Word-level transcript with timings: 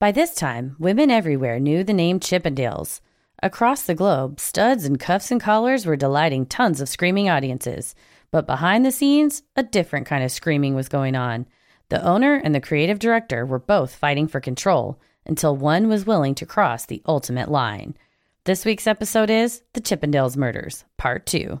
By 0.00 0.12
this 0.12 0.34
time, 0.34 0.76
women 0.78 1.10
everywhere 1.10 1.60
knew 1.60 1.84
the 1.84 1.92
name 1.92 2.20
Chippendales. 2.20 3.02
Across 3.42 3.82
the 3.82 3.94
globe, 3.94 4.40
studs 4.40 4.86
and 4.86 4.98
cuffs 4.98 5.30
and 5.30 5.38
collars 5.38 5.84
were 5.84 5.94
delighting 5.94 6.46
tons 6.46 6.80
of 6.80 6.88
screaming 6.88 7.28
audiences. 7.28 7.94
But 8.30 8.46
behind 8.46 8.86
the 8.86 8.92
scenes, 8.92 9.42
a 9.56 9.62
different 9.62 10.06
kind 10.06 10.24
of 10.24 10.32
screaming 10.32 10.74
was 10.74 10.88
going 10.88 11.16
on. 11.16 11.44
The 11.90 12.02
owner 12.02 12.36
and 12.36 12.54
the 12.54 12.62
creative 12.62 12.98
director 12.98 13.44
were 13.44 13.58
both 13.58 13.94
fighting 13.94 14.26
for 14.26 14.40
control 14.40 14.98
until 15.26 15.54
one 15.54 15.86
was 15.86 16.06
willing 16.06 16.34
to 16.36 16.46
cross 16.46 16.86
the 16.86 17.02
ultimate 17.06 17.50
line. 17.50 17.94
This 18.44 18.64
week's 18.64 18.86
episode 18.86 19.28
is 19.28 19.60
The 19.74 19.82
Chippendales 19.82 20.34
Murders, 20.34 20.86
Part 20.96 21.26
2. 21.26 21.60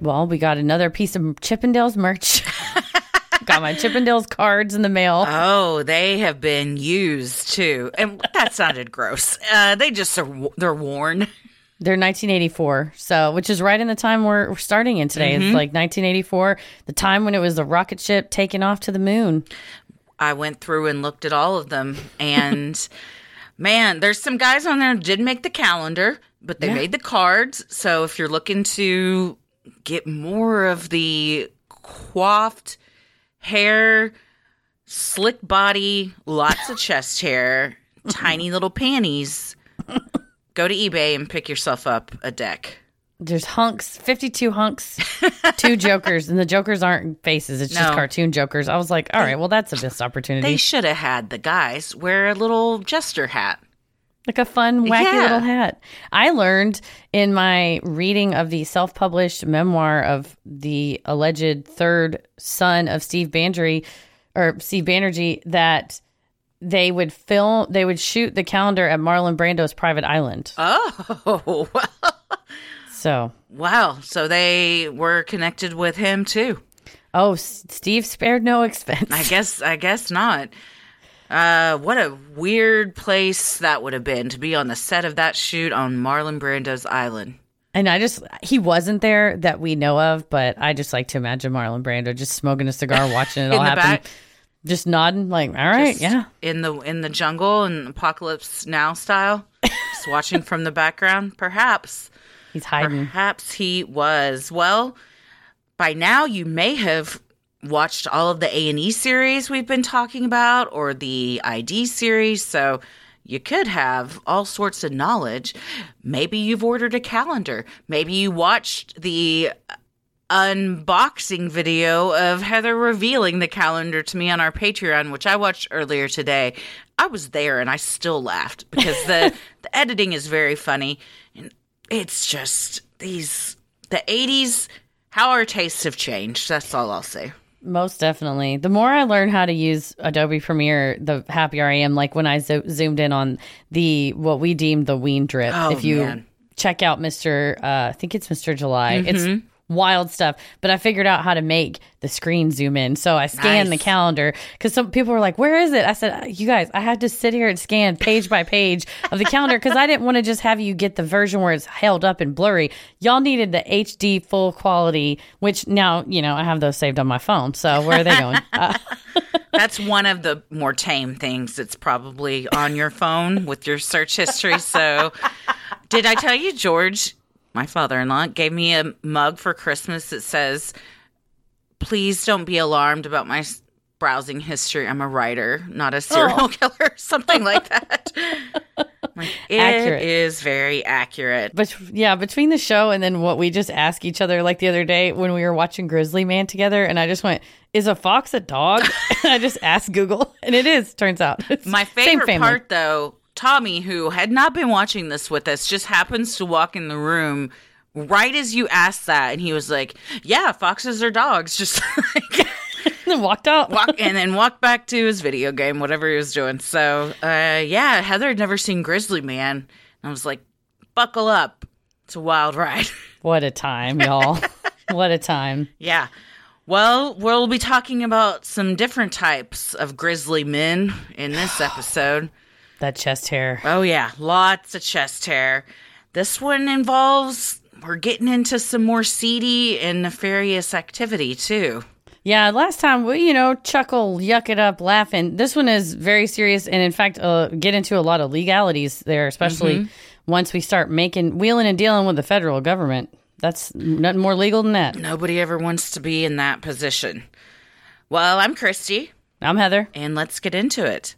Well, 0.00 0.26
we 0.26 0.38
got 0.38 0.56
another 0.58 0.90
piece 0.90 1.14
of 1.16 1.22
Chippendales 1.40 1.96
merch. 1.96 2.42
got 3.44 3.62
my 3.62 3.74
Chippendales 3.74 4.28
cards 4.28 4.74
in 4.74 4.82
the 4.82 4.88
mail. 4.88 5.24
Oh, 5.28 5.82
they 5.82 6.18
have 6.18 6.40
been 6.40 6.76
used 6.76 7.50
too, 7.52 7.90
and 7.98 8.20
that 8.34 8.54
sounded 8.54 8.90
gross. 8.90 9.38
Uh, 9.52 9.74
they 9.74 9.90
just 9.90 10.16
are 10.18 10.48
they're 10.56 10.74
worn. 10.74 11.26
They're 11.82 11.94
1984, 11.94 12.92
so 12.96 13.32
which 13.32 13.48
is 13.48 13.62
right 13.62 13.80
in 13.80 13.88
the 13.88 13.94
time 13.94 14.24
we're, 14.24 14.50
we're 14.50 14.56
starting 14.56 14.98
in 14.98 15.08
today. 15.08 15.34
It's 15.34 15.44
like 15.54 15.72
1984, 15.72 16.58
the 16.84 16.92
time 16.92 17.24
when 17.24 17.34
it 17.34 17.38
was 17.38 17.54
the 17.54 17.64
rocket 17.64 17.98
ship 18.00 18.28
taking 18.30 18.62
off 18.62 18.80
to 18.80 18.92
the 18.92 18.98
moon. 18.98 19.44
I 20.18 20.34
went 20.34 20.60
through 20.60 20.88
and 20.88 21.00
looked 21.00 21.24
at 21.24 21.32
all 21.32 21.56
of 21.56 21.70
them, 21.70 21.96
and 22.18 22.86
man, 23.58 24.00
there's 24.00 24.20
some 24.22 24.36
guys 24.36 24.66
on 24.66 24.78
there 24.78 24.94
who 24.94 25.00
did 25.00 25.20
make 25.20 25.42
the 25.42 25.48
calendar, 25.48 26.20
but 26.42 26.60
they 26.60 26.66
Yeah. 26.66 26.74
made 26.74 26.92
the 26.92 26.98
cards. 26.98 27.64
So 27.68 28.04
if 28.04 28.18
you're 28.18 28.28
looking 28.28 28.62
to 28.64 29.38
get 29.84 30.06
more 30.06 30.66
of 30.66 30.88
the 30.88 31.50
coiffed 31.68 32.78
hair, 33.38 34.12
slick 34.86 35.38
body, 35.42 36.14
lots 36.26 36.68
of 36.68 36.78
chest 36.78 37.20
hair, 37.20 37.76
tiny 38.08 38.50
little 38.50 38.70
panties, 38.70 39.56
go 40.54 40.68
to 40.68 40.74
eBay 40.74 41.14
and 41.14 41.28
pick 41.28 41.48
yourself 41.48 41.86
up 41.86 42.12
a 42.22 42.30
deck. 42.30 42.78
There's 43.22 43.44
hunks, 43.44 43.98
52 43.98 44.50
hunks, 44.50 44.98
two 45.58 45.76
jokers, 45.76 46.30
and 46.30 46.38
the 46.38 46.46
jokers 46.46 46.82
aren't 46.82 47.22
faces. 47.22 47.60
It's 47.60 47.74
just 47.74 47.92
cartoon 47.92 48.32
jokers. 48.32 48.66
I 48.66 48.78
was 48.78 48.90
like, 48.90 49.10
all 49.12 49.20
right, 49.20 49.38
well, 49.38 49.48
that's 49.48 49.74
a 49.74 49.82
missed 49.82 50.00
opportunity. 50.00 50.46
They 50.46 50.56
should 50.56 50.84
have 50.84 50.96
had 50.96 51.28
the 51.28 51.36
guys 51.36 51.94
wear 51.94 52.28
a 52.28 52.34
little 52.34 52.78
jester 52.78 53.26
hat. 53.26 53.62
Like 54.30 54.38
a 54.38 54.50
fun, 54.50 54.86
wacky 54.86 55.02
Yeah. 55.02 55.22
little 55.22 55.40
hat. 55.40 55.82
I 56.12 56.30
learned 56.30 56.80
in 57.12 57.34
my 57.34 57.80
reading 57.82 58.34
of 58.34 58.50
the 58.50 58.64
self 58.64 58.94
published 58.94 59.44
memoir 59.44 60.02
of 60.02 60.36
the 60.46 61.00
alleged 61.04 61.66
third 61.66 62.26
son 62.38 62.86
of 62.88 63.02
Steve 63.02 63.28
Bandry 63.30 63.84
or 64.36 64.56
Steve 64.60 64.84
Banerjee 64.84 65.42
that 65.46 66.00
they 66.62 66.92
would 66.92 67.12
film, 67.12 67.66
they 67.70 67.84
would 67.84 67.98
shoot 67.98 68.34
the 68.34 68.44
calendar 68.44 68.86
at 68.86 69.00
Marlon 69.00 69.36
Brando's 69.36 69.72
private 69.74 70.04
island. 70.04 70.52
Oh, 70.58 71.68
So, 72.92 73.32
wow. 73.48 73.98
So 74.02 74.28
they 74.28 74.88
were 74.88 75.22
connected 75.22 75.72
with 75.74 75.96
him 75.96 76.24
too. 76.24 76.60
oh, 77.14 77.34
Steve 77.34 78.04
spared 78.06 78.42
no 78.44 78.62
expense. 78.62 79.10
I 79.10 79.22
guess 79.24 79.62
I 79.62 79.76
guess 79.76 80.10
not. 80.10 80.50
Uh, 81.30 81.78
what 81.78 81.96
a 81.96 82.18
weird 82.34 82.94
place 82.96 83.58
that 83.58 83.82
would 83.82 83.92
have 83.92 84.02
been 84.04 84.28
to 84.30 84.38
be 84.38 84.54
on 84.54 84.66
the 84.66 84.74
set 84.76 85.04
of 85.04 85.16
that 85.16 85.36
shoot 85.36 85.72
on 85.72 85.96
Marlon 85.96 86.40
Brando's 86.40 86.84
island. 86.86 87.34
And 87.72 87.88
I 87.88 88.00
just, 88.00 88.22
he 88.42 88.58
wasn't 88.58 89.00
there 89.00 89.36
that 89.38 89.60
we 89.60 89.76
know 89.76 90.00
of, 90.00 90.28
but 90.28 90.56
I 90.58 90.72
just 90.72 90.92
like 90.92 91.08
to 91.08 91.18
imagine 91.18 91.52
Marlon 91.52 91.84
Brando 91.84 92.14
just 92.16 92.32
smoking 92.32 92.66
a 92.66 92.72
cigar, 92.72 93.08
watching 93.12 93.44
it 93.44 93.52
all 93.52 93.62
happen. 93.62 93.82
back? 93.82 94.04
Just 94.66 94.86
nodding, 94.86 95.28
like, 95.28 95.50
all 95.50 95.54
right, 95.54 95.96
Just 95.96 96.00
yeah. 96.00 96.24
In 96.42 96.60
the 96.60 96.74
in 96.80 97.00
the 97.00 97.08
jungle 97.08 97.64
and 97.64 97.88
apocalypse 97.88 98.66
now 98.66 98.92
style. 98.92 99.46
Just 99.64 100.08
watching 100.08 100.42
from 100.42 100.64
the 100.64 100.72
background. 100.72 101.38
Perhaps. 101.38 102.10
He's 102.52 102.64
hiding. 102.64 103.06
Perhaps 103.06 103.52
he 103.52 103.84
was. 103.84 104.52
Well, 104.52 104.96
by 105.78 105.94
now 105.94 106.26
you 106.26 106.44
may 106.44 106.74
have 106.74 107.22
watched 107.62 108.06
all 108.06 108.30
of 108.30 108.40
the 108.40 108.46
A&E 108.46 108.90
series 108.90 109.50
we've 109.50 109.66
been 109.66 109.82
talking 109.82 110.24
about 110.24 110.68
or 110.72 110.94
the 110.94 111.40
ID 111.44 111.86
series, 111.86 112.44
so 112.44 112.80
you 113.24 113.38
could 113.38 113.66
have 113.66 114.20
all 114.26 114.44
sorts 114.44 114.82
of 114.82 114.92
knowledge. 114.92 115.54
Maybe 116.02 116.38
you've 116.38 116.64
ordered 116.64 116.94
a 116.94 117.00
calendar. 117.00 117.64
Maybe 117.86 118.12
you 118.14 118.30
watched 118.30 119.00
the 119.00 119.52
unboxing 120.30 121.50
video 121.50 122.14
of 122.14 122.40
Heather 122.40 122.76
revealing 122.76 123.40
the 123.40 123.48
calendar 123.48 124.02
to 124.02 124.16
me 124.16 124.30
on 124.30 124.40
our 124.40 124.52
Patreon, 124.52 125.10
which 125.10 125.26
I 125.26 125.36
watched 125.36 125.68
earlier 125.70 126.08
today. 126.08 126.54
I 126.98 127.08
was 127.08 127.30
there 127.30 127.60
and 127.60 127.68
I 127.68 127.76
still 127.76 128.22
laughed 128.22 128.70
because 128.70 128.96
the 129.04 129.34
the 129.62 129.76
editing 129.76 130.12
is 130.12 130.28
very 130.28 130.54
funny 130.54 130.98
and 131.34 131.52
it's 131.90 132.26
just 132.26 132.82
these 132.98 133.56
the 133.90 134.02
80s 134.06 134.68
how 135.10 135.30
our 135.30 135.44
tastes 135.44 135.82
have 135.82 135.96
changed. 135.96 136.48
That's 136.48 136.72
all 136.72 136.90
I'll 136.92 137.02
say. 137.02 137.32
Most 137.62 138.00
definitely. 138.00 138.56
The 138.56 138.68
more 138.70 138.88
I 138.88 139.04
learn 139.04 139.28
how 139.28 139.44
to 139.44 139.52
use 139.52 139.94
Adobe 139.98 140.40
Premiere, 140.40 140.96
the 141.00 141.24
happier 141.28 141.66
I 141.66 141.74
am. 141.74 141.94
Like 141.94 142.14
when 142.14 142.26
I 142.26 142.38
zo- 142.38 142.62
zoomed 142.68 143.00
in 143.00 143.12
on 143.12 143.38
the 143.70 144.12
what 144.14 144.40
we 144.40 144.54
deemed 144.54 144.86
the 144.86 144.96
Ween 144.96 145.26
drip. 145.26 145.52
Oh, 145.54 145.70
if 145.70 145.84
you 145.84 145.98
man. 145.98 146.26
check 146.56 146.82
out 146.82 147.00
Mr. 147.00 147.56
Uh, 147.62 147.88
I 147.90 147.92
think 147.92 148.14
it's 148.14 148.28
Mr. 148.28 148.56
July. 148.56 149.02
Mm-hmm. 149.04 149.08
It's 149.36 149.44
wild 149.70 150.10
stuff. 150.10 150.36
But 150.60 150.70
I 150.70 150.76
figured 150.76 151.06
out 151.06 151.22
how 151.24 151.32
to 151.32 151.40
make 151.40 151.78
the 152.00 152.08
screen 152.08 152.50
zoom 152.50 152.76
in. 152.76 152.96
So 152.96 153.16
I 153.16 153.26
scanned 153.26 153.70
the 153.70 153.76
calendar 153.78 154.34
because 154.52 154.74
some 154.74 154.90
people 154.90 155.12
were 155.12 155.20
like, 155.20 155.38
"Where 155.38 155.58
is 155.60 155.72
it?" 155.72 155.84
I 155.86 155.92
said, 155.92 156.38
"You 156.38 156.46
guys, 156.46 156.70
I 156.74 156.80
had 156.80 157.00
to 157.02 157.08
sit 157.08 157.32
here 157.34 157.48
and 157.48 157.58
scan 157.58 157.96
page 157.96 158.28
by 158.28 158.42
page 158.42 158.86
of 159.12 159.18
the 159.18 159.24
calendar 159.24 159.58
because 159.58 159.76
I 159.76 159.86
didn't 159.86 160.04
want 160.04 160.16
to 160.16 160.22
just 160.22 160.40
have 160.42 160.60
you 160.60 160.74
get 160.74 160.96
the 160.96 161.02
version 161.02 161.40
where 161.40 161.52
it's 161.52 161.66
held 161.66 162.04
up 162.04 162.20
and 162.20 162.34
blurry. 162.34 162.70
Y'all 163.00 163.20
needed 163.20 163.52
the 163.52 163.62
HD 163.66 164.24
full 164.24 164.52
quality, 164.52 165.18
which 165.40 165.66
now 165.66 166.04
you 166.06 166.20
know 166.22 166.34
I 166.34 166.44
have 166.44 166.60
those 166.60 166.76
saved 166.76 166.98
on 166.98 167.06
my 167.06 167.18
phone. 167.18 167.54
So 167.54 167.82
where 167.86 168.00
are 168.00 168.04
they 168.04 168.18
going? 168.18 168.38
Uh, 168.52 168.76
That's 169.52 169.80
one 169.80 170.06
of 170.06 170.22
the 170.22 170.42
more 170.50 170.72
tame 170.72 171.14
things 171.16 171.56
that's 171.56 171.74
probably 171.74 172.48
on 172.48 172.76
your 172.76 172.90
phone 172.90 173.46
with 173.46 173.66
your 173.66 173.78
search 173.78 174.16
history. 174.16 174.58
So, 174.58 175.12
did 175.88 176.06
I 176.06 176.14
tell 176.14 176.34
you, 176.34 176.52
George, 176.52 177.16
my 177.54 177.66
father 177.66 178.00
in 178.00 178.08
law, 178.08 178.26
gave 178.26 178.52
me 178.52 178.74
a 178.74 178.94
mug 179.02 179.38
for 179.38 179.54
Christmas 179.54 180.10
that 180.10 180.22
says, 180.22 180.72
Please 181.78 182.24
don't 182.24 182.44
be 182.44 182.58
alarmed 182.58 183.06
about 183.06 183.26
my 183.26 183.42
browsing 183.98 184.40
history. 184.40 184.88
I'm 184.88 185.00
a 185.00 185.08
writer, 185.08 185.64
not 185.68 185.94
a 185.94 186.00
serial 186.00 186.36
oh. 186.40 186.48
killer, 186.48 186.92
something 186.96 187.44
like 187.44 187.68
that. 187.68 188.12
Like, 189.16 189.28
it 189.48 189.58
Accurate. 189.58 190.02
is 190.02 190.40
very 190.42 190.84
accurate. 190.84 191.52
But 191.54 191.74
yeah, 191.92 192.16
between 192.16 192.48
the 192.48 192.58
show 192.58 192.90
and 192.90 193.02
then 193.02 193.20
what 193.20 193.38
we 193.38 193.50
just 193.50 193.70
ask 193.70 194.04
each 194.04 194.20
other, 194.20 194.42
like 194.42 194.58
the 194.58 194.68
other 194.68 194.84
day 194.84 195.12
when 195.12 195.32
we 195.34 195.42
were 195.42 195.52
watching 195.52 195.86
Grizzly 195.86 196.24
Man 196.24 196.46
together, 196.46 196.84
and 196.84 196.98
I 196.98 197.06
just 197.06 197.22
went, 197.22 197.42
"Is 197.72 197.86
a 197.86 197.94
fox 197.94 198.34
a 198.34 198.40
dog?" 198.40 198.88
I 199.24 199.38
just 199.38 199.58
asked 199.62 199.92
Google, 199.92 200.34
and 200.42 200.54
it 200.54 200.66
is. 200.66 200.94
Turns 200.94 201.20
out, 201.20 201.42
My 201.66 201.84
favorite 201.84 202.38
part, 202.38 202.68
though, 202.68 203.14
Tommy, 203.40 203.80
who 203.80 204.10
had 204.10 204.30
not 204.30 204.52
been 204.52 204.68
watching 204.68 205.08
this 205.08 205.30
with 205.30 205.48
us, 205.48 205.66
just 205.66 205.86
happens 205.86 206.36
to 206.36 206.44
walk 206.44 206.76
in 206.76 206.88
the 206.88 206.98
room 206.98 207.50
right 207.94 208.34
as 208.34 208.54
you 208.54 208.68
asked 208.68 209.06
that, 209.06 209.32
and 209.32 209.40
he 209.40 209.54
was 209.54 209.70
like, 209.70 209.94
"Yeah, 210.22 210.52
foxes 210.52 211.02
are 211.02 211.10
dogs." 211.10 211.56
Just 211.56 211.80
like 212.14 212.46
and 213.06 213.22
walked 213.22 213.48
out. 213.48 213.70
walk 213.70 213.98
and 213.98 214.14
then 214.14 214.34
walked 214.34 214.60
back 214.60 214.86
to 214.88 215.06
his 215.06 215.22
video 215.22 215.52
game, 215.52 215.80
whatever 215.80 216.06
he 216.06 216.16
was 216.16 216.34
doing. 216.34 216.58
So, 216.58 217.14
uh, 217.22 217.62
yeah, 217.64 218.02
Heather 218.02 218.28
had 218.28 218.38
never 218.38 218.58
seen 218.58 218.82
Grizzly 218.82 219.22
Man, 219.22 219.56
and 219.56 219.66
I 220.02 220.10
was 220.10 220.26
like, 220.26 220.44
"Buckle 220.94 221.28
up, 221.28 221.64
it's 222.04 222.16
a 222.16 222.20
wild 222.20 222.56
ride." 222.56 222.90
What 223.22 223.42
a 223.42 223.50
time, 223.50 224.02
y'all! 224.02 224.38
what 224.90 225.10
a 225.10 225.18
time. 225.18 225.70
yeah. 225.78 226.08
Well, 226.66 227.14
we'll 227.14 227.46
be 227.46 227.58
talking 227.58 228.04
about 228.04 228.44
some 228.44 228.76
different 228.76 229.14
types 229.14 229.72
of 229.72 229.96
grizzly 229.96 230.44
men 230.44 230.92
in 231.16 231.32
this 231.32 231.58
episode. 231.58 232.28
That 232.80 232.96
chest 232.96 233.28
hair. 233.28 233.60
Oh 233.64 233.82
yeah, 233.82 234.10
lots 234.18 234.74
of 234.74 234.82
chest 234.82 235.26
hair. 235.26 235.64
This 236.12 236.40
one 236.40 236.68
involves 236.68 237.60
we're 237.82 237.96
getting 237.96 238.28
into 238.28 238.58
some 238.58 238.84
more 238.84 239.04
seedy 239.04 239.78
and 239.80 240.02
nefarious 240.02 240.74
activity 240.74 241.34
too. 241.34 241.82
Yeah, 242.22 242.50
last 242.50 242.80
time 242.80 243.04
we, 243.04 243.26
you 243.26 243.32
know, 243.32 243.54
chuckle, 243.54 244.18
yuck 244.18 244.50
it 244.50 244.58
up, 244.58 244.80
laughing. 244.82 245.36
This 245.36 245.56
one 245.56 245.68
is 245.68 245.94
very 245.94 246.26
serious, 246.26 246.68
and 246.68 246.82
in 246.82 246.92
fact, 246.92 247.18
uh, 247.18 247.48
get 247.48 247.72
into 247.72 247.96
a 247.98 248.02
lot 248.02 248.20
of 248.20 248.30
legalities 248.30 249.00
there, 249.00 249.26
especially 249.26 249.88
once 250.26 250.52
we 250.52 250.60
start 250.60 250.90
making 250.90 251.38
wheeling 251.38 251.66
and 251.66 251.78
dealing 251.78 252.06
with 252.06 252.16
the 252.16 252.22
federal 252.22 252.60
government. 252.60 253.08
That's 253.38 253.74
nothing 253.74 254.20
more 254.20 254.34
legal 254.34 254.62
than 254.62 254.72
that. 254.72 254.96
Nobody 254.96 255.40
ever 255.40 255.56
wants 255.56 255.92
to 255.92 256.00
be 256.00 256.26
in 256.26 256.36
that 256.36 256.60
position. 256.60 257.22
Well, 258.10 258.38
I'm 258.38 258.54
Christy, 258.54 259.12
I'm 259.40 259.56
Heather. 259.56 259.88
and 259.94 260.14
let's 260.14 260.40
get 260.40 260.54
into 260.54 260.84
it. 260.84 261.14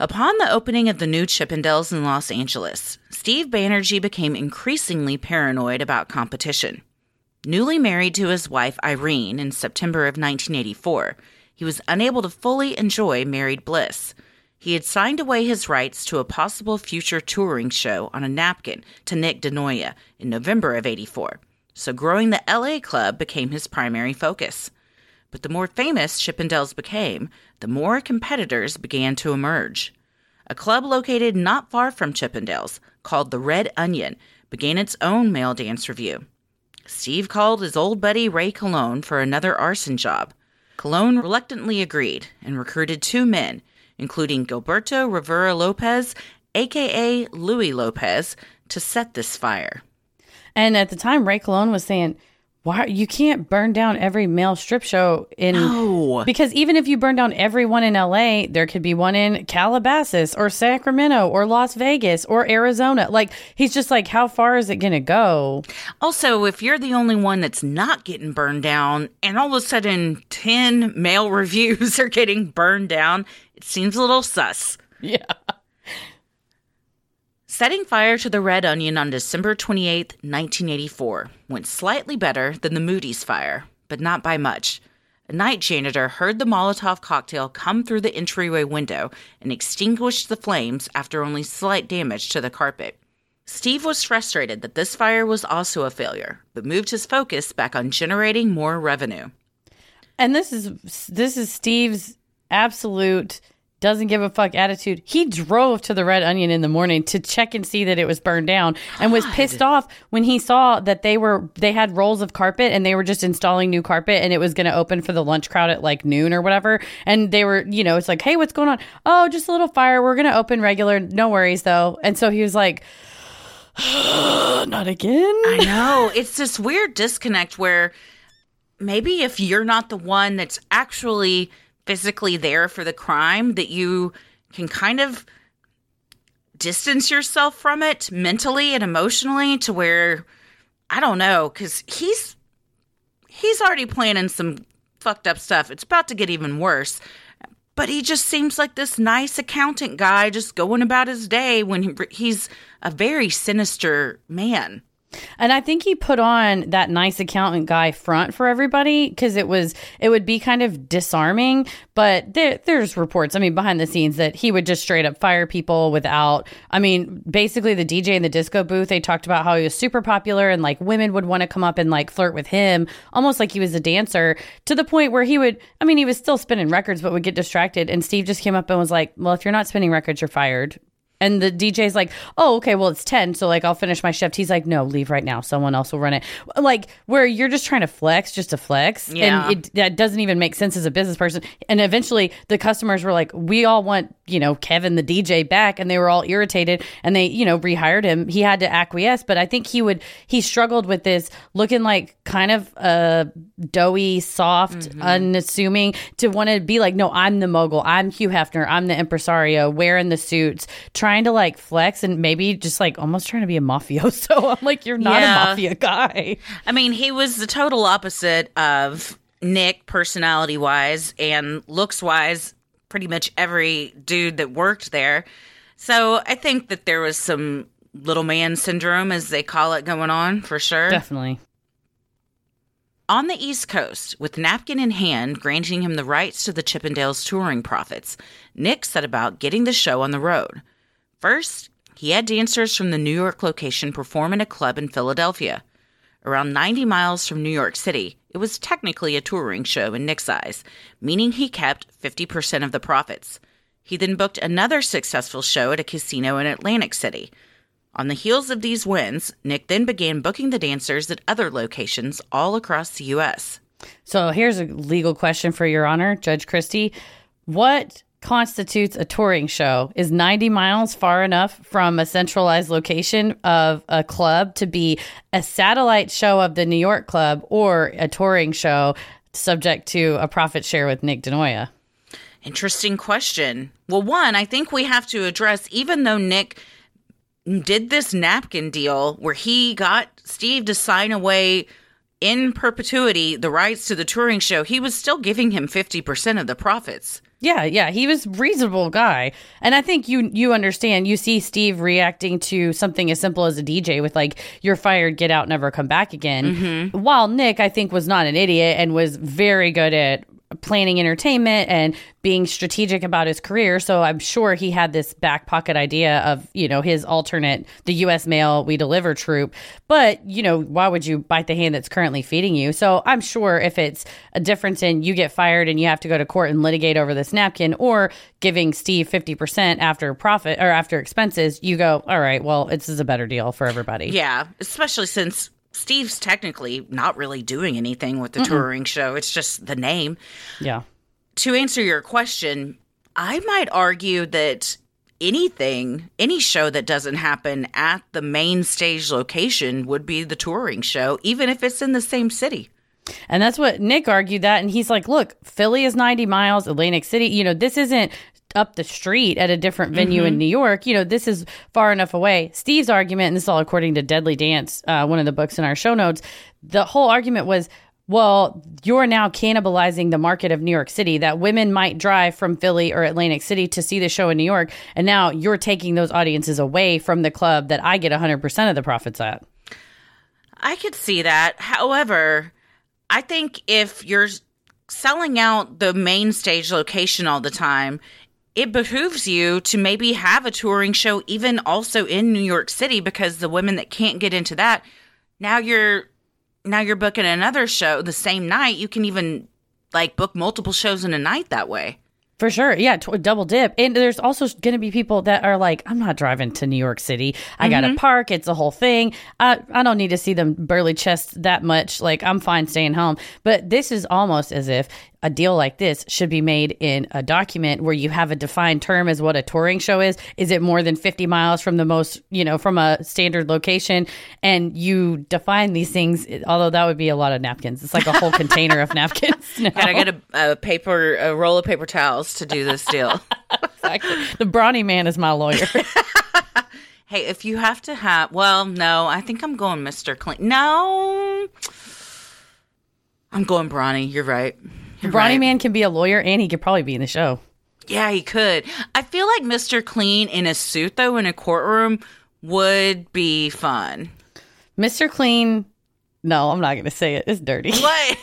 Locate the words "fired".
180.28-180.78, 304.76-305.16, 325.30-325.68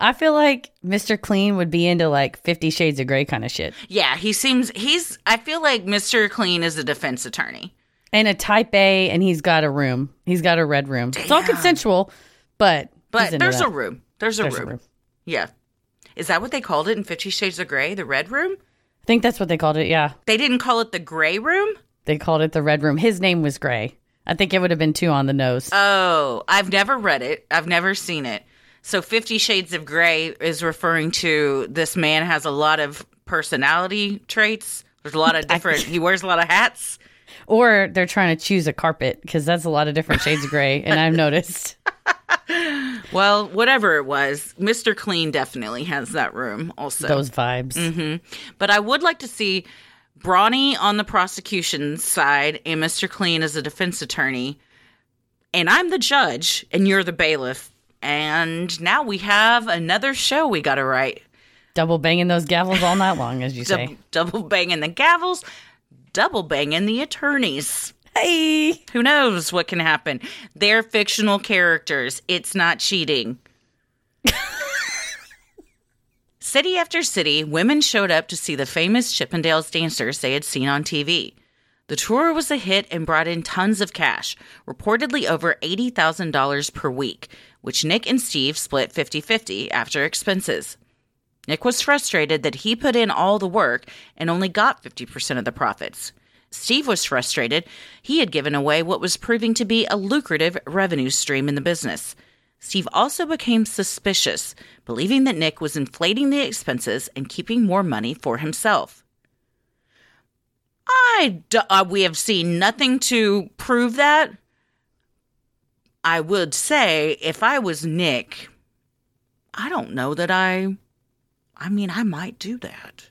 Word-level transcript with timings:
I 0.00 0.12
feel 0.12 0.32
like 0.34 0.72
Mr. 0.84 1.18
Clean 1.18 1.56
would 1.56 1.70
be 1.70 1.86
into 1.86 2.08
like 2.08 2.42
50 2.42 2.70
Shades 2.70 2.98
of 2.98 3.06
Grey 3.06 3.24
kind 3.24 3.44
of 3.44 3.50
shit. 3.52 3.74
yeah, 3.88 4.16
he 4.16 4.32
seems, 4.32 4.70
he's, 4.74 5.18
I 5.24 5.36
feel 5.36 5.62
like 5.62 5.84
Mr. 5.86 6.28
Clean 6.28 6.64
is 6.64 6.76
a 6.76 6.84
defense 6.84 7.24
attorney. 7.24 7.72
And 8.12 8.26
a 8.26 8.34
type 8.34 8.74
A, 8.74 9.08
and 9.10 9.22
he's 9.22 9.40
got 9.40 9.62
a 9.62 9.70
room. 9.70 10.12
He's 10.26 10.42
got 10.42 10.58
a 10.58 10.64
red 10.64 10.88
room. 10.88 11.10
It's 11.16 11.30
all 11.30 11.42
consensual, 11.44 12.10
but. 12.58 12.90
But 13.12 13.38
there's 13.38 13.58
that. 13.58 13.66
a 13.66 13.70
room. 13.70 14.02
There's 14.18 14.40
a 14.40 14.42
There's 14.42 14.56
a 14.56 14.60
room. 14.60 14.68
room. 14.70 14.80
Yeah. 15.26 15.46
Is 16.16 16.28
that 16.28 16.40
what 16.40 16.50
they 16.50 16.60
called 16.60 16.88
it 16.88 16.96
in 16.98 17.04
Fifty 17.04 17.30
Shades 17.30 17.58
of 17.58 17.68
Grey? 17.68 17.94
The 17.94 18.04
red 18.04 18.30
room? 18.30 18.56
I 18.58 19.06
think 19.06 19.22
that's 19.22 19.38
what 19.40 19.48
they 19.48 19.58
called 19.58 19.76
it. 19.76 19.86
Yeah. 19.88 20.12
They 20.26 20.36
didn't 20.36 20.60
call 20.60 20.80
it 20.80 20.92
the 20.92 20.98
gray 20.98 21.38
room? 21.38 21.68
They 22.06 22.18
called 22.18 22.40
it 22.42 22.52
the 22.52 22.62
red 22.62 22.82
room. 22.82 22.96
His 22.96 23.20
name 23.20 23.42
was 23.42 23.58
Gray. 23.58 23.96
I 24.26 24.34
think 24.34 24.54
it 24.54 24.58
would 24.60 24.70
have 24.70 24.78
been 24.78 24.94
two 24.94 25.08
on 25.08 25.26
the 25.26 25.32
nose. 25.34 25.68
Oh, 25.72 26.42
I've 26.48 26.72
never 26.72 26.96
read 26.96 27.20
it. 27.22 27.46
I've 27.50 27.66
never 27.66 27.94
seen 27.94 28.24
it. 28.26 28.42
So 28.82 29.02
Fifty 29.02 29.38
Shades 29.38 29.72
of 29.74 29.84
Grey 29.84 30.28
is 30.40 30.62
referring 30.62 31.10
to 31.12 31.66
this 31.68 31.96
man 31.96 32.24
has 32.24 32.44
a 32.44 32.50
lot 32.50 32.80
of 32.80 33.04
personality 33.26 34.20
traits. 34.28 34.84
There's 35.02 35.14
a 35.14 35.18
lot 35.18 35.36
of 35.36 35.46
different. 35.48 35.80
he 35.82 35.98
wears 35.98 36.22
a 36.22 36.26
lot 36.26 36.38
of 36.38 36.46
hats. 36.46 36.98
or 37.46 37.88
they're 37.92 38.06
trying 38.06 38.36
to 38.36 38.42
choose 38.42 38.66
a 38.66 38.72
carpet 38.72 39.20
because 39.22 39.44
that's 39.44 39.64
a 39.64 39.70
lot 39.70 39.88
of 39.88 39.94
different 39.94 40.22
shades 40.22 40.44
of 40.44 40.50
gray. 40.50 40.82
And 40.82 40.98
I've 40.98 41.14
noticed. 41.24 41.76
Well, 43.14 43.48
whatever 43.48 43.96
it 43.96 44.04
was, 44.04 44.54
Mister 44.58 44.94
Clean 44.94 45.30
definitely 45.30 45.84
has 45.84 46.10
that 46.10 46.34
room. 46.34 46.72
Also, 46.76 47.08
those 47.08 47.30
vibes. 47.30 47.74
Mm-hmm. 47.74 48.16
but 48.58 48.70
I 48.70 48.80
would 48.80 49.02
like 49.02 49.20
to 49.20 49.28
see 49.28 49.64
Brawny 50.18 50.76
on 50.76 50.96
the 50.96 51.04
prosecution 51.04 51.96
side 51.96 52.60
and 52.66 52.82
Mr. 52.82 53.08
Clean 53.08 53.42
as 53.42 53.56
a 53.56 53.62
defense 53.62 54.02
attorney. 54.02 54.58
And 55.52 55.70
I'm 55.70 55.90
the 55.90 55.98
judge 55.98 56.66
and 56.72 56.86
you're 56.88 57.04
the 57.04 57.12
bailiff. 57.12 57.70
And 58.02 58.78
now 58.82 59.02
we 59.02 59.18
have 59.18 59.66
another 59.68 60.12
show 60.12 60.46
we 60.46 60.60
got 60.60 60.74
to 60.74 60.84
write. 60.84 61.22
Double 61.74 61.98
banging 61.98 62.28
those 62.28 62.44
gavels 62.44 62.82
all 62.82 62.96
night 62.96 63.16
long, 63.18 63.42
as 63.42 63.56
you 63.56 63.64
say. 63.64 63.86
Dou- 63.86 63.96
double 64.10 64.42
banging 64.42 64.80
the 64.80 64.88
gavels, 64.88 65.42
double 66.12 66.42
banging 66.42 66.84
the 66.86 67.00
attorneys. 67.00 67.93
Hey. 68.16 68.82
Who 68.92 69.02
knows 69.02 69.52
what 69.52 69.66
can 69.66 69.80
happen? 69.80 70.20
They're 70.54 70.82
fictional 70.82 71.38
characters. 71.38 72.22
It's 72.28 72.54
not 72.54 72.78
cheating. 72.78 73.38
city 76.38 76.76
after 76.76 77.02
city, 77.02 77.42
women 77.42 77.80
showed 77.80 78.10
up 78.10 78.28
to 78.28 78.36
see 78.36 78.54
the 78.54 78.66
famous 78.66 79.12
Chippendales 79.12 79.70
dancers 79.70 80.20
they 80.20 80.32
had 80.32 80.44
seen 80.44 80.68
on 80.68 80.84
TV. 80.84 81.34
The 81.88 81.96
tour 81.96 82.32
was 82.32 82.50
a 82.50 82.56
hit 82.56 82.86
and 82.90 83.04
brought 83.04 83.28
in 83.28 83.42
tons 83.42 83.82
of 83.82 83.92
cash, 83.92 84.36
reportedly 84.66 85.28
over 85.28 85.56
$80,000 85.60 86.72
per 86.72 86.88
week, 86.90 87.28
which 87.60 87.84
Nick 87.84 88.08
and 88.08 88.20
Steve 88.20 88.56
split 88.56 88.90
50 88.90 89.20
50 89.20 89.70
after 89.70 90.04
expenses. 90.04 90.78
Nick 91.46 91.62
was 91.62 91.82
frustrated 91.82 92.42
that 92.42 92.54
he 92.56 92.74
put 92.74 92.96
in 92.96 93.10
all 93.10 93.38
the 93.38 93.46
work 93.46 93.86
and 94.16 94.30
only 94.30 94.48
got 94.48 94.82
50% 94.82 95.36
of 95.36 95.44
the 95.44 95.52
profits. 95.52 96.12
Steve 96.54 96.86
was 96.86 97.04
frustrated 97.04 97.64
he 98.00 98.20
had 98.20 98.30
given 98.30 98.54
away 98.54 98.82
what 98.82 99.00
was 99.00 99.16
proving 99.16 99.54
to 99.54 99.64
be 99.64 99.86
a 99.86 99.96
lucrative 99.96 100.56
revenue 100.66 101.10
stream 101.10 101.48
in 101.48 101.54
the 101.54 101.60
business. 101.60 102.14
Steve 102.60 102.88
also 102.92 103.26
became 103.26 103.66
suspicious, 103.66 104.54
believing 104.86 105.24
that 105.24 105.36
Nick 105.36 105.60
was 105.60 105.76
inflating 105.76 106.30
the 106.30 106.40
expenses 106.40 107.10
and 107.14 107.28
keeping 107.28 107.62
more 107.62 107.82
money 107.82 108.14
for 108.14 108.38
himself. 108.38 109.04
I 110.86 111.42
d- 111.50 111.58
uh, 111.68 111.84
we 111.88 112.02
have 112.02 112.16
seen 112.16 112.58
nothing 112.58 112.98
to 113.00 113.50
prove 113.56 113.96
that. 113.96 114.30
I 116.02 116.20
would 116.20 116.54
say 116.54 117.18
if 117.20 117.42
I 117.42 117.58
was 117.58 117.84
Nick, 117.84 118.48
I 119.52 119.68
don't 119.68 119.94
know 119.94 120.14
that 120.14 120.30
I 120.30 120.76
I 121.56 121.68
mean, 121.68 121.90
I 121.90 122.02
might 122.02 122.38
do 122.38 122.58
that. 122.58 123.10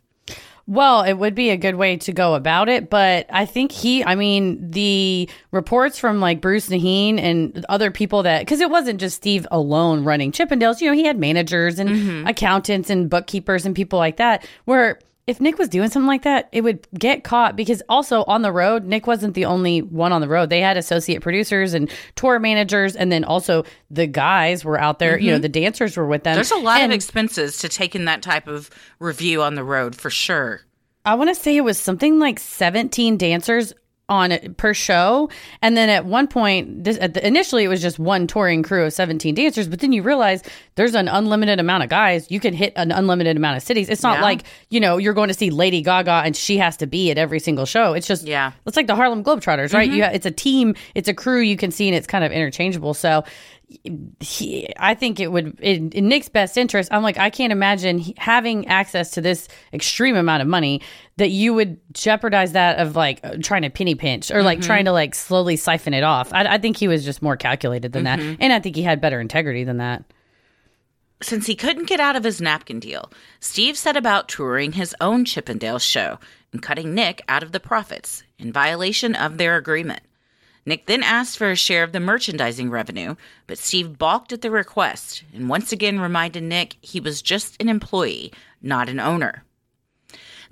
Well, 0.65 1.03
it 1.03 1.13
would 1.13 1.35
be 1.35 1.49
a 1.49 1.57
good 1.57 1.75
way 1.75 1.97
to 1.97 2.13
go 2.13 2.35
about 2.35 2.69
it, 2.69 2.89
but 2.89 3.25
I 3.29 3.45
think 3.45 3.73
he, 3.73 4.01
I 4.01 4.15
mean, 4.15 4.71
the 4.71 5.29
reports 5.51 5.99
from 5.99 6.21
like 6.21 6.39
Bruce 6.39 6.69
Nahin 6.69 7.19
and 7.19 7.65
other 7.67 7.91
people 7.91 8.23
that, 8.23 8.39
because 8.39 8.61
it 8.61 8.69
wasn't 8.69 9.01
just 9.01 9.17
Steve 9.17 9.45
alone 9.51 10.05
running 10.05 10.31
Chippendales, 10.31 10.79
you 10.79 10.87
know, 10.87 10.93
he 10.93 11.03
had 11.03 11.19
managers 11.19 11.79
and 11.79 11.89
mm-hmm. 11.89 12.27
accountants 12.27 12.89
and 12.89 13.09
bookkeepers 13.09 13.65
and 13.65 13.75
people 13.75 13.99
like 13.99 14.17
that, 14.17 14.47
where 14.63 14.99
if 15.25 15.39
Nick 15.39 15.57
was 15.57 15.69
doing 15.69 15.89
something 15.89 16.07
like 16.07 16.23
that, 16.23 16.49
it 16.51 16.61
would 16.61 16.85
get 16.97 17.23
caught 17.23 17.55
because 17.55 17.81
also 17.87 18.23
on 18.25 18.41
the 18.41 18.51
road, 18.51 18.83
Nick 18.83 19.07
wasn't 19.07 19.35
the 19.35 19.45
only 19.45 19.81
one 19.81 20.11
on 20.11 20.19
the 20.19 20.27
road. 20.27 20.49
They 20.49 20.59
had 20.59 20.75
associate 20.75 21.21
producers 21.21 21.73
and 21.73 21.89
tour 22.15 22.39
managers, 22.39 22.95
and 22.95 23.11
then 23.11 23.23
also 23.23 23.63
the 23.89 24.05
guys 24.05 24.65
were 24.65 24.79
out 24.79 24.99
there. 24.99 25.15
Mm-hmm. 25.15 25.25
You 25.25 25.31
know, 25.31 25.37
mm-hmm. 25.37 25.43
the 25.43 25.49
dancers 25.49 25.95
were 25.95 26.05
with 26.05 26.23
them. 26.23 26.35
There's 26.35 26.51
a 26.51 26.57
lot 26.57 26.81
and 26.81 26.91
of 26.91 26.95
expenses 26.95 27.59
to 27.59 27.69
taking 27.69 28.05
that 28.05 28.21
type 28.21 28.47
of 28.47 28.69
review 28.99 29.41
on 29.41 29.55
the 29.55 29.63
road 29.63 29.95
for 29.95 30.09
sure. 30.09 30.61
I 31.05 31.15
want 31.15 31.29
to 31.29 31.35
say 31.35 31.55
it 31.55 31.61
was 31.61 31.77
something 31.77 32.19
like 32.19 32.39
17 32.39 33.17
dancers 33.17 33.73
on 34.13 34.53
per 34.55 34.73
show. 34.73 35.29
And 35.61 35.75
then 35.75 35.89
at 35.89 36.05
one 36.05 36.27
point 36.27 36.83
this 36.83 36.97
at 36.99 37.15
the, 37.15 37.25
initially 37.25 37.63
it 37.63 37.67
was 37.67 37.81
just 37.81 37.97
one 37.99 38.27
touring 38.27 38.63
crew 38.63 38.85
of 38.85 38.93
17 38.93 39.33
dancers 39.33 39.67
but 39.67 39.79
then 39.79 39.91
you 39.91 40.03
realize 40.03 40.43
there's 40.75 40.95
an 40.95 41.07
unlimited 41.07 41.59
amount 41.59 41.83
of 41.83 41.89
guys. 41.89 42.29
You 42.29 42.39
can 42.39 42.53
hit 42.53 42.73
an 42.75 42.91
unlimited 42.91 43.35
amount 43.37 43.57
of 43.57 43.63
cities. 43.63 43.89
It's 43.89 44.03
not 44.03 44.17
yeah. 44.17 44.23
like 44.23 44.43
you 44.69 44.79
know 44.79 44.97
you're 44.97 45.13
going 45.13 45.29
to 45.29 45.33
see 45.33 45.49
lady 45.49 45.81
gaga 45.81 46.21
and 46.23 46.35
she 46.35 46.57
has 46.57 46.77
to 46.77 46.87
be 46.87 47.11
at 47.11 47.17
every 47.17 47.39
single 47.39 47.65
show. 47.65 47.93
It's 47.93 48.07
just 48.07 48.27
yeah. 48.27 48.51
it's 48.65 48.77
like 48.77 48.87
the 48.87 48.95
harlem 48.95 49.23
globetrotters 49.23 49.73
right? 49.73 49.89
Mm-hmm. 49.89 49.97
you 49.97 50.03
it's 50.03 50.25
a 50.25 50.31
team 50.31 50.75
it's 50.95 51.09
a 51.09 51.13
crew 51.13 51.41
you 51.41 51.57
can 51.57 51.71
see 51.71 51.87
and 51.87 51.95
it's 51.95 52.07
kind 52.07 52.23
of 52.23 52.31
interchangeable. 52.31 52.93
So 52.93 53.23
he, 54.19 54.67
I 54.77 54.93
think 54.93 55.19
it 55.19 55.31
would 55.31 55.59
in, 55.59 55.91
in, 55.91 56.07
Nick's 56.07 56.29
best 56.29 56.57
interest. 56.57 56.89
I'm 56.91 57.01
like, 57.01 57.17
I 57.17 57.29
can't 57.29 57.51
imagine 57.51 57.99
having 58.17 58.67
access 58.67 59.11
to 59.11 59.21
this 59.21 59.47
extreme 59.71 60.15
amount 60.15 60.41
of 60.41 60.47
money 60.47 60.81
that 61.17 61.29
you 61.29 61.53
would 61.53 61.79
jeopardize 61.93 62.51
that 62.53 62.79
of 62.79 62.95
like 62.95 63.41
trying 63.41 63.63
to 63.63 63.69
penny 63.69 63.95
pinch 63.95 64.31
or 64.31 64.43
like 64.43 64.59
mm-hmm. 64.59 64.67
trying 64.67 64.85
to 64.85 64.91
like 64.91 65.15
slowly 65.15 65.55
siphon 65.55 65.93
it 65.93 66.03
off. 66.03 66.33
I, 66.33 66.55
I, 66.55 66.57
think 66.57 66.77
he 66.77 66.87
was 66.87 67.03
just 67.03 67.21
more 67.21 67.37
calculated 67.37 67.93
than 67.93 68.03
mm-hmm. 68.03 68.29
that, 68.31 68.37
and 68.39 68.53
I 68.53 68.59
think 68.59 68.75
he 68.75 68.83
had 68.83 69.01
better 69.01 69.19
integrity 69.19 69.63
than 69.63 69.77
that. 69.77 70.03
Since 71.21 71.47
he 71.47 71.55
couldn't 71.55 71.87
get 71.87 71.99
out 71.99 72.15
of 72.15 72.23
his 72.23 72.41
napkin 72.41 72.79
deal, 72.79 73.11
Steve 73.39 73.77
set 73.77 73.95
about 73.95 74.27
touring 74.27 74.73
his 74.73 74.95
own 74.99 75.23
Chippendale 75.23 75.79
show 75.79 76.19
and 76.51 76.61
cutting 76.61 76.93
Nick 76.93 77.23
out 77.29 77.43
of 77.43 77.53
the 77.53 77.61
profits 77.61 78.23
in 78.37 78.51
violation 78.51 79.15
of 79.15 79.37
their 79.37 79.55
agreement. 79.55 80.01
Nick 80.65 80.85
then 80.85 81.03
asked 81.03 81.37
for 81.37 81.51
a 81.51 81.55
share 81.55 81.83
of 81.83 81.91
the 81.91 81.99
merchandising 81.99 82.69
revenue, 82.69 83.15
but 83.47 83.57
Steve 83.57 83.97
balked 83.97 84.31
at 84.31 84.41
the 84.41 84.51
request 84.51 85.23
and 85.33 85.49
once 85.49 85.71
again 85.71 85.99
reminded 85.99 86.43
Nick 86.43 86.77
he 86.81 86.99
was 86.99 87.21
just 87.21 87.61
an 87.61 87.69
employee, 87.69 88.31
not 88.61 88.89
an 88.89 88.99
owner. 88.99 89.43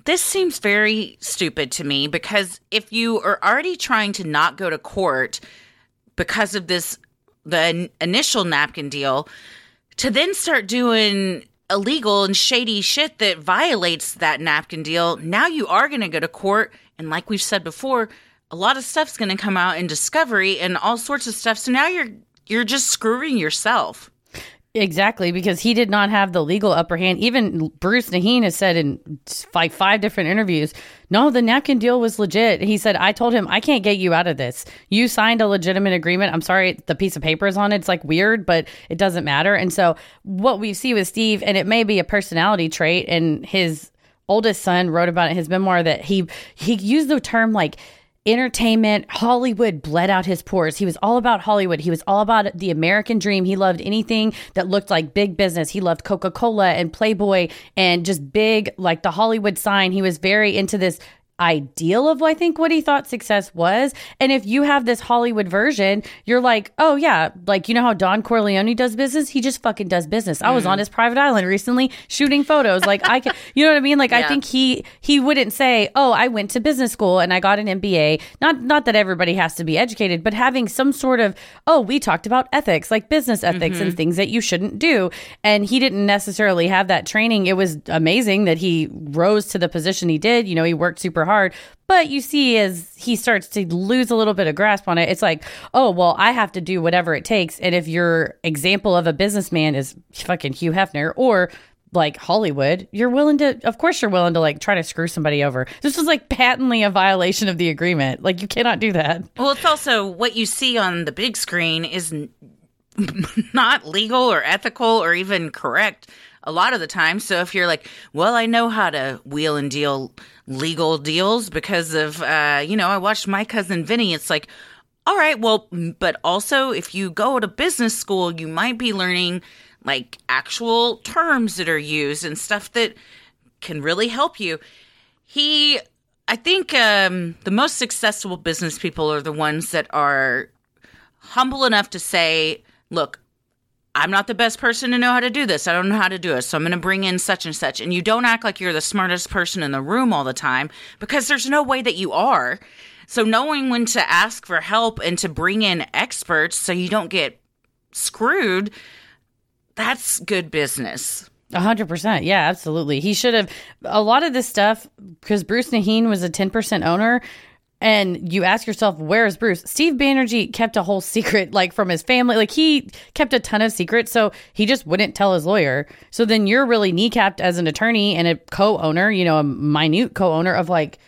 This 0.04 0.20
seems 0.20 0.58
very 0.58 1.16
stupid 1.20 1.70
to 1.72 1.84
me 1.84 2.08
because 2.08 2.60
if 2.70 2.92
you 2.92 3.20
are 3.20 3.38
already 3.42 3.76
trying 3.76 4.12
to 4.14 4.24
not 4.24 4.56
go 4.56 4.68
to 4.68 4.78
court 4.78 5.40
because 6.16 6.54
of 6.54 6.66
this, 6.66 6.98
the 7.44 7.88
initial 8.00 8.44
napkin 8.44 8.88
deal, 8.88 9.28
to 9.96 10.10
then 10.10 10.34
start 10.34 10.66
doing 10.66 11.44
illegal 11.70 12.24
and 12.24 12.36
shady 12.36 12.80
shit 12.80 13.18
that 13.18 13.38
violates 13.38 14.14
that 14.14 14.40
napkin 14.40 14.82
deal, 14.82 15.16
now 15.18 15.46
you 15.46 15.66
are 15.68 15.88
going 15.88 16.00
to 16.00 16.08
go 16.08 16.20
to 16.20 16.28
court. 16.28 16.72
And 16.98 17.08
like 17.08 17.30
we've 17.30 17.40
said 17.40 17.62
before, 17.62 18.08
a 18.52 18.56
lot 18.56 18.76
of 18.76 18.84
stuff's 18.84 19.16
going 19.16 19.30
to 19.30 19.36
come 19.36 19.56
out 19.56 19.78
in 19.78 19.86
discovery 19.86 20.60
and 20.60 20.76
all 20.76 20.98
sorts 20.98 21.26
of 21.26 21.34
stuff. 21.34 21.58
So 21.58 21.72
now 21.72 21.88
you're 21.88 22.08
you're 22.46 22.64
just 22.64 22.88
screwing 22.88 23.38
yourself. 23.38 24.10
Exactly, 24.74 25.32
because 25.32 25.60
he 25.60 25.74
did 25.74 25.90
not 25.90 26.08
have 26.08 26.32
the 26.32 26.42
legal 26.42 26.72
upper 26.72 26.96
hand. 26.96 27.18
Even 27.18 27.68
Bruce 27.78 28.08
Nahin 28.08 28.42
has 28.42 28.56
said 28.56 28.74
in 28.74 29.18
like 29.54 29.70
five 29.70 30.00
different 30.00 30.30
interviews, 30.30 30.72
no, 31.10 31.28
the 31.28 31.42
napkin 31.42 31.78
deal 31.78 32.00
was 32.00 32.18
legit. 32.18 32.62
He 32.62 32.78
said, 32.78 32.96
I 32.96 33.12
told 33.12 33.34
him, 33.34 33.46
I 33.48 33.60
can't 33.60 33.84
get 33.84 33.98
you 33.98 34.14
out 34.14 34.26
of 34.26 34.38
this. 34.38 34.64
You 34.88 35.08
signed 35.08 35.42
a 35.42 35.46
legitimate 35.46 35.92
agreement. 35.92 36.32
I'm 36.32 36.40
sorry, 36.40 36.80
the 36.86 36.94
piece 36.94 37.16
of 37.16 37.22
paper 37.22 37.46
is 37.46 37.58
on 37.58 37.70
it. 37.70 37.76
It's 37.76 37.88
like 37.88 38.02
weird, 38.02 38.46
but 38.46 38.66
it 38.88 38.96
doesn't 38.96 39.24
matter. 39.24 39.54
And 39.54 39.70
so 39.70 39.94
what 40.22 40.58
we 40.58 40.72
see 40.72 40.94
with 40.94 41.06
Steve, 41.06 41.42
and 41.42 41.58
it 41.58 41.66
may 41.66 41.84
be 41.84 41.98
a 41.98 42.04
personality 42.04 42.70
trait, 42.70 43.04
and 43.10 43.44
his 43.44 43.90
oldest 44.26 44.62
son 44.62 44.88
wrote 44.88 45.10
about 45.10 45.28
it 45.28 45.32
in 45.32 45.36
his 45.36 45.50
memoir 45.50 45.82
that 45.82 46.02
he 46.02 46.26
he 46.54 46.74
used 46.74 47.08
the 47.08 47.20
term 47.20 47.52
like 47.52 47.76
entertainment, 48.24 49.06
Hollywood 49.08 49.82
bled 49.82 50.10
out 50.10 50.26
his 50.26 50.42
pores. 50.42 50.76
He 50.76 50.84
was 50.84 50.96
all 51.02 51.16
about 51.16 51.40
Hollywood. 51.40 51.80
He 51.80 51.90
was 51.90 52.02
all 52.06 52.20
about 52.20 52.56
the 52.56 52.70
American 52.70 53.18
dream. 53.18 53.44
He 53.44 53.56
loved 53.56 53.80
anything 53.80 54.32
that 54.54 54.68
looked 54.68 54.90
like 54.90 55.14
big 55.14 55.36
business. 55.36 55.70
He 55.70 55.80
loved 55.80 56.04
Coca 56.04 56.30
Cola 56.30 56.70
and 56.70 56.92
Playboy 56.92 57.48
and 57.76 58.04
just 58.04 58.32
big, 58.32 58.70
like 58.76 59.02
the 59.02 59.10
Hollywood 59.10 59.58
sign. 59.58 59.92
He 59.92 60.02
was 60.02 60.18
very 60.18 60.56
into 60.56 60.78
this 60.78 61.00
ideal 61.42 62.08
of 62.08 62.22
I 62.22 62.34
think 62.34 62.58
what 62.58 62.70
he 62.70 62.80
thought 62.80 63.06
success 63.06 63.54
was. 63.54 63.92
And 64.20 64.30
if 64.30 64.46
you 64.46 64.62
have 64.62 64.84
this 64.84 65.00
Hollywood 65.00 65.48
version, 65.48 66.02
you're 66.24 66.40
like, 66.40 66.72
oh 66.78 66.94
yeah, 66.94 67.30
like 67.46 67.68
you 67.68 67.74
know 67.74 67.82
how 67.82 67.92
Don 67.92 68.22
Corleone 68.22 68.74
does 68.76 68.94
business? 68.94 69.28
He 69.28 69.40
just 69.40 69.60
fucking 69.62 69.88
does 69.88 70.06
business. 70.06 70.38
Mm. 70.38 70.46
I 70.46 70.50
was 70.52 70.64
on 70.64 70.76
mm. 70.76 70.80
his 70.80 70.88
private 70.88 71.18
island 71.18 71.46
recently 71.46 71.90
shooting 72.08 72.44
photos. 72.44 72.84
Like 72.86 73.08
I 73.08 73.20
can 73.20 73.34
you 73.54 73.64
know 73.64 73.72
what 73.72 73.76
I 73.76 73.80
mean? 73.80 73.98
Like 73.98 74.12
yeah. 74.12 74.18
I 74.18 74.28
think 74.28 74.44
he 74.44 74.84
he 75.00 75.18
wouldn't 75.18 75.52
say, 75.52 75.90
Oh, 75.96 76.12
I 76.12 76.28
went 76.28 76.50
to 76.52 76.60
business 76.60 76.92
school 76.92 77.18
and 77.18 77.34
I 77.34 77.40
got 77.40 77.58
an 77.58 77.66
MBA. 77.66 78.20
Not 78.40 78.62
not 78.62 78.84
that 78.84 78.94
everybody 78.94 79.34
has 79.34 79.54
to 79.56 79.64
be 79.64 79.76
educated, 79.76 80.22
but 80.22 80.34
having 80.34 80.68
some 80.68 80.92
sort 80.92 81.18
of, 81.18 81.34
oh, 81.66 81.80
we 81.80 81.98
talked 81.98 82.26
about 82.26 82.48
ethics, 82.52 82.90
like 82.90 83.08
business 83.08 83.42
ethics 83.42 83.76
mm-hmm. 83.76 83.88
and 83.88 83.96
things 83.96 84.16
that 84.16 84.28
you 84.28 84.40
shouldn't 84.40 84.78
do. 84.78 85.10
And 85.42 85.64
he 85.64 85.80
didn't 85.80 86.06
necessarily 86.06 86.68
have 86.68 86.86
that 86.88 87.04
training. 87.04 87.46
It 87.46 87.56
was 87.56 87.78
amazing 87.88 88.44
that 88.44 88.58
he 88.58 88.88
rose 88.92 89.46
to 89.48 89.58
the 89.58 89.68
position 89.68 90.08
he 90.08 90.18
did. 90.18 90.46
You 90.46 90.54
know, 90.54 90.64
he 90.64 90.74
worked 90.74 91.00
super 91.00 91.24
hard 91.24 91.31
hard. 91.32 91.54
But 91.86 92.08
you 92.08 92.20
see, 92.20 92.58
as 92.58 92.94
he 92.96 93.16
starts 93.16 93.48
to 93.48 93.66
lose 93.66 94.10
a 94.10 94.16
little 94.16 94.34
bit 94.34 94.46
of 94.46 94.54
grasp 94.54 94.86
on 94.86 94.98
it, 94.98 95.08
it's 95.08 95.22
like, 95.22 95.44
oh, 95.74 95.90
well, 95.90 96.14
I 96.18 96.32
have 96.32 96.52
to 96.52 96.60
do 96.60 96.80
whatever 96.80 97.14
it 97.14 97.24
takes. 97.24 97.58
And 97.58 97.74
if 97.74 97.88
your 97.88 98.38
example 98.44 98.96
of 98.96 99.06
a 99.06 99.12
businessman 99.12 99.74
is 99.74 99.94
fucking 100.12 100.52
Hugh 100.52 100.72
Hefner 100.72 101.12
or 101.16 101.50
like 101.92 102.16
Hollywood, 102.16 102.88
you're 102.92 103.10
willing 103.10 103.38
to, 103.38 103.58
of 103.64 103.78
course, 103.78 104.00
you're 104.00 104.10
willing 104.10 104.34
to 104.34 104.40
like 104.40 104.60
try 104.60 104.74
to 104.74 104.82
screw 104.82 105.08
somebody 105.08 105.44
over. 105.44 105.66
This 105.82 105.98
is 105.98 106.04
like 106.04 106.28
patently 106.28 106.82
a 106.82 106.90
violation 106.90 107.48
of 107.48 107.58
the 107.58 107.68
agreement. 107.68 108.22
Like, 108.22 108.40
you 108.40 108.48
cannot 108.48 108.78
do 108.78 108.92
that. 108.92 109.22
Well, 109.36 109.50
it's 109.50 109.64
also 109.64 110.06
what 110.06 110.36
you 110.36 110.46
see 110.46 110.78
on 110.78 111.04
the 111.04 111.12
big 111.12 111.36
screen 111.36 111.84
is 111.84 112.14
not 113.54 113.86
legal 113.86 114.32
or 114.32 114.42
ethical 114.42 114.86
or 114.86 115.14
even 115.14 115.50
correct 115.50 116.08
a 116.44 116.52
lot 116.52 116.72
of 116.72 116.80
the 116.80 116.86
time. 116.86 117.20
So 117.20 117.40
if 117.40 117.54
you're 117.54 117.66
like, 117.66 117.88
well, 118.12 118.34
I 118.34 118.46
know 118.46 118.68
how 118.68 118.90
to 118.90 119.20
wheel 119.24 119.56
and 119.56 119.70
deal 119.70 120.12
legal 120.46 120.98
deals 120.98 121.50
because 121.50 121.94
of, 121.94 122.22
uh, 122.22 122.62
you 122.66 122.76
know, 122.76 122.88
I 122.88 122.98
watched 122.98 123.28
my 123.28 123.44
cousin 123.44 123.84
Vinny. 123.84 124.12
It's 124.12 124.30
like, 124.30 124.48
all 125.06 125.16
right, 125.16 125.38
well, 125.38 125.68
but 125.98 126.16
also 126.22 126.70
if 126.70 126.94
you 126.94 127.10
go 127.10 127.40
to 127.40 127.48
business 127.48 127.96
school, 127.96 128.32
you 128.40 128.48
might 128.48 128.78
be 128.78 128.92
learning 128.92 129.42
like 129.84 130.18
actual 130.28 130.98
terms 130.98 131.56
that 131.56 131.68
are 131.68 131.78
used 131.78 132.24
and 132.24 132.38
stuff 132.38 132.72
that 132.72 132.94
can 133.60 133.82
really 133.82 134.08
help 134.08 134.38
you. 134.38 134.58
He, 135.24 135.80
I 136.28 136.36
think 136.36 136.74
um, 136.74 137.36
the 137.44 137.50
most 137.50 137.78
successful 137.78 138.36
business 138.36 138.78
people 138.78 139.12
are 139.12 139.22
the 139.22 139.32
ones 139.32 139.70
that 139.70 139.86
are 139.90 140.50
humble 141.18 141.64
enough 141.64 141.90
to 141.90 141.98
say, 141.98 142.62
look, 142.90 143.21
I'm 143.94 144.10
not 144.10 144.26
the 144.26 144.34
best 144.34 144.58
person 144.58 144.90
to 144.92 144.98
know 144.98 145.12
how 145.12 145.20
to 145.20 145.28
do 145.28 145.44
this. 145.44 145.66
I 145.66 145.72
don't 145.72 145.88
know 145.88 145.98
how 146.00 146.08
to 146.08 146.18
do 146.18 146.34
it. 146.34 146.42
So 146.42 146.56
I'm 146.56 146.62
going 146.62 146.72
to 146.72 146.78
bring 146.78 147.04
in 147.04 147.18
such 147.18 147.44
and 147.44 147.54
such. 147.54 147.80
And 147.80 147.92
you 147.92 148.00
don't 148.00 148.24
act 148.24 148.42
like 148.42 148.58
you're 148.58 148.72
the 148.72 148.80
smartest 148.80 149.28
person 149.28 149.62
in 149.62 149.72
the 149.72 149.82
room 149.82 150.12
all 150.12 150.24
the 150.24 150.32
time 150.32 150.70
because 150.98 151.28
there's 151.28 151.48
no 151.48 151.62
way 151.62 151.82
that 151.82 151.96
you 151.96 152.12
are. 152.12 152.58
So 153.06 153.22
knowing 153.22 153.68
when 153.68 153.84
to 153.86 154.10
ask 154.10 154.46
for 154.46 154.60
help 154.60 154.98
and 155.04 155.18
to 155.18 155.28
bring 155.28 155.62
in 155.62 155.86
experts 155.92 156.56
so 156.56 156.72
you 156.72 156.88
don't 156.88 157.08
get 157.08 157.38
screwed, 157.92 158.70
that's 159.74 160.20
good 160.20 160.50
business. 160.50 161.28
A 161.52 161.60
hundred 161.60 161.86
percent. 161.88 162.24
Yeah, 162.24 162.48
absolutely. 162.48 163.00
He 163.00 163.12
should 163.12 163.34
have 163.34 163.50
a 163.84 164.00
lot 164.00 164.22
of 164.22 164.32
this 164.32 164.48
stuff 164.48 164.88
because 165.20 165.44
Bruce 165.44 165.68
Nahin 165.68 166.08
was 166.08 166.22
a 166.22 166.30
10% 166.30 166.86
owner 166.86 167.20
and 167.82 168.32
you 168.32 168.44
ask 168.44 168.66
yourself, 168.68 168.96
where 168.98 169.26
is 169.26 169.36
Bruce? 169.36 169.64
Steve 169.66 169.94
Banerjee 169.94 170.52
kept 170.52 170.76
a 170.76 170.84
whole 170.84 171.00
secret, 171.00 171.50
like 171.52 171.72
from 171.72 171.88
his 171.88 172.00
family. 172.00 172.36
Like 172.36 172.52
he 172.52 172.88
kept 173.14 173.34
a 173.34 173.40
ton 173.40 173.60
of 173.60 173.72
secrets, 173.72 174.12
so 174.12 174.30
he 174.52 174.66
just 174.66 174.86
wouldn't 174.86 175.16
tell 175.16 175.34
his 175.34 175.44
lawyer. 175.44 175.88
So 176.12 176.24
then 176.24 176.46
you're 176.46 176.64
really 176.64 176.92
kneecapped 176.92 177.40
as 177.40 177.58
an 177.58 177.66
attorney 177.66 178.14
and 178.14 178.28
a 178.28 178.36
co-owner, 178.36 179.10
you 179.10 179.24
know, 179.24 179.38
a 179.38 179.42
minute 179.42 180.14
co-owner 180.14 180.54
of 180.54 180.68
like, 180.68 181.00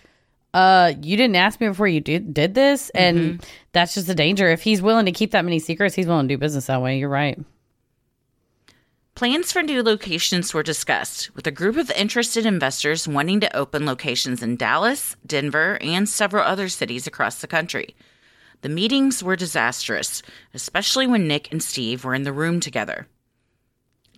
uh, 0.53 0.95
you 1.01 1.17
didn't 1.17 1.37
ask 1.37 1.61
me 1.61 1.69
before 1.69 1.87
you 1.87 2.01
did 2.01 2.35
did 2.35 2.55
this, 2.55 2.91
and 2.91 3.19
mm-hmm. 3.19 3.45
that's 3.73 3.95
just 3.95 4.09
a 4.09 4.15
danger. 4.15 4.49
If 4.49 4.63
he's 4.63 4.83
willing 4.83 5.07
to 5.07 5.13
keep 5.13 5.31
that 5.31 5.45
many 5.45 5.61
secrets, 5.61 5.95
he's 5.95 6.07
willing 6.07 6.29
to 6.29 6.35
do 6.35 6.39
business 6.39 6.67
that 6.67 6.83
way. 6.83 6.99
You're 6.99 7.09
right. 7.09 7.39
Plans 9.17 9.53
for 9.53 9.63
new 9.63 9.81
locations 9.81 10.53
were 10.53 10.65
discussed, 10.65 11.33
with 11.37 11.47
a 11.47 11.53
group 11.53 11.77
of 11.77 11.89
interested 11.93 12.45
investors 12.45 13.07
wanting 13.07 13.39
to 13.39 13.57
open 13.57 13.87
locations 13.87 14.43
in 14.43 14.57
Dallas, 14.57 15.15
Denver, 15.25 15.79
and 15.81 16.09
several 16.09 16.43
other 16.43 16.69
cities 16.69 17.07
across 17.07 17.41
the 17.41 17.47
country. 17.47 17.95
The 18.63 18.69
meetings 18.69 19.23
were 19.23 19.37
disastrous, 19.37 20.21
especially 20.53 21.07
when 21.07 21.29
Nick 21.29 21.53
and 21.53 21.63
Steve 21.63 22.03
were 22.05 22.17
in 22.17 22.25
the 22.25 22.33
room 22.33 22.59
together. 22.59 23.07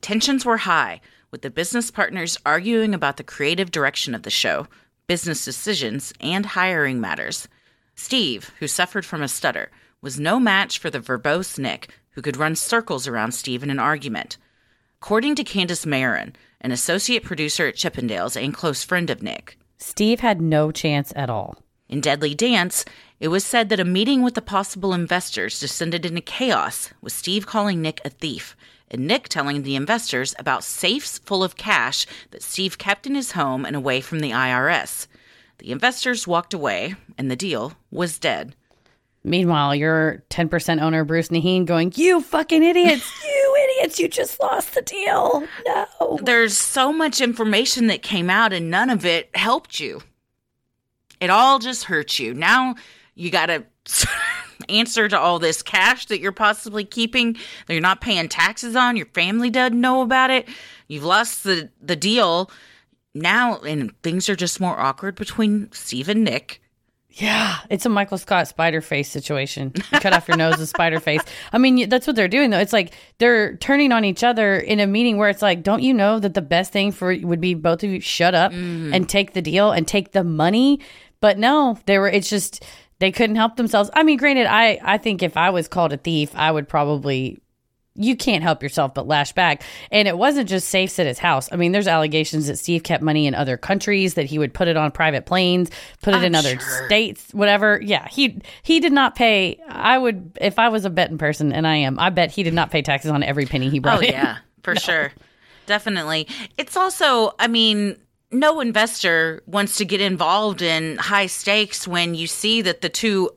Tensions 0.00 0.46
were 0.46 0.56
high, 0.56 1.02
with 1.30 1.42
the 1.42 1.50
business 1.50 1.90
partners 1.90 2.38
arguing 2.46 2.94
about 2.94 3.18
the 3.18 3.22
creative 3.22 3.70
direction 3.70 4.14
of 4.14 4.22
the 4.22 4.30
show, 4.30 4.66
business 5.06 5.44
decisions, 5.44 6.14
and 6.20 6.46
hiring 6.46 7.02
matters. 7.02 7.48
Steve, 7.96 8.50
who 8.60 8.66
suffered 8.66 9.04
from 9.04 9.20
a 9.20 9.28
stutter, 9.28 9.70
was 10.00 10.18
no 10.18 10.40
match 10.40 10.78
for 10.78 10.88
the 10.88 11.00
verbose 11.00 11.58
Nick, 11.58 11.90
who 12.12 12.22
could 12.22 12.38
run 12.38 12.56
circles 12.56 13.06
around 13.06 13.32
Steve 13.32 13.62
in 13.62 13.68
an 13.68 13.78
argument. 13.78 14.38
According 15.06 15.36
to 15.36 15.44
Candace 15.44 15.86
Marin, 15.86 16.34
an 16.60 16.72
associate 16.72 17.22
producer 17.22 17.68
at 17.68 17.76
Chippendales 17.76 18.34
and 18.34 18.52
close 18.52 18.82
friend 18.82 19.08
of 19.08 19.22
Nick, 19.22 19.56
Steve 19.78 20.18
had 20.18 20.42
no 20.42 20.72
chance 20.72 21.12
at 21.14 21.30
all. 21.30 21.62
in 21.88 22.00
Deadly 22.00 22.34
Dance, 22.34 22.84
it 23.20 23.28
was 23.28 23.44
said 23.44 23.68
that 23.68 23.78
a 23.78 23.84
meeting 23.84 24.22
with 24.22 24.34
the 24.34 24.42
possible 24.42 24.92
investors 24.92 25.60
descended 25.60 26.04
into 26.04 26.20
chaos, 26.20 26.90
with 27.00 27.12
Steve 27.12 27.46
calling 27.46 27.80
Nick 27.80 28.00
a 28.04 28.10
thief, 28.10 28.56
and 28.90 29.06
Nick 29.06 29.28
telling 29.28 29.62
the 29.62 29.76
investors 29.76 30.34
about 30.40 30.64
safes 30.64 31.18
full 31.18 31.44
of 31.44 31.54
cash 31.54 32.04
that 32.32 32.42
Steve 32.42 32.76
kept 32.76 33.06
in 33.06 33.14
his 33.14 33.30
home 33.30 33.64
and 33.64 33.76
away 33.76 34.00
from 34.00 34.18
the 34.18 34.32
IRS. 34.32 35.06
The 35.58 35.70
investors 35.70 36.26
walked 36.26 36.52
away, 36.52 36.96
and 37.16 37.30
the 37.30 37.36
deal 37.36 37.74
was 37.92 38.18
dead. 38.18 38.56
Meanwhile, 39.22 39.76
your 39.76 40.24
10% 40.30 40.82
owner, 40.82 41.04
Bruce 41.04 41.28
Nahin, 41.28 41.64
going, 41.64 41.92
You 41.94 42.20
fucking 42.22 42.64
idiots! 42.64 43.08
You 43.24 43.55
You 43.94 44.08
just 44.08 44.40
lost 44.40 44.74
the 44.74 44.82
deal! 44.82 45.46
No! 45.64 46.18
There's 46.22 46.56
so 46.56 46.92
much 46.92 47.20
information 47.20 47.86
that 47.86 48.02
came 48.02 48.28
out, 48.28 48.52
and 48.52 48.70
none 48.70 48.90
of 48.90 49.06
it 49.06 49.30
helped 49.34 49.78
you. 49.78 50.02
It 51.20 51.30
all 51.30 51.58
just 51.58 51.84
hurt 51.84 52.18
you. 52.18 52.34
Now 52.34 52.74
you 53.14 53.30
got 53.30 53.46
to 53.46 53.64
answer 54.68 55.08
to 55.08 55.18
all 55.18 55.38
this 55.38 55.62
cash 55.62 56.06
that 56.06 56.20
you're 56.20 56.32
possibly 56.32 56.84
keeping 56.84 57.34
that 57.66 57.72
you're 57.72 57.80
not 57.80 58.00
paying 58.00 58.28
taxes 58.28 58.76
on. 58.76 58.96
Your 58.96 59.06
family 59.06 59.50
doesn't 59.50 59.80
know 59.80 60.02
about 60.02 60.30
it. 60.30 60.48
You've 60.88 61.04
lost 61.04 61.44
the, 61.44 61.70
the 61.80 61.96
deal. 61.96 62.50
Now, 63.14 63.60
and 63.60 63.92
things 64.02 64.28
are 64.28 64.36
just 64.36 64.60
more 64.60 64.78
awkward 64.78 65.14
between 65.14 65.72
Steve 65.72 66.08
and 66.08 66.22
Nick. 66.22 66.60
Yeah, 67.18 67.56
it's 67.70 67.86
a 67.86 67.88
Michael 67.88 68.18
Scott 68.18 68.46
spider 68.46 68.82
face 68.82 69.10
situation. 69.10 69.72
You 69.74 70.00
cut 70.00 70.12
off 70.12 70.28
your 70.28 70.36
nose 70.36 70.58
with 70.58 70.68
spider 70.68 71.00
face. 71.00 71.22
I 71.50 71.56
mean, 71.56 71.88
that's 71.88 72.06
what 72.06 72.14
they're 72.14 72.28
doing 72.28 72.50
though. 72.50 72.58
It's 72.58 72.74
like 72.74 72.92
they're 73.16 73.56
turning 73.56 73.90
on 73.90 74.04
each 74.04 74.22
other 74.22 74.58
in 74.58 74.80
a 74.80 74.86
meeting 74.86 75.16
where 75.16 75.30
it's 75.30 75.40
like, 75.40 75.62
don't 75.62 75.82
you 75.82 75.94
know 75.94 76.18
that 76.18 76.34
the 76.34 76.42
best 76.42 76.72
thing 76.72 76.92
for 76.92 77.16
would 77.22 77.40
be 77.40 77.54
both 77.54 77.82
of 77.82 77.88
you 77.88 78.00
shut 78.00 78.34
up 78.34 78.52
mm-hmm. 78.52 78.92
and 78.92 79.08
take 79.08 79.32
the 79.32 79.40
deal 79.40 79.72
and 79.72 79.88
take 79.88 80.12
the 80.12 80.24
money? 80.24 80.78
But 81.20 81.38
no, 81.38 81.78
they 81.86 81.98
were. 81.98 82.08
It's 82.08 82.28
just 82.28 82.62
they 82.98 83.10
couldn't 83.10 83.36
help 83.36 83.56
themselves. 83.56 83.88
I 83.94 84.02
mean, 84.02 84.18
granted, 84.18 84.46
I 84.46 84.78
I 84.82 84.98
think 84.98 85.22
if 85.22 85.38
I 85.38 85.48
was 85.48 85.68
called 85.68 85.94
a 85.94 85.96
thief, 85.96 86.32
I 86.34 86.50
would 86.50 86.68
probably. 86.68 87.40
You 87.96 88.16
can't 88.16 88.42
help 88.42 88.62
yourself 88.62 88.94
but 88.94 89.06
lash 89.06 89.32
back. 89.32 89.62
And 89.90 90.06
it 90.06 90.16
wasn't 90.18 90.48
just 90.48 90.68
safes 90.68 90.98
at 90.98 91.06
his 91.06 91.18
house. 91.18 91.48
I 91.52 91.56
mean, 91.56 91.72
there's 91.72 91.88
allegations 91.88 92.46
that 92.46 92.56
Steve 92.58 92.82
kept 92.82 93.02
money 93.02 93.26
in 93.26 93.34
other 93.34 93.56
countries, 93.56 94.14
that 94.14 94.26
he 94.26 94.38
would 94.38 94.52
put 94.54 94.68
it 94.68 94.76
on 94.76 94.90
private 94.90 95.26
planes, 95.26 95.70
put 96.02 96.14
it 96.14 96.18
I'm 96.18 96.24
in 96.24 96.34
other 96.34 96.58
sure. 96.58 96.86
states, 96.86 97.32
whatever. 97.32 97.80
Yeah, 97.82 98.06
he 98.08 98.40
he 98.62 98.80
did 98.80 98.92
not 98.92 99.14
pay. 99.14 99.60
I 99.68 99.96
would 99.98 100.38
if 100.40 100.58
I 100.58 100.68
was 100.68 100.84
a 100.84 100.90
betting 100.90 101.18
person, 101.18 101.52
and 101.52 101.66
I 101.66 101.76
am. 101.76 101.98
I 101.98 102.10
bet 102.10 102.30
he 102.30 102.42
did 102.42 102.54
not 102.54 102.70
pay 102.70 102.82
taxes 102.82 103.10
on 103.10 103.22
every 103.22 103.46
penny 103.46 103.68
he 103.70 103.78
brought 103.78 103.98
Oh 103.98 104.06
in. 104.06 104.10
yeah, 104.12 104.38
for 104.62 104.76
sure. 104.80 105.12
Definitely. 105.66 106.28
It's 106.56 106.76
also, 106.76 107.32
I 107.38 107.48
mean, 107.48 107.96
no 108.30 108.60
investor 108.60 109.42
wants 109.46 109.76
to 109.78 109.84
get 109.84 110.00
involved 110.00 110.62
in 110.62 110.96
high 110.96 111.26
stakes 111.26 111.88
when 111.88 112.14
you 112.14 112.26
see 112.26 112.62
that 112.62 112.80
the 112.82 112.88
two 112.88 113.30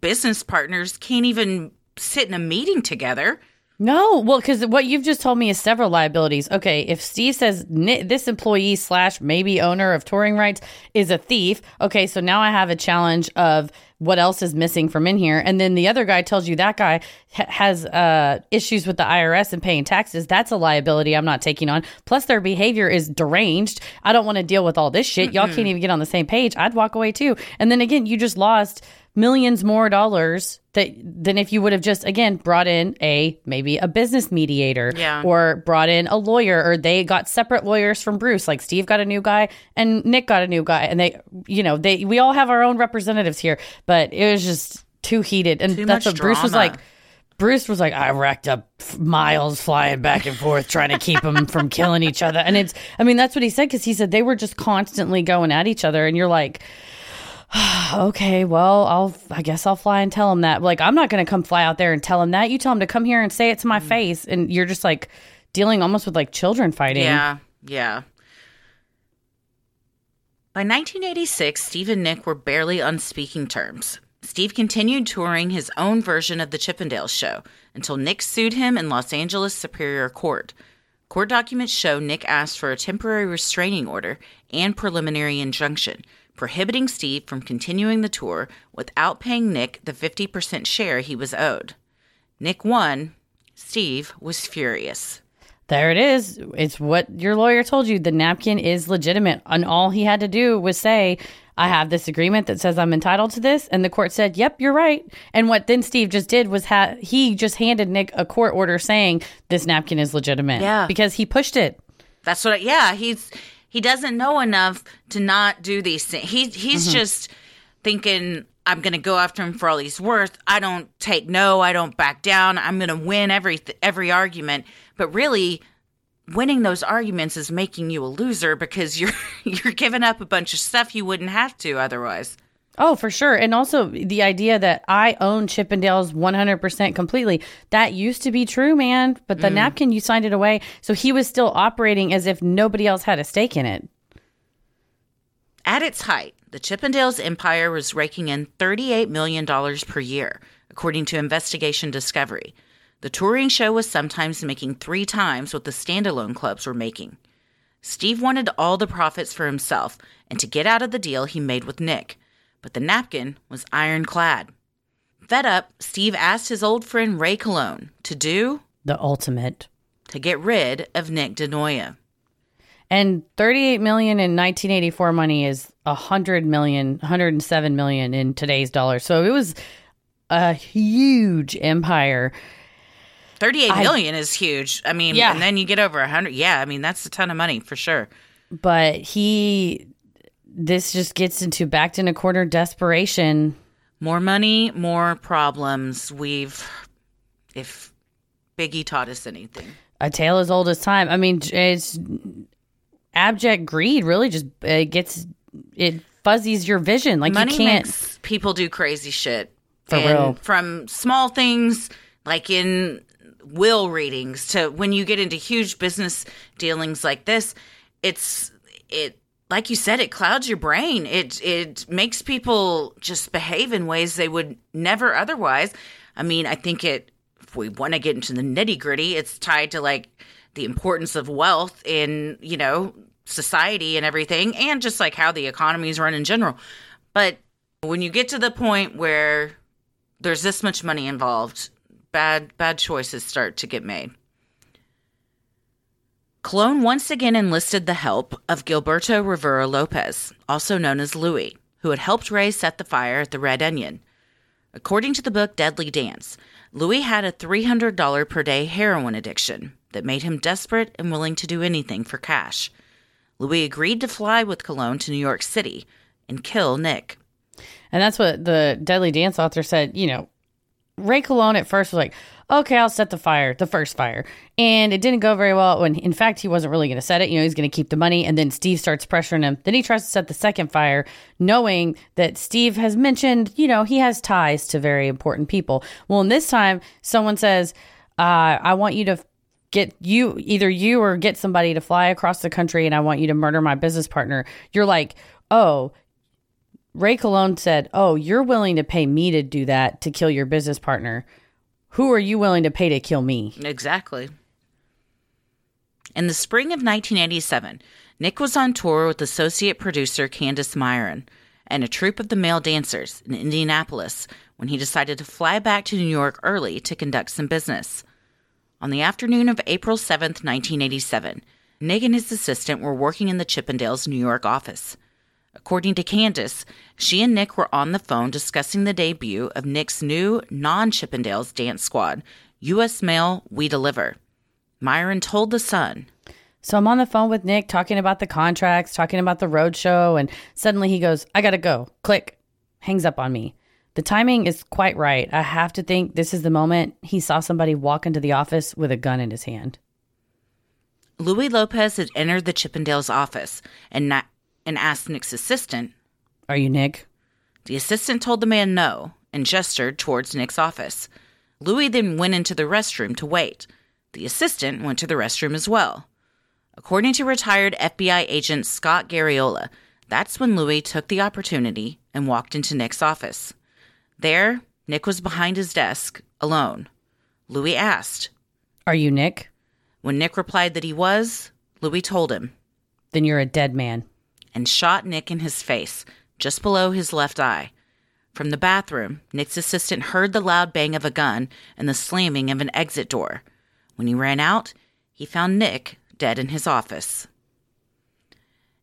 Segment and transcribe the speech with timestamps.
[0.00, 3.40] business partners can't even sit in a meeting together.
[3.82, 6.50] No, well, because what you've just told me is several liabilities.
[6.50, 10.60] Okay, if Steve says this employee slash maybe owner of touring rights
[10.92, 14.90] is a thief, okay, so now I have a challenge of what else is missing
[14.90, 17.00] from in here, and then the other guy tells you that guy
[17.32, 20.26] ha- has uh, issues with the IRS and paying taxes.
[20.26, 21.82] That's a liability I'm not taking on.
[22.04, 23.80] Plus, their behavior is deranged.
[24.02, 25.32] I don't want to deal with all this shit.
[25.32, 26.54] Y'all can't even get on the same page.
[26.56, 27.34] I'd walk away too.
[27.58, 31.80] And then again, you just lost millions more dollars that than if you would have
[31.80, 35.22] just again brought in a maybe a business mediator Yeah.
[35.24, 39.00] or brought in a lawyer or they got separate lawyers from Bruce like Steve got
[39.00, 42.18] a new guy and Nick got a new guy and they you know they we
[42.20, 46.06] all have our own representatives here but it was just too heated and Too that's
[46.06, 46.74] what Bruce was like
[47.38, 48.68] Bruce was like, I racked up
[48.98, 52.38] miles flying back and forth trying to keep them from killing each other.
[52.38, 55.22] And it's, I mean, that's what he said because he said they were just constantly
[55.22, 56.06] going at each other.
[56.06, 56.60] And you're like,
[57.94, 60.62] okay, well, I'll, I guess I'll fly and tell him that.
[60.62, 62.50] Like, I'm not going to come fly out there and tell him that.
[62.50, 63.84] You tell him to come here and say it to my mm.
[63.84, 64.24] face.
[64.24, 65.08] And you're just like
[65.52, 67.02] dealing almost with like children fighting.
[67.02, 68.02] Yeah, yeah.
[70.52, 74.00] By 1986, Steve and Nick were barely on speaking terms.
[74.22, 77.42] Steve continued touring his own version of the Chippendales show
[77.74, 80.52] until Nick sued him in Los Angeles Superior Court.
[81.08, 84.18] Court documents show Nick asked for a temporary restraining order
[84.52, 86.02] and preliminary injunction,
[86.40, 91.74] prohibiting Steve from continuing the tour without paying Nick the 50% share he was owed.
[92.40, 93.14] Nick won.
[93.54, 95.20] Steve was furious.
[95.66, 96.40] There it is.
[96.56, 97.98] It's what your lawyer told you.
[97.98, 99.42] The napkin is legitimate.
[99.44, 101.18] And all he had to do was say,
[101.58, 103.68] I have this agreement that says I'm entitled to this.
[103.68, 105.04] And the court said, Yep, you're right.
[105.34, 108.78] And what then Steve just did was ha- he just handed Nick a court order
[108.78, 110.62] saying this napkin is legitimate.
[110.62, 110.86] Yeah.
[110.86, 111.78] Because he pushed it.
[112.24, 112.54] That's what.
[112.54, 113.30] I, Yeah, he's
[113.70, 116.28] he doesn't know enough to not do these things.
[116.28, 116.98] He he's mm-hmm.
[116.98, 117.30] just
[117.82, 120.36] thinking I'm going to go after him for all he's worth.
[120.46, 121.60] I don't take no.
[121.60, 122.58] I don't back down.
[122.58, 124.66] I'm going to win every every argument.
[124.96, 125.62] But really,
[126.34, 129.12] winning those arguments is making you a loser because you're
[129.44, 132.36] you're giving up a bunch of stuff you wouldn't have to otherwise.
[132.78, 133.34] Oh, for sure.
[133.34, 137.42] And also the idea that I own Chippendales 100% completely.
[137.70, 139.18] That used to be true, man.
[139.26, 139.54] But the mm.
[139.54, 140.60] napkin, you signed it away.
[140.80, 143.88] So he was still operating as if nobody else had a stake in it.
[145.64, 151.18] At its height, the Chippendales empire was raking in $38 million per year, according to
[151.18, 152.54] Investigation Discovery.
[153.02, 157.16] The touring show was sometimes making three times what the standalone clubs were making.
[157.82, 159.96] Steve wanted all the profits for himself
[160.28, 162.18] and to get out of the deal he made with Nick,
[162.62, 164.48] but the napkin was ironclad.
[165.28, 169.68] Fed up, Steve asked his old friend Ray Colon to do The ultimate
[170.08, 171.96] to get rid of Nick DeNoia.
[172.90, 179.04] And 38 million in 1984 money is 100 million, 107 million in today's dollars.
[179.04, 179.54] So it was
[180.28, 182.32] a huge empire.
[183.38, 184.82] Thirty-eight I- million is huge.
[184.84, 185.32] I mean, Yeah.
[185.32, 186.34] and then you get over a hundred.
[186.34, 188.08] Yeah, I mean that's a ton of money for sure.
[188.50, 189.86] But he,
[190.52, 193.54] this just gets into backed in a corner desperation.
[194.00, 196.10] More money, more problems.
[196.10, 196.68] We've,
[197.54, 197.92] if
[198.58, 199.68] Biggie taught us anything,
[200.00, 201.08] A tale as old as time.
[201.08, 201.98] I mean, it's
[203.12, 205.26] abject greed really just it gets,
[205.76, 207.20] it fuzzies your vision.
[207.20, 207.86] Like money you can't.
[207.86, 209.52] makes people do crazy shit.
[209.84, 210.38] For And real.
[210.42, 211.90] From small things
[212.24, 213.02] like in
[213.44, 216.24] will readings to when you get into huge business
[216.56, 217.54] dealings like this,
[218.02, 218.52] it's
[218.88, 219.19] it
[219.50, 221.06] like you said, it clouds your brain.
[221.06, 225.74] It it makes people just behave in ways they would never otherwise.
[226.16, 227.10] I mean, I think it
[227.42, 230.08] if we want to get into the nitty gritty, it's tied to like
[230.54, 235.46] the importance of wealth in, you know, society and everything, and just like how the
[235.46, 236.56] economies run in general.
[237.12, 237.38] But
[237.82, 239.52] when you get to the point where
[240.20, 241.70] there's this much money involved,
[242.12, 244.12] bad bad choices start to get made.
[246.42, 251.90] Colon once again enlisted the help of Gilberto Rivera Lopez, also known as Louis, who
[251.90, 254.00] had helped Ray set the fire at the Red Onion.
[254.72, 256.38] According to the book Deadly Dance,
[256.72, 261.46] Louis had a $300 per day heroin addiction that made him desperate and willing to
[261.46, 262.72] do anything for cash.
[263.38, 265.86] Louis agreed to fly with Colon to New York City
[266.26, 267.18] and kill Nick.
[267.92, 269.94] And that's what the Deadly Dance author said.
[269.94, 270.28] You know,
[271.06, 272.14] Ray Colon at first was like,
[272.50, 274.24] okay, I'll set the fire, the first fire.
[274.58, 277.20] And it didn't go very well when, in fact, he wasn't really going to set
[277.20, 277.30] it.
[277.30, 278.24] You know, he's going to keep the money.
[278.24, 279.58] And then Steve starts pressuring him.
[279.64, 281.06] Then he tries to set the second fire,
[281.38, 285.84] knowing that Steve has mentioned, you know, he has ties to very important people.
[286.08, 287.72] Well, and this time, someone says,
[288.18, 289.18] uh, I want you to
[289.70, 293.20] get you either you or get somebody to fly across the country and I want
[293.20, 294.44] you to murder my business partner.
[294.72, 295.14] You're like,
[295.50, 295.92] oh,
[296.94, 300.46] Ray Colon said, Oh, you're willing to pay me to do that to kill your
[300.46, 301.24] business partner.
[301.90, 303.54] Who are you willing to pay to kill me?
[303.62, 304.28] Exactly.
[306.14, 307.80] In the spring of 1987,
[308.18, 311.24] Nick was on tour with associate producer Candace Mayron
[311.66, 314.26] and a troupe of the male dancers in Indianapolis
[314.56, 318.04] when he decided to fly back to New York early to conduct some business.
[318.80, 321.42] On the afternoon of April 7th, 1987,
[321.80, 324.96] Nick and his assistant were working in the Chippendales' New York office.
[325.60, 326.64] According to Candace,
[326.96, 331.54] she and Nick were on the phone discussing the debut of Nick's new non Chippendales
[331.54, 332.22] dance squad,
[332.60, 333.02] U.S.
[333.02, 334.16] Mail We Deliver.
[334.82, 336.06] Mayron told The Sun,
[336.62, 339.76] So I'm on the phone with Nick talking about the contracts, talking about the road
[339.76, 341.88] show, and suddenly he goes, I gotta go.
[342.02, 342.38] Click.
[342.78, 343.54] Hangs up on me.
[343.94, 345.28] The timing is quite right.
[345.30, 348.74] I have to think this is the moment he saw somebody walk into the office
[348.74, 349.78] with a gun in his hand.
[351.18, 354.22] Louis Lopez had entered the Chippendales office and, na-
[354.66, 355.92] and asked Nick's assistant.
[356.48, 357.06] Are you Nick?
[357.64, 361.08] The assistant told the man no and gestured towards Nick's office.
[361.60, 363.66] Louis then went into the restroom to wait.
[364.12, 366.08] The assistant went to the restroom as well.
[366.76, 369.68] According to retired FBI agent Scott Garriola,
[370.08, 373.52] that's when Louis took the opportunity and walked into Nick's office.
[374.18, 376.88] There, Nick was behind his desk, alone.
[377.48, 378.30] Louis asked.
[378.86, 379.50] Are you Nick?
[380.02, 382.52] When Nick replied that he was, Louis told him
[383.12, 384.04] Then you're a dead man.
[384.54, 386.04] And shot Nick in his face,
[386.38, 387.72] just below his left eye.
[388.32, 392.50] From the bathroom, Nick's assistant heard the loud bang of a gun and the slamming
[392.50, 393.42] of an exit door.
[393.96, 394.72] When he ran out,
[395.12, 397.26] he found Nick dead in his office.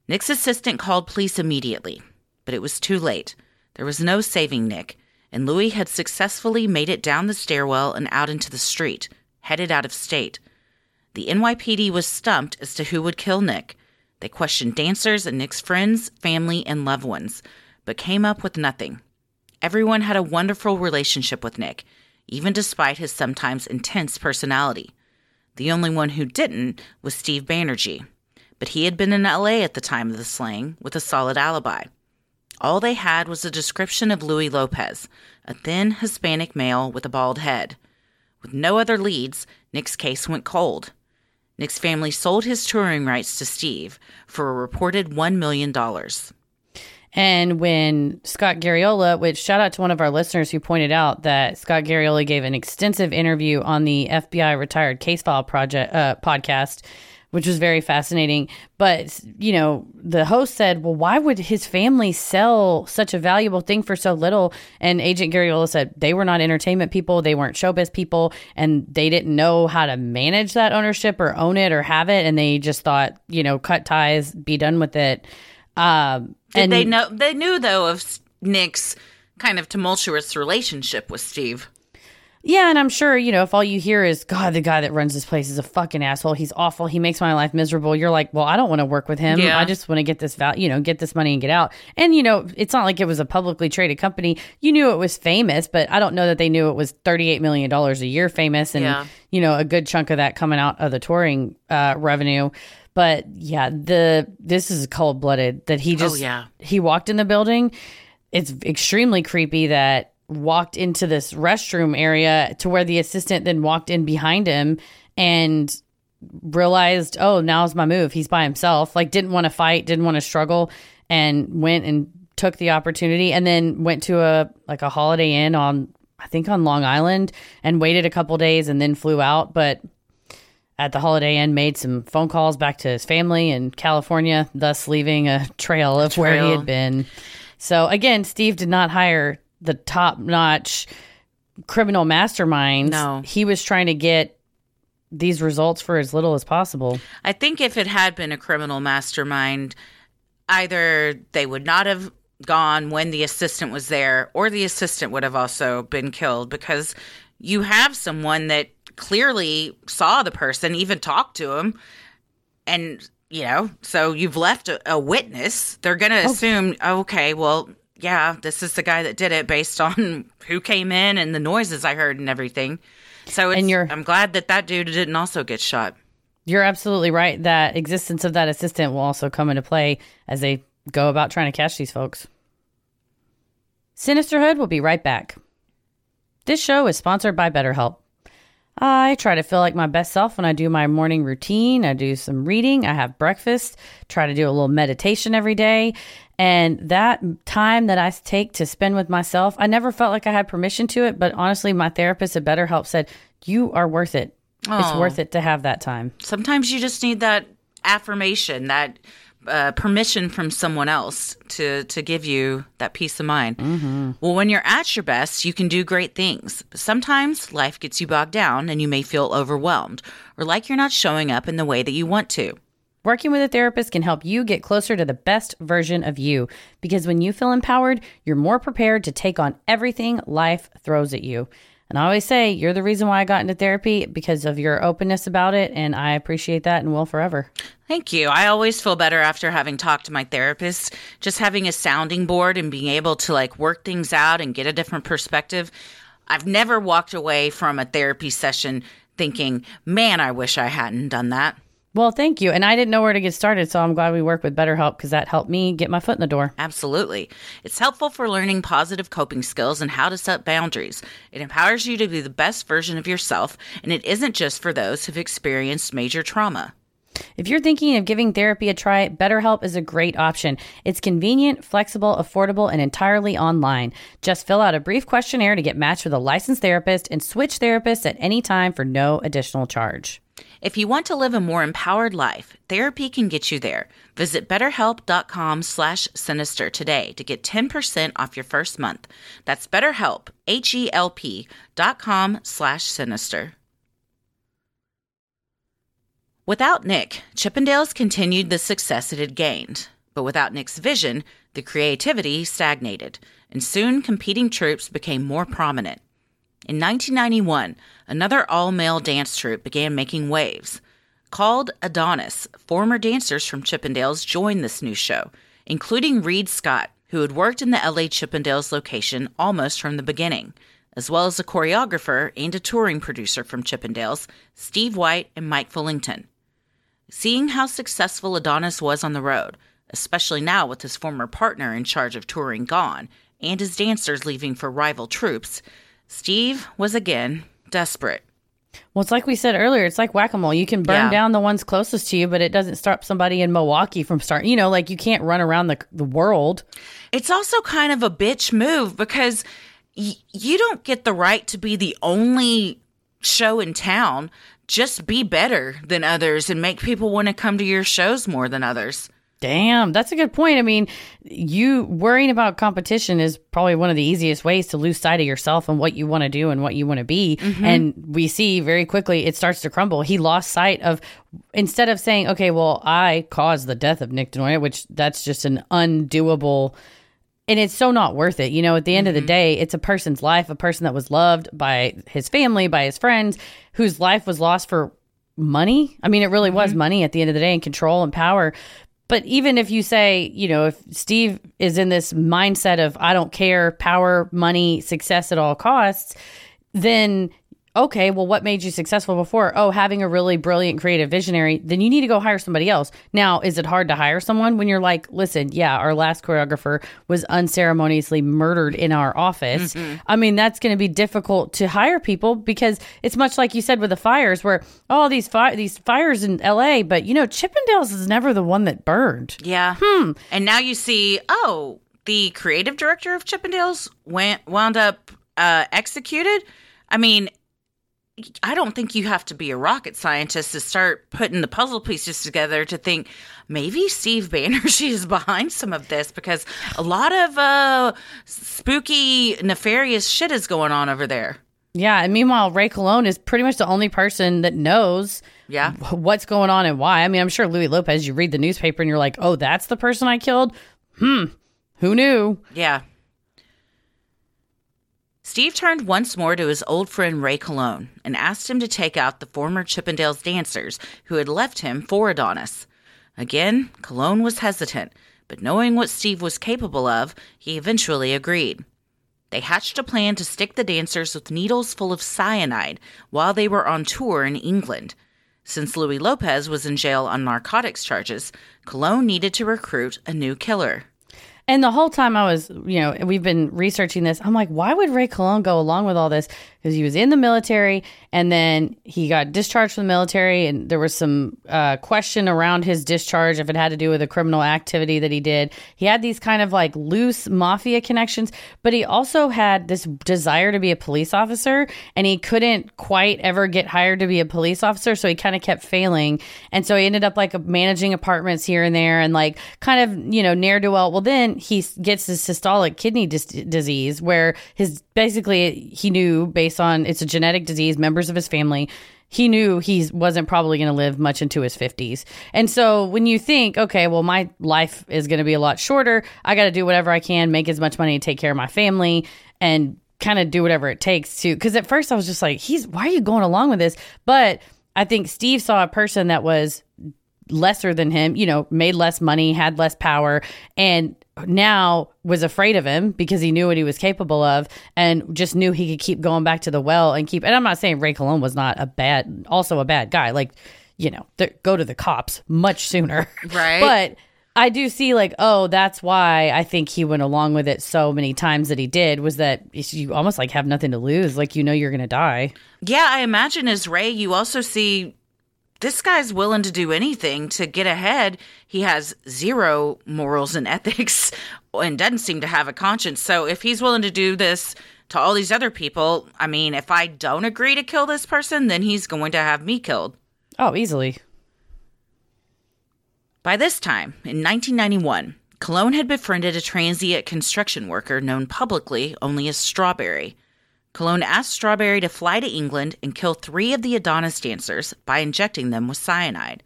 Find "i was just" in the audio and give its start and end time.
531.92-532.22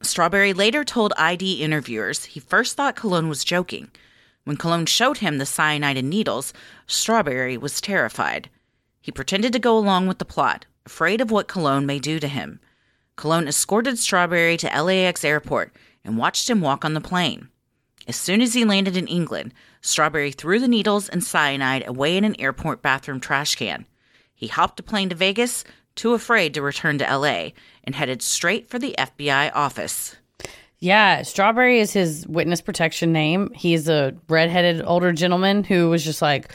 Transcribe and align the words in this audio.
Strawberry 0.00 0.54
later 0.54 0.82
told 0.82 1.12
ID 1.18 1.62
interviewers 1.62 2.24
he 2.24 2.40
first 2.40 2.74
thought 2.74 2.96
Colon 2.96 3.28
was 3.28 3.44
joking. 3.44 3.90
When 4.44 4.56
Colon 4.56 4.86
showed 4.86 5.18
him 5.18 5.36
the 5.36 5.44
cyanide 5.44 5.98
and 5.98 6.08
needles, 6.08 6.54
Strawberry 6.86 7.58
was 7.58 7.82
terrified. 7.82 8.48
He 9.02 9.12
pretended 9.12 9.52
to 9.52 9.58
go 9.58 9.76
along 9.76 10.06
with 10.06 10.16
the 10.16 10.24
plot, 10.24 10.64
afraid 10.86 11.20
of 11.20 11.30
what 11.30 11.48
Colon 11.48 11.84
may 11.84 11.98
do 11.98 12.18
to 12.18 12.28
him. 12.28 12.60
Colon 13.16 13.46
escorted 13.46 13.98
Strawberry 13.98 14.56
to 14.56 14.82
LAX 14.82 15.22
airport 15.22 15.76
and 16.02 16.16
watched 16.16 16.48
him 16.48 16.62
walk 16.62 16.82
on 16.82 16.94
the 16.94 17.02
plane. 17.02 17.48
As 18.08 18.16
soon 18.16 18.40
as 18.40 18.54
he 18.54 18.64
landed 18.64 18.96
in 18.96 19.06
England, 19.06 19.52
Strawberry 19.84 20.32
threw 20.32 20.58
the 20.58 20.66
needles 20.66 21.10
and 21.10 21.22
cyanide 21.22 21.86
away 21.86 22.16
in 22.16 22.24
an 22.24 22.40
airport 22.40 22.80
bathroom 22.80 23.20
trash 23.20 23.54
can. 23.54 23.84
He 24.34 24.46
hopped 24.46 24.80
a 24.80 24.82
plane 24.82 25.10
to 25.10 25.14
Vegas, 25.14 25.62
too 25.94 26.14
afraid 26.14 26.54
to 26.54 26.62
return 26.62 26.96
to 26.98 27.04
LA, 27.04 27.50
and 27.84 27.94
headed 27.94 28.22
straight 28.22 28.66
for 28.70 28.78
the 28.78 28.94
FBI 28.96 29.52
office. 29.54 30.16
Yeah, 30.78 31.20
Strawberry 31.20 31.80
is 31.80 31.92
his 31.92 32.26
witness 32.26 32.62
protection 32.62 33.12
name. 33.12 33.50
He's 33.54 33.86
a 33.86 34.14
redheaded 34.26 34.82
older 34.86 35.12
gentleman 35.12 35.64
who 35.64 35.90
was 35.90 36.02
just 36.02 36.22
like, 36.22 36.50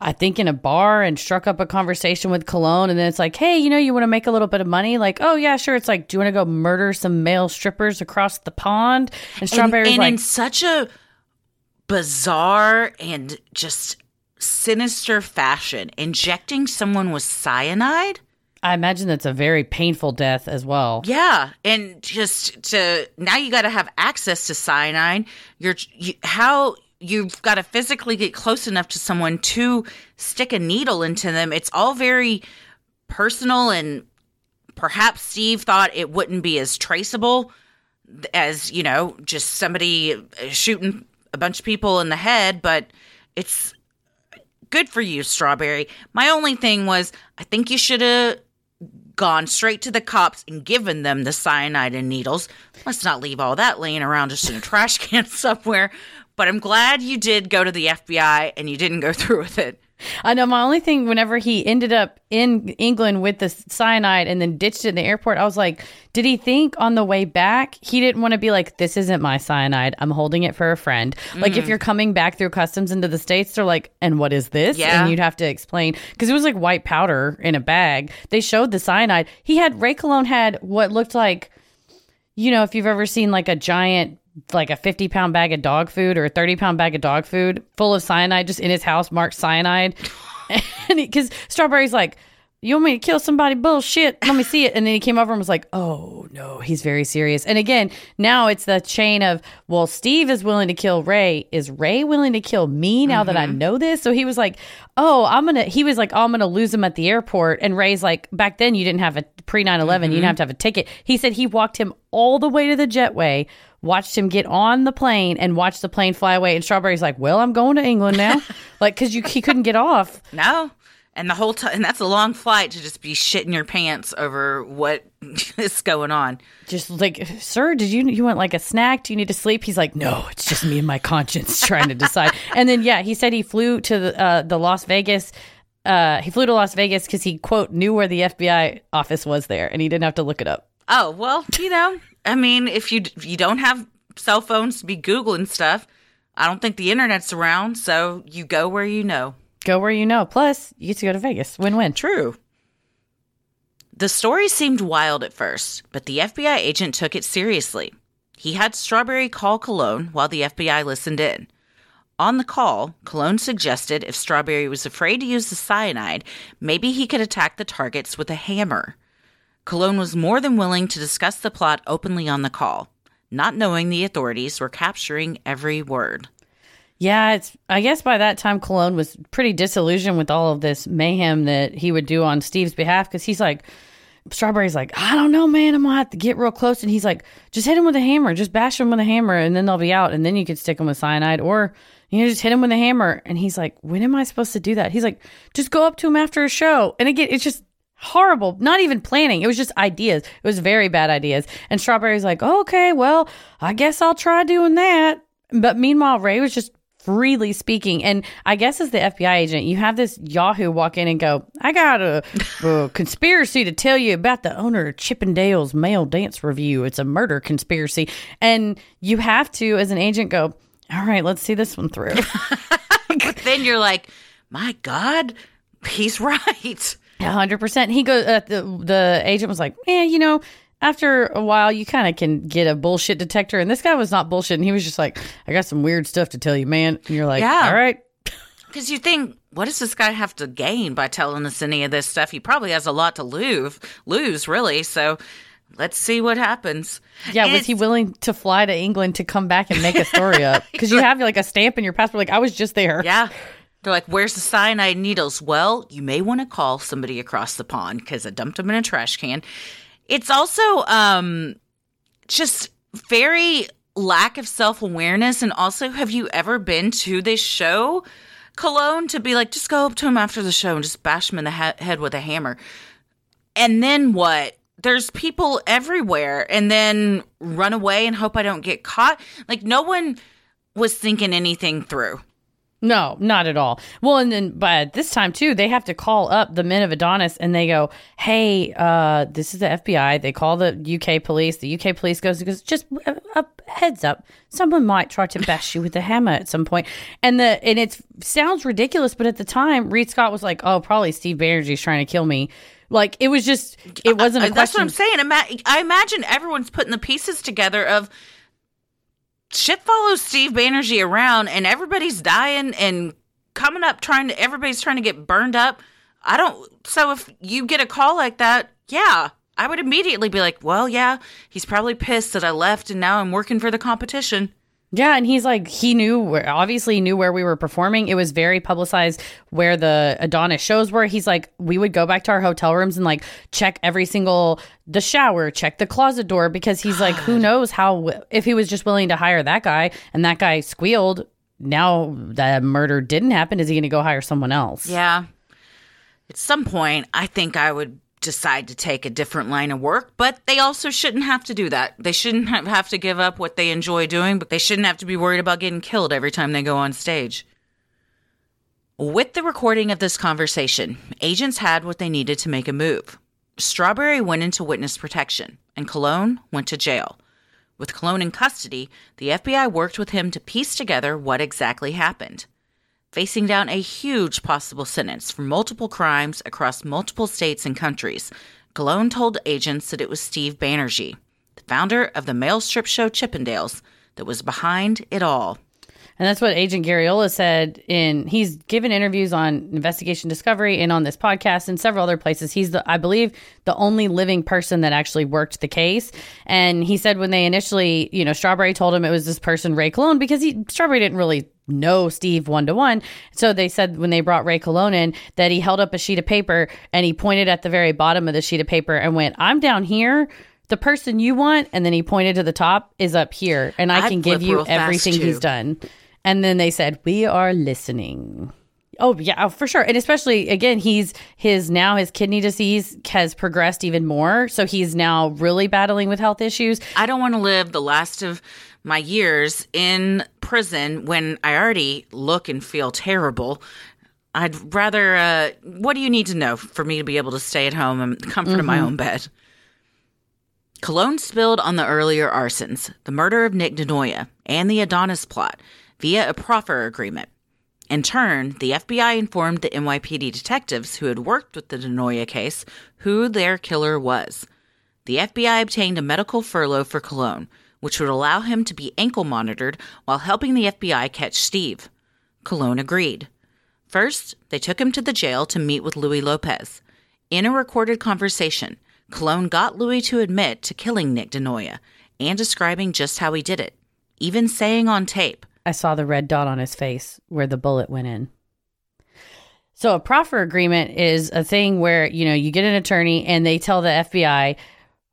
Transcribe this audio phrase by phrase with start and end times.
[0.00, 2.88] I think in a bar and struck up a conversation with Colon.
[2.88, 4.66] And then it's like, hey, you know, you want to make a little bit of
[4.66, 4.96] money?
[4.96, 5.76] Like, oh, yeah, sure.
[5.76, 9.10] It's like, do you want to go murder some male strippers across the pond?
[9.38, 9.50] And
[9.80, 10.88] And, and like, in such a
[11.90, 13.96] bizarre and just
[14.38, 18.20] sinister fashion, injecting someone with cyanide?
[18.62, 21.02] I imagine that's a very painful death as well.
[21.04, 25.24] Yeah, and just to now you got to have access to cyanide.
[25.58, 29.84] You're you, how you've got to physically get close enough to someone to
[30.16, 31.52] stick a needle into them.
[31.52, 32.42] It's all very
[33.08, 34.06] personal and
[34.76, 37.50] perhaps Steve thought it wouldn't be as traceable
[38.34, 42.86] as, you know, just somebody shooting a bunch of people in the head, but
[43.36, 43.74] it's
[44.70, 45.88] good for you, Strawberry.
[46.12, 48.40] My only thing was, I think you should have
[49.16, 52.48] gone straight to the cops and given them the cyanide and needles.
[52.86, 55.90] Let's not leave all that laying around just in a trash can somewhere.
[56.36, 59.58] But I'm glad you did go to the FBI and you didn't go through with
[59.58, 59.80] it.
[60.24, 64.40] I know my only thing whenever he ended up in England with the cyanide and
[64.40, 67.24] then ditched it in the airport, I was like, did he think on the way
[67.24, 69.94] back he didn't want to be like, this isn't my cyanide.
[69.98, 71.16] I'm holding it for a friend.
[71.32, 71.40] Mm.
[71.40, 74.50] Like if you're coming back through customs into the States, they're like, and what is
[74.50, 74.78] this?
[74.78, 75.02] Yeah.
[75.02, 78.12] And you'd have to explain because it was like white powder in a bag.
[78.28, 79.26] They showed the cyanide.
[79.42, 81.50] He had, Ray Colon had what looked like,
[82.36, 84.19] you know, if you've ever seen like a giant
[84.52, 87.26] like a 50 pound bag of dog food or a 30 pound bag of dog
[87.26, 89.94] food full of cyanide just in his house marked cyanide
[90.50, 92.16] and because strawberry's like
[92.62, 95.18] you want me to kill somebody bullshit let me see it and then he came
[95.18, 99.22] over and was like oh no he's very serious and again now it's the chain
[99.22, 103.20] of well steve is willing to kill ray is ray willing to kill me now
[103.20, 103.28] mm-hmm.
[103.28, 103.58] that i mm-hmm.
[103.58, 104.56] know this so he was like
[104.98, 107.76] oh i'm gonna he was like oh i'm gonna lose him at the airport and
[107.76, 109.80] ray's like back then you didn't have a pre 9-11 mm-hmm.
[109.80, 110.26] you didn't mm-hmm.
[110.26, 112.86] have to have a ticket he said he walked him all the way to the
[112.86, 113.46] jetway
[113.82, 116.54] watched him get on the plane and watched the plane fly away.
[116.54, 118.40] And Strawberry's like, "Well, I'm going to England now,"
[118.80, 120.22] like because you he couldn't get off.
[120.32, 120.70] No,
[121.14, 124.14] and the whole time, and that's a long flight to just be shitting your pants
[124.16, 125.04] over what
[125.58, 126.38] is going on.
[126.66, 129.04] Just like, sir, did you you want like a snack?
[129.04, 129.64] Do you need to sleep?
[129.64, 132.32] He's like, no, it's just me and my conscience trying to decide.
[132.54, 135.32] and then yeah, he said he flew to the uh, the Las Vegas.
[135.84, 139.46] Uh, he flew to Las Vegas because he quote knew where the FBI office was
[139.48, 140.68] there, and he didn't have to look it up.
[140.88, 144.96] Oh well, you know, I mean, if you you don't have cell phones to be
[144.96, 145.86] googling stuff,
[146.36, 149.34] I don't think the internet's around, so you go where you know.
[149.64, 150.24] Go where you know.
[150.24, 151.58] Plus, you get to go to Vegas.
[151.58, 151.92] Win-win.
[151.92, 152.36] True.
[153.94, 157.92] The story seemed wild at first, but the FBI agent took it seriously.
[158.38, 161.48] He had Strawberry call Colon while the FBI listened in.
[162.18, 166.24] On the call, Colon suggested if Strawberry was afraid to use the cyanide,
[166.58, 168.96] maybe he could attack the targets with a hammer.
[169.70, 172.88] Colon was more than willing to discuss the plot openly on the call,
[173.30, 176.26] not knowing the authorities were capturing every word.
[176.98, 180.88] Yeah, it's I guess by that time Colon was pretty disillusioned with all of this
[180.88, 183.62] mayhem that he would do on Steve's behalf because he's like
[184.32, 185.76] Strawberry's like, I don't know, man.
[185.76, 186.82] I'm gonna have to get real close.
[186.82, 189.36] And he's like, just hit him with a hammer, just bash him with a hammer,
[189.36, 190.12] and then they'll be out.
[190.12, 191.74] And then you could stick him with cyanide, or
[192.08, 193.22] you know, just hit him with a hammer.
[193.24, 194.90] And he's like, when am I supposed to do that?
[194.90, 195.22] He's like,
[195.54, 196.96] just go up to him after a show.
[196.98, 197.62] And again, it's just
[198.00, 198.56] horrible.
[198.60, 199.42] Not even planning.
[199.42, 200.22] It was just ideas.
[200.22, 201.46] It was very bad ideas.
[201.68, 203.28] And Strawberry's like, okay, well,
[203.60, 205.22] I guess I'll try doing that.
[205.52, 208.04] But meanwhile, Ray was just freely speaking.
[208.04, 211.44] And I guess as the FBI agent, you have this Yahoo walk in and go,
[211.60, 212.22] I got a,
[212.62, 217.04] a conspiracy to tell you about the owner of Chippendale's male dance revue It's a
[217.04, 218.08] murder conspiracy.
[218.40, 220.54] And you have to, as an agent, go,
[220.92, 222.14] all right, let's see this one through.
[223.08, 224.08] but then you're like,
[224.50, 225.34] my God,
[225.86, 227.90] he's right hundred percent.
[227.90, 228.24] He goes.
[228.26, 230.40] Uh, the the agent was like, "Yeah, you know."
[230.82, 234.10] After a while, you kind of can get a bullshit detector, and this guy was
[234.10, 234.54] not bullshit.
[234.54, 237.10] And he was just like, "I got some weird stuff to tell you, man." And
[237.10, 237.64] you're like, yeah.
[237.66, 237.98] "All right."
[238.66, 241.90] Because you think, what does this guy have to gain by telling us any of
[241.90, 242.30] this stuff?
[242.30, 244.82] He probably has a lot to lose, lose really.
[244.82, 245.18] So
[245.76, 247.00] let's see what happens.
[247.32, 250.04] Yeah, and was he willing to fly to England to come back and make a
[250.04, 250.64] story up?
[250.72, 253.02] Because you have like a stamp in your passport, like I was just there.
[253.04, 253.28] Yeah,
[253.82, 255.40] they're like, where's the cyanide needles?
[255.40, 258.76] Well, you may want to call somebody across the pond because I dumped them in
[258.76, 259.42] a trash can.
[260.06, 261.56] It's also um,
[262.28, 262.70] just
[263.08, 265.42] very lack of self awareness.
[265.42, 268.04] And also, have you ever been to this show,
[268.56, 271.32] Colon, to be like, just go up to him after the show and just bash
[271.32, 272.58] him in the he- head with a hammer?
[273.56, 274.56] And then what?
[274.82, 279.20] There's people everywhere, and then run away and hope I don't get caught.
[279.46, 280.18] Like, no one
[280.74, 282.20] was thinking anything through.
[282.82, 283.78] No, not at all.
[284.00, 286.90] Well, and then but this time too, they have to call up the men of
[286.90, 291.58] Adonis and they go, "Hey, uh, this is the FBI." They call the UK police.
[291.58, 295.74] The UK police goes, "Goes just a, a heads up, someone might try to bash
[295.74, 296.86] you with a hammer at some point."
[297.22, 300.80] And the and it sounds ridiculous, but at the time, Reed Scott was like, "Oh,
[300.80, 302.48] probably Steve Banerjee's trying to kill me."
[302.88, 304.46] Like it was just, it wasn't.
[304.46, 305.18] A That's what I'm saying.
[305.20, 308.10] I imagine everyone's putting the pieces together of
[309.52, 313.14] shit follows Steve Banerjee around and everybody's dying and
[313.54, 315.82] coming up trying to everybody's trying to get burned up.
[316.22, 316.86] I don't.
[316.86, 320.88] So if you get a call like that, yeah, I would immediately be like, well,
[320.88, 324.52] yeah, he's probably pissed that I left and now I'm working for the competition.
[324.92, 328.08] Yeah, and he's like, he knew, where, obviously knew where we were performing.
[328.08, 331.06] It was very publicized where the Adonis shows were.
[331.06, 333.22] He's like, we would go back to our hotel rooms and like
[333.52, 338.10] check every single the shower, check the closet door because he's like, who knows how
[338.32, 341.24] if he was just willing to hire that guy and that guy squealed.
[341.60, 344.86] Now that murder didn't happen, is he going to go hire someone else?
[344.88, 345.26] Yeah.
[346.28, 350.12] At some point, I think I would decide to take a different line of work,
[350.16, 351.94] but they also shouldn't have to do that.
[351.98, 355.06] They shouldn't have, to give up what they enjoy doing, but they shouldn't have to
[355.06, 357.46] be worried about getting killed every time they go on stage.
[358.98, 363.18] With the recording of this conversation, agents had what they needed to make a move.
[363.56, 367.18] Strawberry went into witness protection, and Colon went to jail.
[367.78, 372.44] With Colon in custody, the FBI worked with him to piece together what exactly happened
[373.12, 378.30] facing down a huge possible sentence for multiple crimes across multiple states and countries.
[378.74, 381.16] Colon told agents that it was Steve Banerjee,
[381.56, 383.82] the founder of the male strip show Chippendales,
[384.14, 385.58] that was behind it all.
[386.20, 391.02] And that's what Agent Garriola said in he's given interviews on Investigation Discovery and on
[391.02, 392.52] this podcast and several other places.
[392.52, 393.32] He's the I believe
[393.64, 396.12] the only living person that actually worked the case.
[396.44, 399.74] And he said when they initially, you know, Strawberry told him it was this person,
[399.74, 403.02] Ray Colon, because he Strawberry didn't really know Steve one to one.
[403.32, 406.18] So they said when they brought Ray Colon in that he held up a sheet
[406.18, 409.14] of paper and he pointed at the very bottom of the sheet of paper and
[409.14, 410.28] went, I'm down here
[410.70, 413.92] the person you want, and then he pointed to the top, is up here, and
[413.92, 415.78] I I'd can give you everything he's done.
[416.24, 418.52] And then they said, "We are listening."
[419.00, 419.82] Oh yeah, oh, for sure.
[419.82, 424.94] And especially again, he's his now his kidney disease has progressed even more, so he's
[424.94, 426.80] now really battling with health issues.
[426.96, 428.42] I don't want to live the last of
[428.84, 433.62] my years in prison when I already look and feel terrible.
[434.34, 435.16] I'd rather.
[435.16, 437.74] Uh, what do you need to know for me to be able to stay at
[437.74, 439.26] home and the comfort in my own bed?
[440.82, 445.60] Colon spilled on the earlier arsons, the murder of Nick DeNoia, and the Adonis plot
[446.00, 447.28] via a proffer agreement.
[447.90, 452.64] In turn, the FBI informed the NYPD detectives who had worked with the DeNoia case
[452.98, 454.46] who their killer was.
[455.06, 457.48] The FBI obtained a medical furlough for Colon,
[457.80, 461.90] which would allow him to be ankle monitored while helping the FBI catch Steve.
[462.44, 463.26] Colon agreed.
[463.88, 466.82] First, they took him to the jail to meet with Louis Lopez.
[467.28, 468.76] In a recorded conversation,
[469.10, 471.80] Colon got Louis to admit to killing Nick DeNoia
[472.20, 473.74] and describing just how he did it,
[474.20, 477.90] even saying on tape, I saw the red dot on his face where the bullet
[477.90, 478.28] went in.
[479.74, 483.46] So a proffer agreement is a thing where, you know, you get an attorney and
[483.46, 484.56] they tell the FBI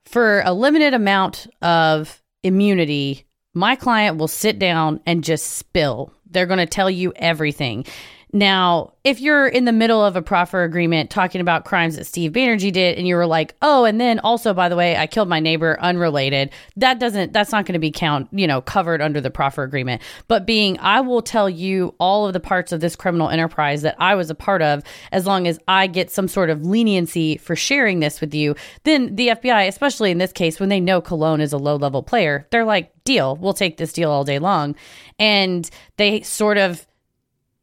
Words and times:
for 0.07 0.41
a 0.41 0.53
limited 0.53 0.93
amount 0.93 1.47
of 1.61 2.21
immunity, 2.43 3.25
my 3.53 3.75
client 3.75 4.17
will 4.17 4.27
sit 4.27 4.59
down 4.59 5.01
and 5.05 5.23
just 5.23 5.53
spill. 5.53 6.13
They're 6.29 6.45
going 6.45 6.59
to 6.59 6.65
tell 6.65 6.89
you 6.89 7.13
everything. 7.15 7.85
Now, 8.33 8.91
if 9.05 9.21
you're 9.21 9.47
in 9.47 9.63
the 9.63 9.71
middle 9.71 10.03
of 10.03 10.17
a 10.17 10.21
proffer 10.21 10.63
agreement 10.63 11.09
talking 11.09 11.39
about 11.39 11.63
crimes 11.63 11.95
that 11.95 12.05
Steve 12.05 12.33
Banerjee 12.33 12.73
did 12.73 12.97
and 12.97 13.07
you 13.07 13.15
were 13.15 13.25
like, 13.25 13.55
"Oh, 13.61 13.85
and 13.85 14.01
then 14.01 14.19
also 14.19 14.53
by 14.53 14.67
the 14.67 14.75
way, 14.75 14.97
I 14.97 15.07
killed 15.07 15.29
my 15.29 15.39
neighbor 15.39 15.77
unrelated." 15.79 16.49
That 16.75 16.99
doesn't 16.99 17.31
that's 17.31 17.53
not 17.53 17.65
going 17.65 17.73
to 17.73 17.79
be 17.79 17.89
count, 17.89 18.27
you 18.33 18.45
know, 18.45 18.59
covered 18.59 19.01
under 19.01 19.21
the 19.21 19.31
proffer 19.31 19.63
agreement. 19.63 20.01
But 20.27 20.45
being 20.45 20.77
I 20.79 20.99
will 20.99 21.21
tell 21.21 21.49
you 21.49 21.95
all 21.99 22.27
of 22.27 22.33
the 22.33 22.41
parts 22.41 22.73
of 22.73 22.81
this 22.81 22.97
criminal 22.97 23.29
enterprise 23.29 23.81
that 23.83 23.95
I 23.97 24.15
was 24.15 24.29
a 24.29 24.35
part 24.35 24.61
of 24.61 24.83
as 25.13 25.25
long 25.25 25.47
as 25.47 25.57
I 25.69 25.87
get 25.87 26.11
some 26.11 26.27
sort 26.27 26.49
of 26.49 26.65
leniency 26.65 27.37
for 27.37 27.55
sharing 27.55 28.01
this 28.01 28.19
with 28.19 28.33
you, 28.33 28.55
then 28.83 29.15
the 29.15 29.29
FBI, 29.29 29.67
especially 29.67 30.11
in 30.11 30.17
this 30.17 30.33
case 30.33 30.59
when 30.59 30.67
they 30.67 30.81
know 30.81 30.99
Colon 30.99 31.39
is 31.39 31.53
a 31.53 31.57
low-level 31.57 32.03
player, 32.03 32.45
they're 32.51 32.65
like, 32.65 32.91
"Deal. 33.05 33.37
We'll 33.37 33.53
take 33.53 33.77
this 33.77 33.93
deal 33.93 34.11
all 34.11 34.25
day 34.25 34.37
long." 34.37 34.75
And 35.17 35.69
they 35.95 36.21
sort 36.21 36.57
of 36.57 36.85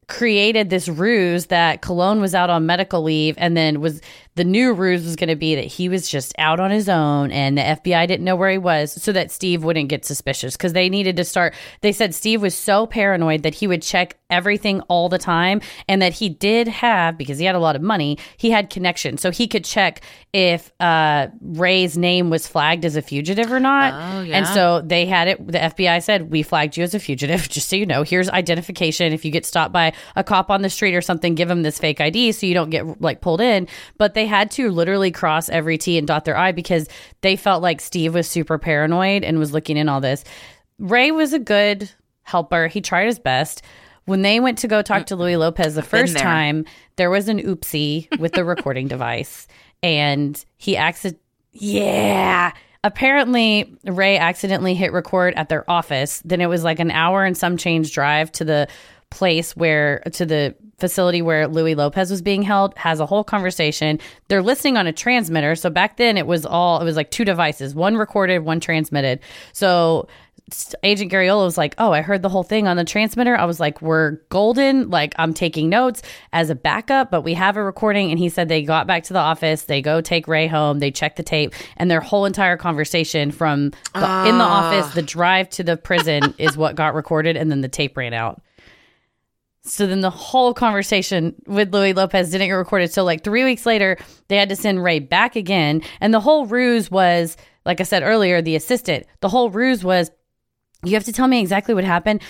created 0.07 0.69
this 0.69 0.87
ruse 0.87 1.47
that 1.47 1.81
Colon 1.81 2.21
was 2.21 2.35
out 2.35 2.49
on 2.49 2.65
medical 2.65 3.03
leave 3.03 3.35
and 3.37 3.55
then 3.55 3.81
was 3.81 4.01
the 4.35 4.43
new 4.43 4.73
ruse 4.73 5.03
was 5.03 5.15
going 5.15 5.29
to 5.29 5.35
be 5.35 5.55
that 5.55 5.65
he 5.65 5.89
was 5.89 6.07
just 6.07 6.33
out 6.37 6.59
on 6.59 6.71
his 6.71 6.89
own 6.89 7.31
and 7.31 7.57
the 7.57 7.61
FBI 7.61 8.07
didn't 8.07 8.25
know 8.25 8.35
where 8.35 8.51
he 8.51 8.57
was 8.57 8.91
so 9.01 9.11
that 9.11 9.31
Steve 9.31 9.63
wouldn't 9.63 9.89
get 9.89 10.05
suspicious 10.05 10.55
because 10.57 10.73
they 10.73 10.89
needed 10.89 11.17
to 11.17 11.23
start 11.23 11.53
they 11.81 11.91
said 11.91 12.13
Steve 12.13 12.41
was 12.41 12.55
so 12.55 12.85
paranoid 12.85 13.43
that 13.43 13.55
he 13.55 13.67
would 13.67 13.81
check 13.81 14.17
everything 14.29 14.81
all 14.81 15.09
the 15.09 15.17
time 15.17 15.61
and 15.87 16.01
that 16.01 16.13
he 16.13 16.29
did 16.29 16.67
have 16.67 17.17
because 17.17 17.37
he 17.37 17.45
had 17.45 17.55
a 17.55 17.59
lot 17.59 17.75
of 17.75 17.81
money 17.81 18.17
he 18.37 18.51
had 18.51 18.69
connections. 18.69 19.21
So 19.21 19.31
he 19.31 19.47
could 19.47 19.63
check 19.63 20.01
if 20.33 20.71
uh, 20.79 21.27
Ray's 21.41 21.97
name 21.97 22.29
was 22.29 22.47
flagged 22.47 22.85
as 22.85 22.95
a 22.95 23.01
fugitive 23.01 23.51
or 23.51 23.59
not. 23.59 23.93
Oh, 23.93 24.21
yeah. 24.21 24.37
and 24.37 24.47
so 24.47 24.81
they 24.81 25.05
had 25.05 25.27
it 25.27 25.47
the 25.47 25.59
FBI 25.59 26.03
said 26.03 26.31
we 26.31 26.43
flagged 26.43 26.77
you 26.77 26.83
as 26.83 26.93
a 26.93 26.99
fugitive 26.99 27.47
just 27.49 27.69
so 27.69 27.75
you 27.75 27.85
know. 27.85 28.03
Here's 28.03 28.29
identification. 28.29 29.13
If 29.13 29.23
you 29.25 29.31
get 29.31 29.45
stopped 29.45 29.71
by 29.71 29.93
a 30.15 30.23
cop 30.23 30.49
on 30.49 30.61
the 30.61 30.69
street 30.69 30.95
or 30.95 31.01
something 31.01 31.35
give 31.35 31.47
them 31.47 31.63
this 31.63 31.79
fake 31.79 32.01
ID 32.01 32.31
so 32.31 32.45
you 32.45 32.53
don't 32.53 32.69
get 32.69 33.01
like 33.01 33.21
pulled 33.21 33.41
in. 33.41 33.67
But 33.97 34.13
they 34.13 34.24
had 34.25 34.51
to 34.51 34.71
literally 34.71 35.11
cross 35.11 35.49
every 35.49 35.77
T 35.77 35.97
and 35.97 36.07
dot 36.07 36.25
their 36.25 36.37
I 36.37 36.51
because 36.51 36.87
they 37.21 37.35
felt 37.35 37.61
like 37.61 37.81
Steve 37.81 38.13
was 38.13 38.27
super 38.27 38.57
paranoid 38.57 39.23
and 39.23 39.39
was 39.39 39.53
looking 39.53 39.77
in 39.77 39.89
all 39.89 40.01
this. 40.01 40.23
Ray 40.79 41.11
was 41.11 41.33
a 41.33 41.39
good 41.39 41.89
helper. 42.23 42.67
He 42.67 42.81
tried 42.81 43.05
his 43.05 43.19
best. 43.19 43.61
When 44.05 44.21
they 44.21 44.39
went 44.39 44.59
to 44.59 44.67
go 44.67 44.81
talk 44.81 45.07
to 45.07 45.15
Louis 45.15 45.37
Lopez 45.37 45.75
the 45.75 45.81
first 45.81 46.13
there. 46.13 46.21
time 46.21 46.65
there 46.95 47.09
was 47.09 47.27
an 47.27 47.39
oopsie 47.39 48.19
with 48.19 48.33
the 48.33 48.45
recording 48.45 48.87
device 48.87 49.47
and 49.81 50.43
he 50.57 50.77
accident 50.77 51.21
yeah. 51.51 52.51
Apparently 52.83 53.75
ray 53.85 54.17
accidentally 54.17 54.75
hit 54.75 54.93
record 54.93 55.33
at 55.35 55.49
their 55.49 55.69
office. 55.69 56.21
Then 56.23 56.39
it 56.39 56.45
was 56.45 56.63
like 56.63 56.79
an 56.79 56.91
hour 56.91 57.23
and 57.23 57.35
some 57.35 57.57
change 57.57 57.93
drive 57.93 58.31
to 58.33 58.45
the 58.45 58.67
place 59.15 59.55
where 59.55 59.99
to 60.11 60.25
the 60.25 60.53
facility 60.77 61.21
where 61.21 61.47
louis 61.47 61.73
lopez 61.73 62.11
was 62.11 62.21
being 62.21 62.43
held 62.43 62.77
has 62.77 62.99
a 62.99 63.05
whole 63.05 63.23
conversation 63.23 63.97
they're 64.27 64.43
listening 64.43 64.75
on 64.75 64.87
a 64.87 64.91
transmitter 64.91 65.55
so 65.55 65.69
back 65.69 65.95
then 65.95 66.17
it 66.17 66.27
was 66.27 66.45
all 66.45 66.81
it 66.81 66.83
was 66.83 66.97
like 66.97 67.09
two 67.11 67.23
devices 67.23 67.73
one 67.73 67.95
recorded 67.95 68.39
one 68.39 68.59
transmitted 68.59 69.21
so 69.53 70.05
Agent 70.83 71.11
Garriola 71.11 71.43
was 71.43 71.57
like, 71.57 71.73
"Oh, 71.79 71.91
I 71.91 72.01
heard 72.01 72.21
the 72.21 72.29
whole 72.29 72.43
thing 72.43 72.67
on 72.67 72.77
the 72.77 72.83
transmitter." 72.83 73.35
I 73.35 73.45
was 73.45 73.59
like, 73.59 73.81
"We're 73.81 74.17
golden. 74.29 74.91
Like, 74.91 75.15
I'm 75.17 75.33
taking 75.33 75.69
notes 75.69 76.03
as 76.33 76.51
a 76.51 76.55
backup, 76.55 77.09
but 77.09 77.21
we 77.21 77.33
have 77.33 77.57
a 77.57 77.63
recording." 77.63 78.11
And 78.11 78.19
he 78.19 78.29
said 78.29 78.47
they 78.47 78.61
got 78.61 78.85
back 78.85 79.03
to 79.05 79.13
the 79.13 79.19
office. 79.19 79.63
They 79.63 79.81
go 79.81 80.01
take 80.01 80.27
Ray 80.27 80.45
home. 80.45 80.79
They 80.79 80.91
check 80.91 81.15
the 81.15 81.23
tape, 81.23 81.55
and 81.77 81.89
their 81.89 81.99
whole 81.99 82.25
entire 82.25 82.57
conversation 82.57 83.31
from 83.31 83.71
the, 83.95 84.27
in 84.27 84.37
the 84.37 84.43
ah. 84.43 84.67
office, 84.67 84.93
the 84.93 85.01
drive 85.01 85.49
to 85.51 85.63
the 85.63 85.77
prison 85.77 86.35
is 86.37 86.55
what 86.55 86.75
got 86.75 86.93
recorded, 86.93 87.35
and 87.35 87.49
then 87.49 87.61
the 87.61 87.67
tape 87.67 87.97
ran 87.97 88.13
out. 88.13 88.39
So 89.65 89.87
then 89.87 90.01
the 90.01 90.11
whole 90.11 90.53
conversation 90.53 91.35
with 91.47 91.73
Louis 91.73 91.93
Lopez 91.93 92.29
didn't 92.29 92.47
get 92.47 92.53
recorded. 92.53 92.93
So 92.93 93.03
like 93.03 93.23
three 93.23 93.43
weeks 93.43 93.65
later, 93.65 93.97
they 94.27 94.37
had 94.37 94.49
to 94.49 94.55
send 94.55 94.83
Ray 94.83 94.99
back 94.99 95.35
again. 95.35 95.81
And 95.99 96.13
the 96.13 96.19
whole 96.19 96.45
ruse 96.45 96.91
was, 96.91 97.35
like 97.65 97.81
I 97.81 97.83
said 97.83 98.03
earlier, 98.03 98.41
the 98.41 98.55
assistant. 98.55 99.07
The 99.21 99.29
whole 99.29 99.49
ruse 99.49 99.83
was 99.83 100.11
you 100.83 100.93
have 100.93 101.03
to 101.05 101.13
tell 101.13 101.27
me 101.27 101.39
exactly 101.39 101.73
what 101.73 101.83
happened 101.83 102.21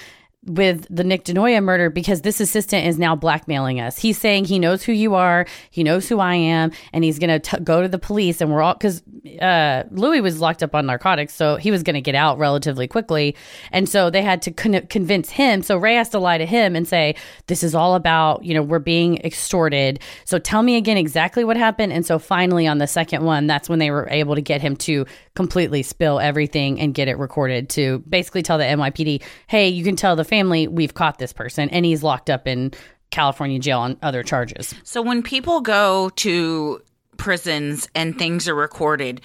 with 0.46 0.86
the 0.90 1.04
Nick 1.04 1.26
DeNoia 1.26 1.64
murder 1.64 1.90
because 1.90 2.22
this 2.22 2.40
assistant 2.40 2.86
is 2.86 3.00
now 3.00 3.16
blackmailing 3.16 3.80
us. 3.80 3.98
He's 3.98 4.18
saying 4.18 4.46
he 4.46 4.60
knows 4.60 4.84
who 4.84 4.92
you 4.92 5.16
are, 5.16 5.48
he 5.72 5.84
knows 5.84 6.08
who 6.08 6.20
I 6.20 6.36
am, 6.36 6.72
and 6.94 7.04
he's 7.04 7.18
going 7.18 7.42
to 7.42 7.60
go 7.62 7.82
to 7.82 7.88
the 7.88 7.98
police. 7.98 8.42
And 8.42 8.52
we're 8.52 8.62
all 8.62 8.76
because 8.76 9.02
uh, 9.42 9.84
Louis 9.90 10.22
was 10.22 10.40
locked 10.40 10.62
up 10.62 10.76
on 10.76 10.86
narcotics, 10.86 11.34
so 11.34 11.56
he 11.56 11.72
was 11.72 11.82
going 11.82 11.96
to 11.96 12.02
get 12.02 12.16
out 12.16 12.38
relatively 12.38 12.88
quickly. 12.88 13.36
And 13.72 13.90
so 13.90 14.10
they 14.10 14.22
had 14.22 14.42
to 14.44 14.52
con- 14.52 14.86
convince 14.88 15.30
him. 15.30 15.64
So 15.64 15.78
Ray 15.78 15.96
has 15.96 16.10
to 16.10 16.20
lie 16.20 16.38
to 16.38 16.46
him 16.46 16.76
and 16.76 16.88
say, 16.88 17.16
This 17.48 17.64
is 17.64 17.74
all 17.74 17.96
about, 17.96 18.46
you 18.46 18.54
know, 18.54 18.62
we're 18.62 18.80
being 18.80 19.18
extorted. 19.18 20.00
So 20.26 20.38
tell 20.38 20.62
me 20.62 20.76
again 20.76 20.98
exactly 20.98 21.44
what 21.44 21.58
happened. 21.58 21.92
And 21.92 22.06
so 22.06 22.20
finally, 22.20 22.68
on 22.68 22.78
the 22.78 22.88
second 22.88 23.24
one, 23.24 23.48
that's 23.48 23.68
when 23.68 23.80
they 23.80 23.90
were 23.90 24.08
able 24.12 24.36
to 24.36 24.42
get 24.42 24.62
him 24.62 24.76
to 24.78 25.06
completely 25.34 25.82
spill 25.82 26.20
everything 26.20 26.80
and 26.80 26.94
get 26.94 27.08
it 27.08 27.18
recorded 27.18 27.70
to 27.70 28.00
basically 28.08 28.44
tell 28.44 28.60
the 28.60 28.64
NYPD, 28.64 29.24
Hey, 29.48 29.70
you 29.70 29.84
can 29.84 29.96
tell 29.96 30.16
the 30.16 30.24
family 30.24 30.35
we've 30.44 30.94
caught 30.94 31.18
this 31.18 31.34
person 31.34 31.70
and 31.70 31.86
he's 31.86 32.04
locked 32.04 32.30
up 32.30 32.48
in 32.48 32.72
California 33.12 33.60
jail 33.60 33.80
on 33.80 33.98
other 34.02 34.24
charges. 34.24 34.74
So 34.84 35.02
when 35.02 35.24
people 35.24 35.62
go 35.62 36.10
to 36.18 36.82
prisons 37.18 37.88
and 37.96 38.18
things 38.18 38.48
are 38.48 38.56
recorded, 38.56 39.22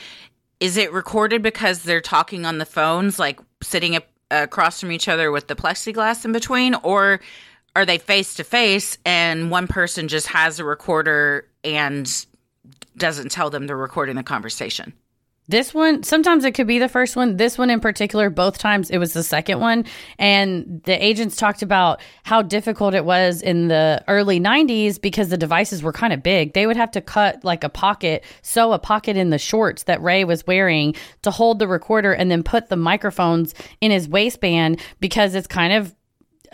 is 0.61 0.77
it 0.77 0.93
recorded 0.93 1.43
because 1.43 1.83
they're 1.83 2.01
talking 2.01 2.45
on 2.45 2.59
the 2.59 2.67
phones, 2.67 3.19
like 3.19 3.41
sitting 3.63 3.97
up, 3.97 4.07
across 4.31 4.79
from 4.79 4.93
each 4.93 5.09
other 5.09 5.33
with 5.33 5.49
the 5.49 5.57
plexiglass 5.57 6.25
in 6.25 6.31
between, 6.31 6.77
or 6.77 7.21
are 7.75 7.85
they 7.85 7.99
face 7.99 8.35
to 8.35 8.45
face 8.45 8.97
and 9.05 9.51
one 9.51 9.67
person 9.67 10.07
just 10.07 10.29
has 10.29 10.61
a 10.61 10.65
recorder 10.65 11.49
and 11.65 12.27
doesn't 12.97 13.33
tell 13.33 13.51
them 13.51 13.67
they're 13.67 13.77
recording 13.77 14.15
the 14.15 14.23
conversation? 14.23 14.93
This 15.51 15.75
one, 15.75 16.05
sometimes 16.05 16.45
it 16.45 16.53
could 16.53 16.69
be 16.69 16.79
the 16.79 16.89
first 16.89 17.17
one. 17.17 17.37
This 17.37 17.59
one 17.59 17.71
in 17.71 17.81
particular, 17.81 18.31
both 18.31 18.57
times 18.57 18.89
it 18.89 18.99
was 18.99 19.15
the 19.15 19.25
second 19.25 19.59
one. 19.59 19.85
And 20.17 20.81
the 20.85 21.05
agents 21.05 21.35
talked 21.35 21.63
about 21.63 22.01
how 22.23 22.41
difficult 22.41 22.95
it 22.95 23.05
was 23.05 23.43
in 23.43 23.67
the 23.67 24.05
early 24.07 24.39
90s 24.39 25.01
because 25.01 25.29
the 25.29 25.37
devices 25.37 25.83
were 25.83 25.93
kind 25.93 26.13
of 26.13 26.23
big. 26.23 26.53
They 26.53 26.69
would 26.69 26.77
have 26.77 26.93
to 26.93 27.01
cut 27.01 27.43
like 27.43 27.65
a 27.65 27.69
pocket, 27.69 28.23
sew 28.43 28.73
a 28.73 28.79
pocket 28.79 29.17
in 29.17 29.31
the 29.31 29.39
shorts 29.39 29.83
that 29.85 30.01
Ray 30.01 30.23
was 30.23 30.47
wearing 30.47 30.95
to 31.23 31.33
hold 31.33 31.59
the 31.59 31.67
recorder 31.67 32.13
and 32.13 32.31
then 32.31 32.45
put 32.45 32.69
the 32.69 32.77
microphones 32.77 33.53
in 33.81 33.91
his 33.91 34.09
waistband 34.09 34.81
because 35.01 35.35
it's 35.35 35.49
kind 35.49 35.73
of 35.73 35.93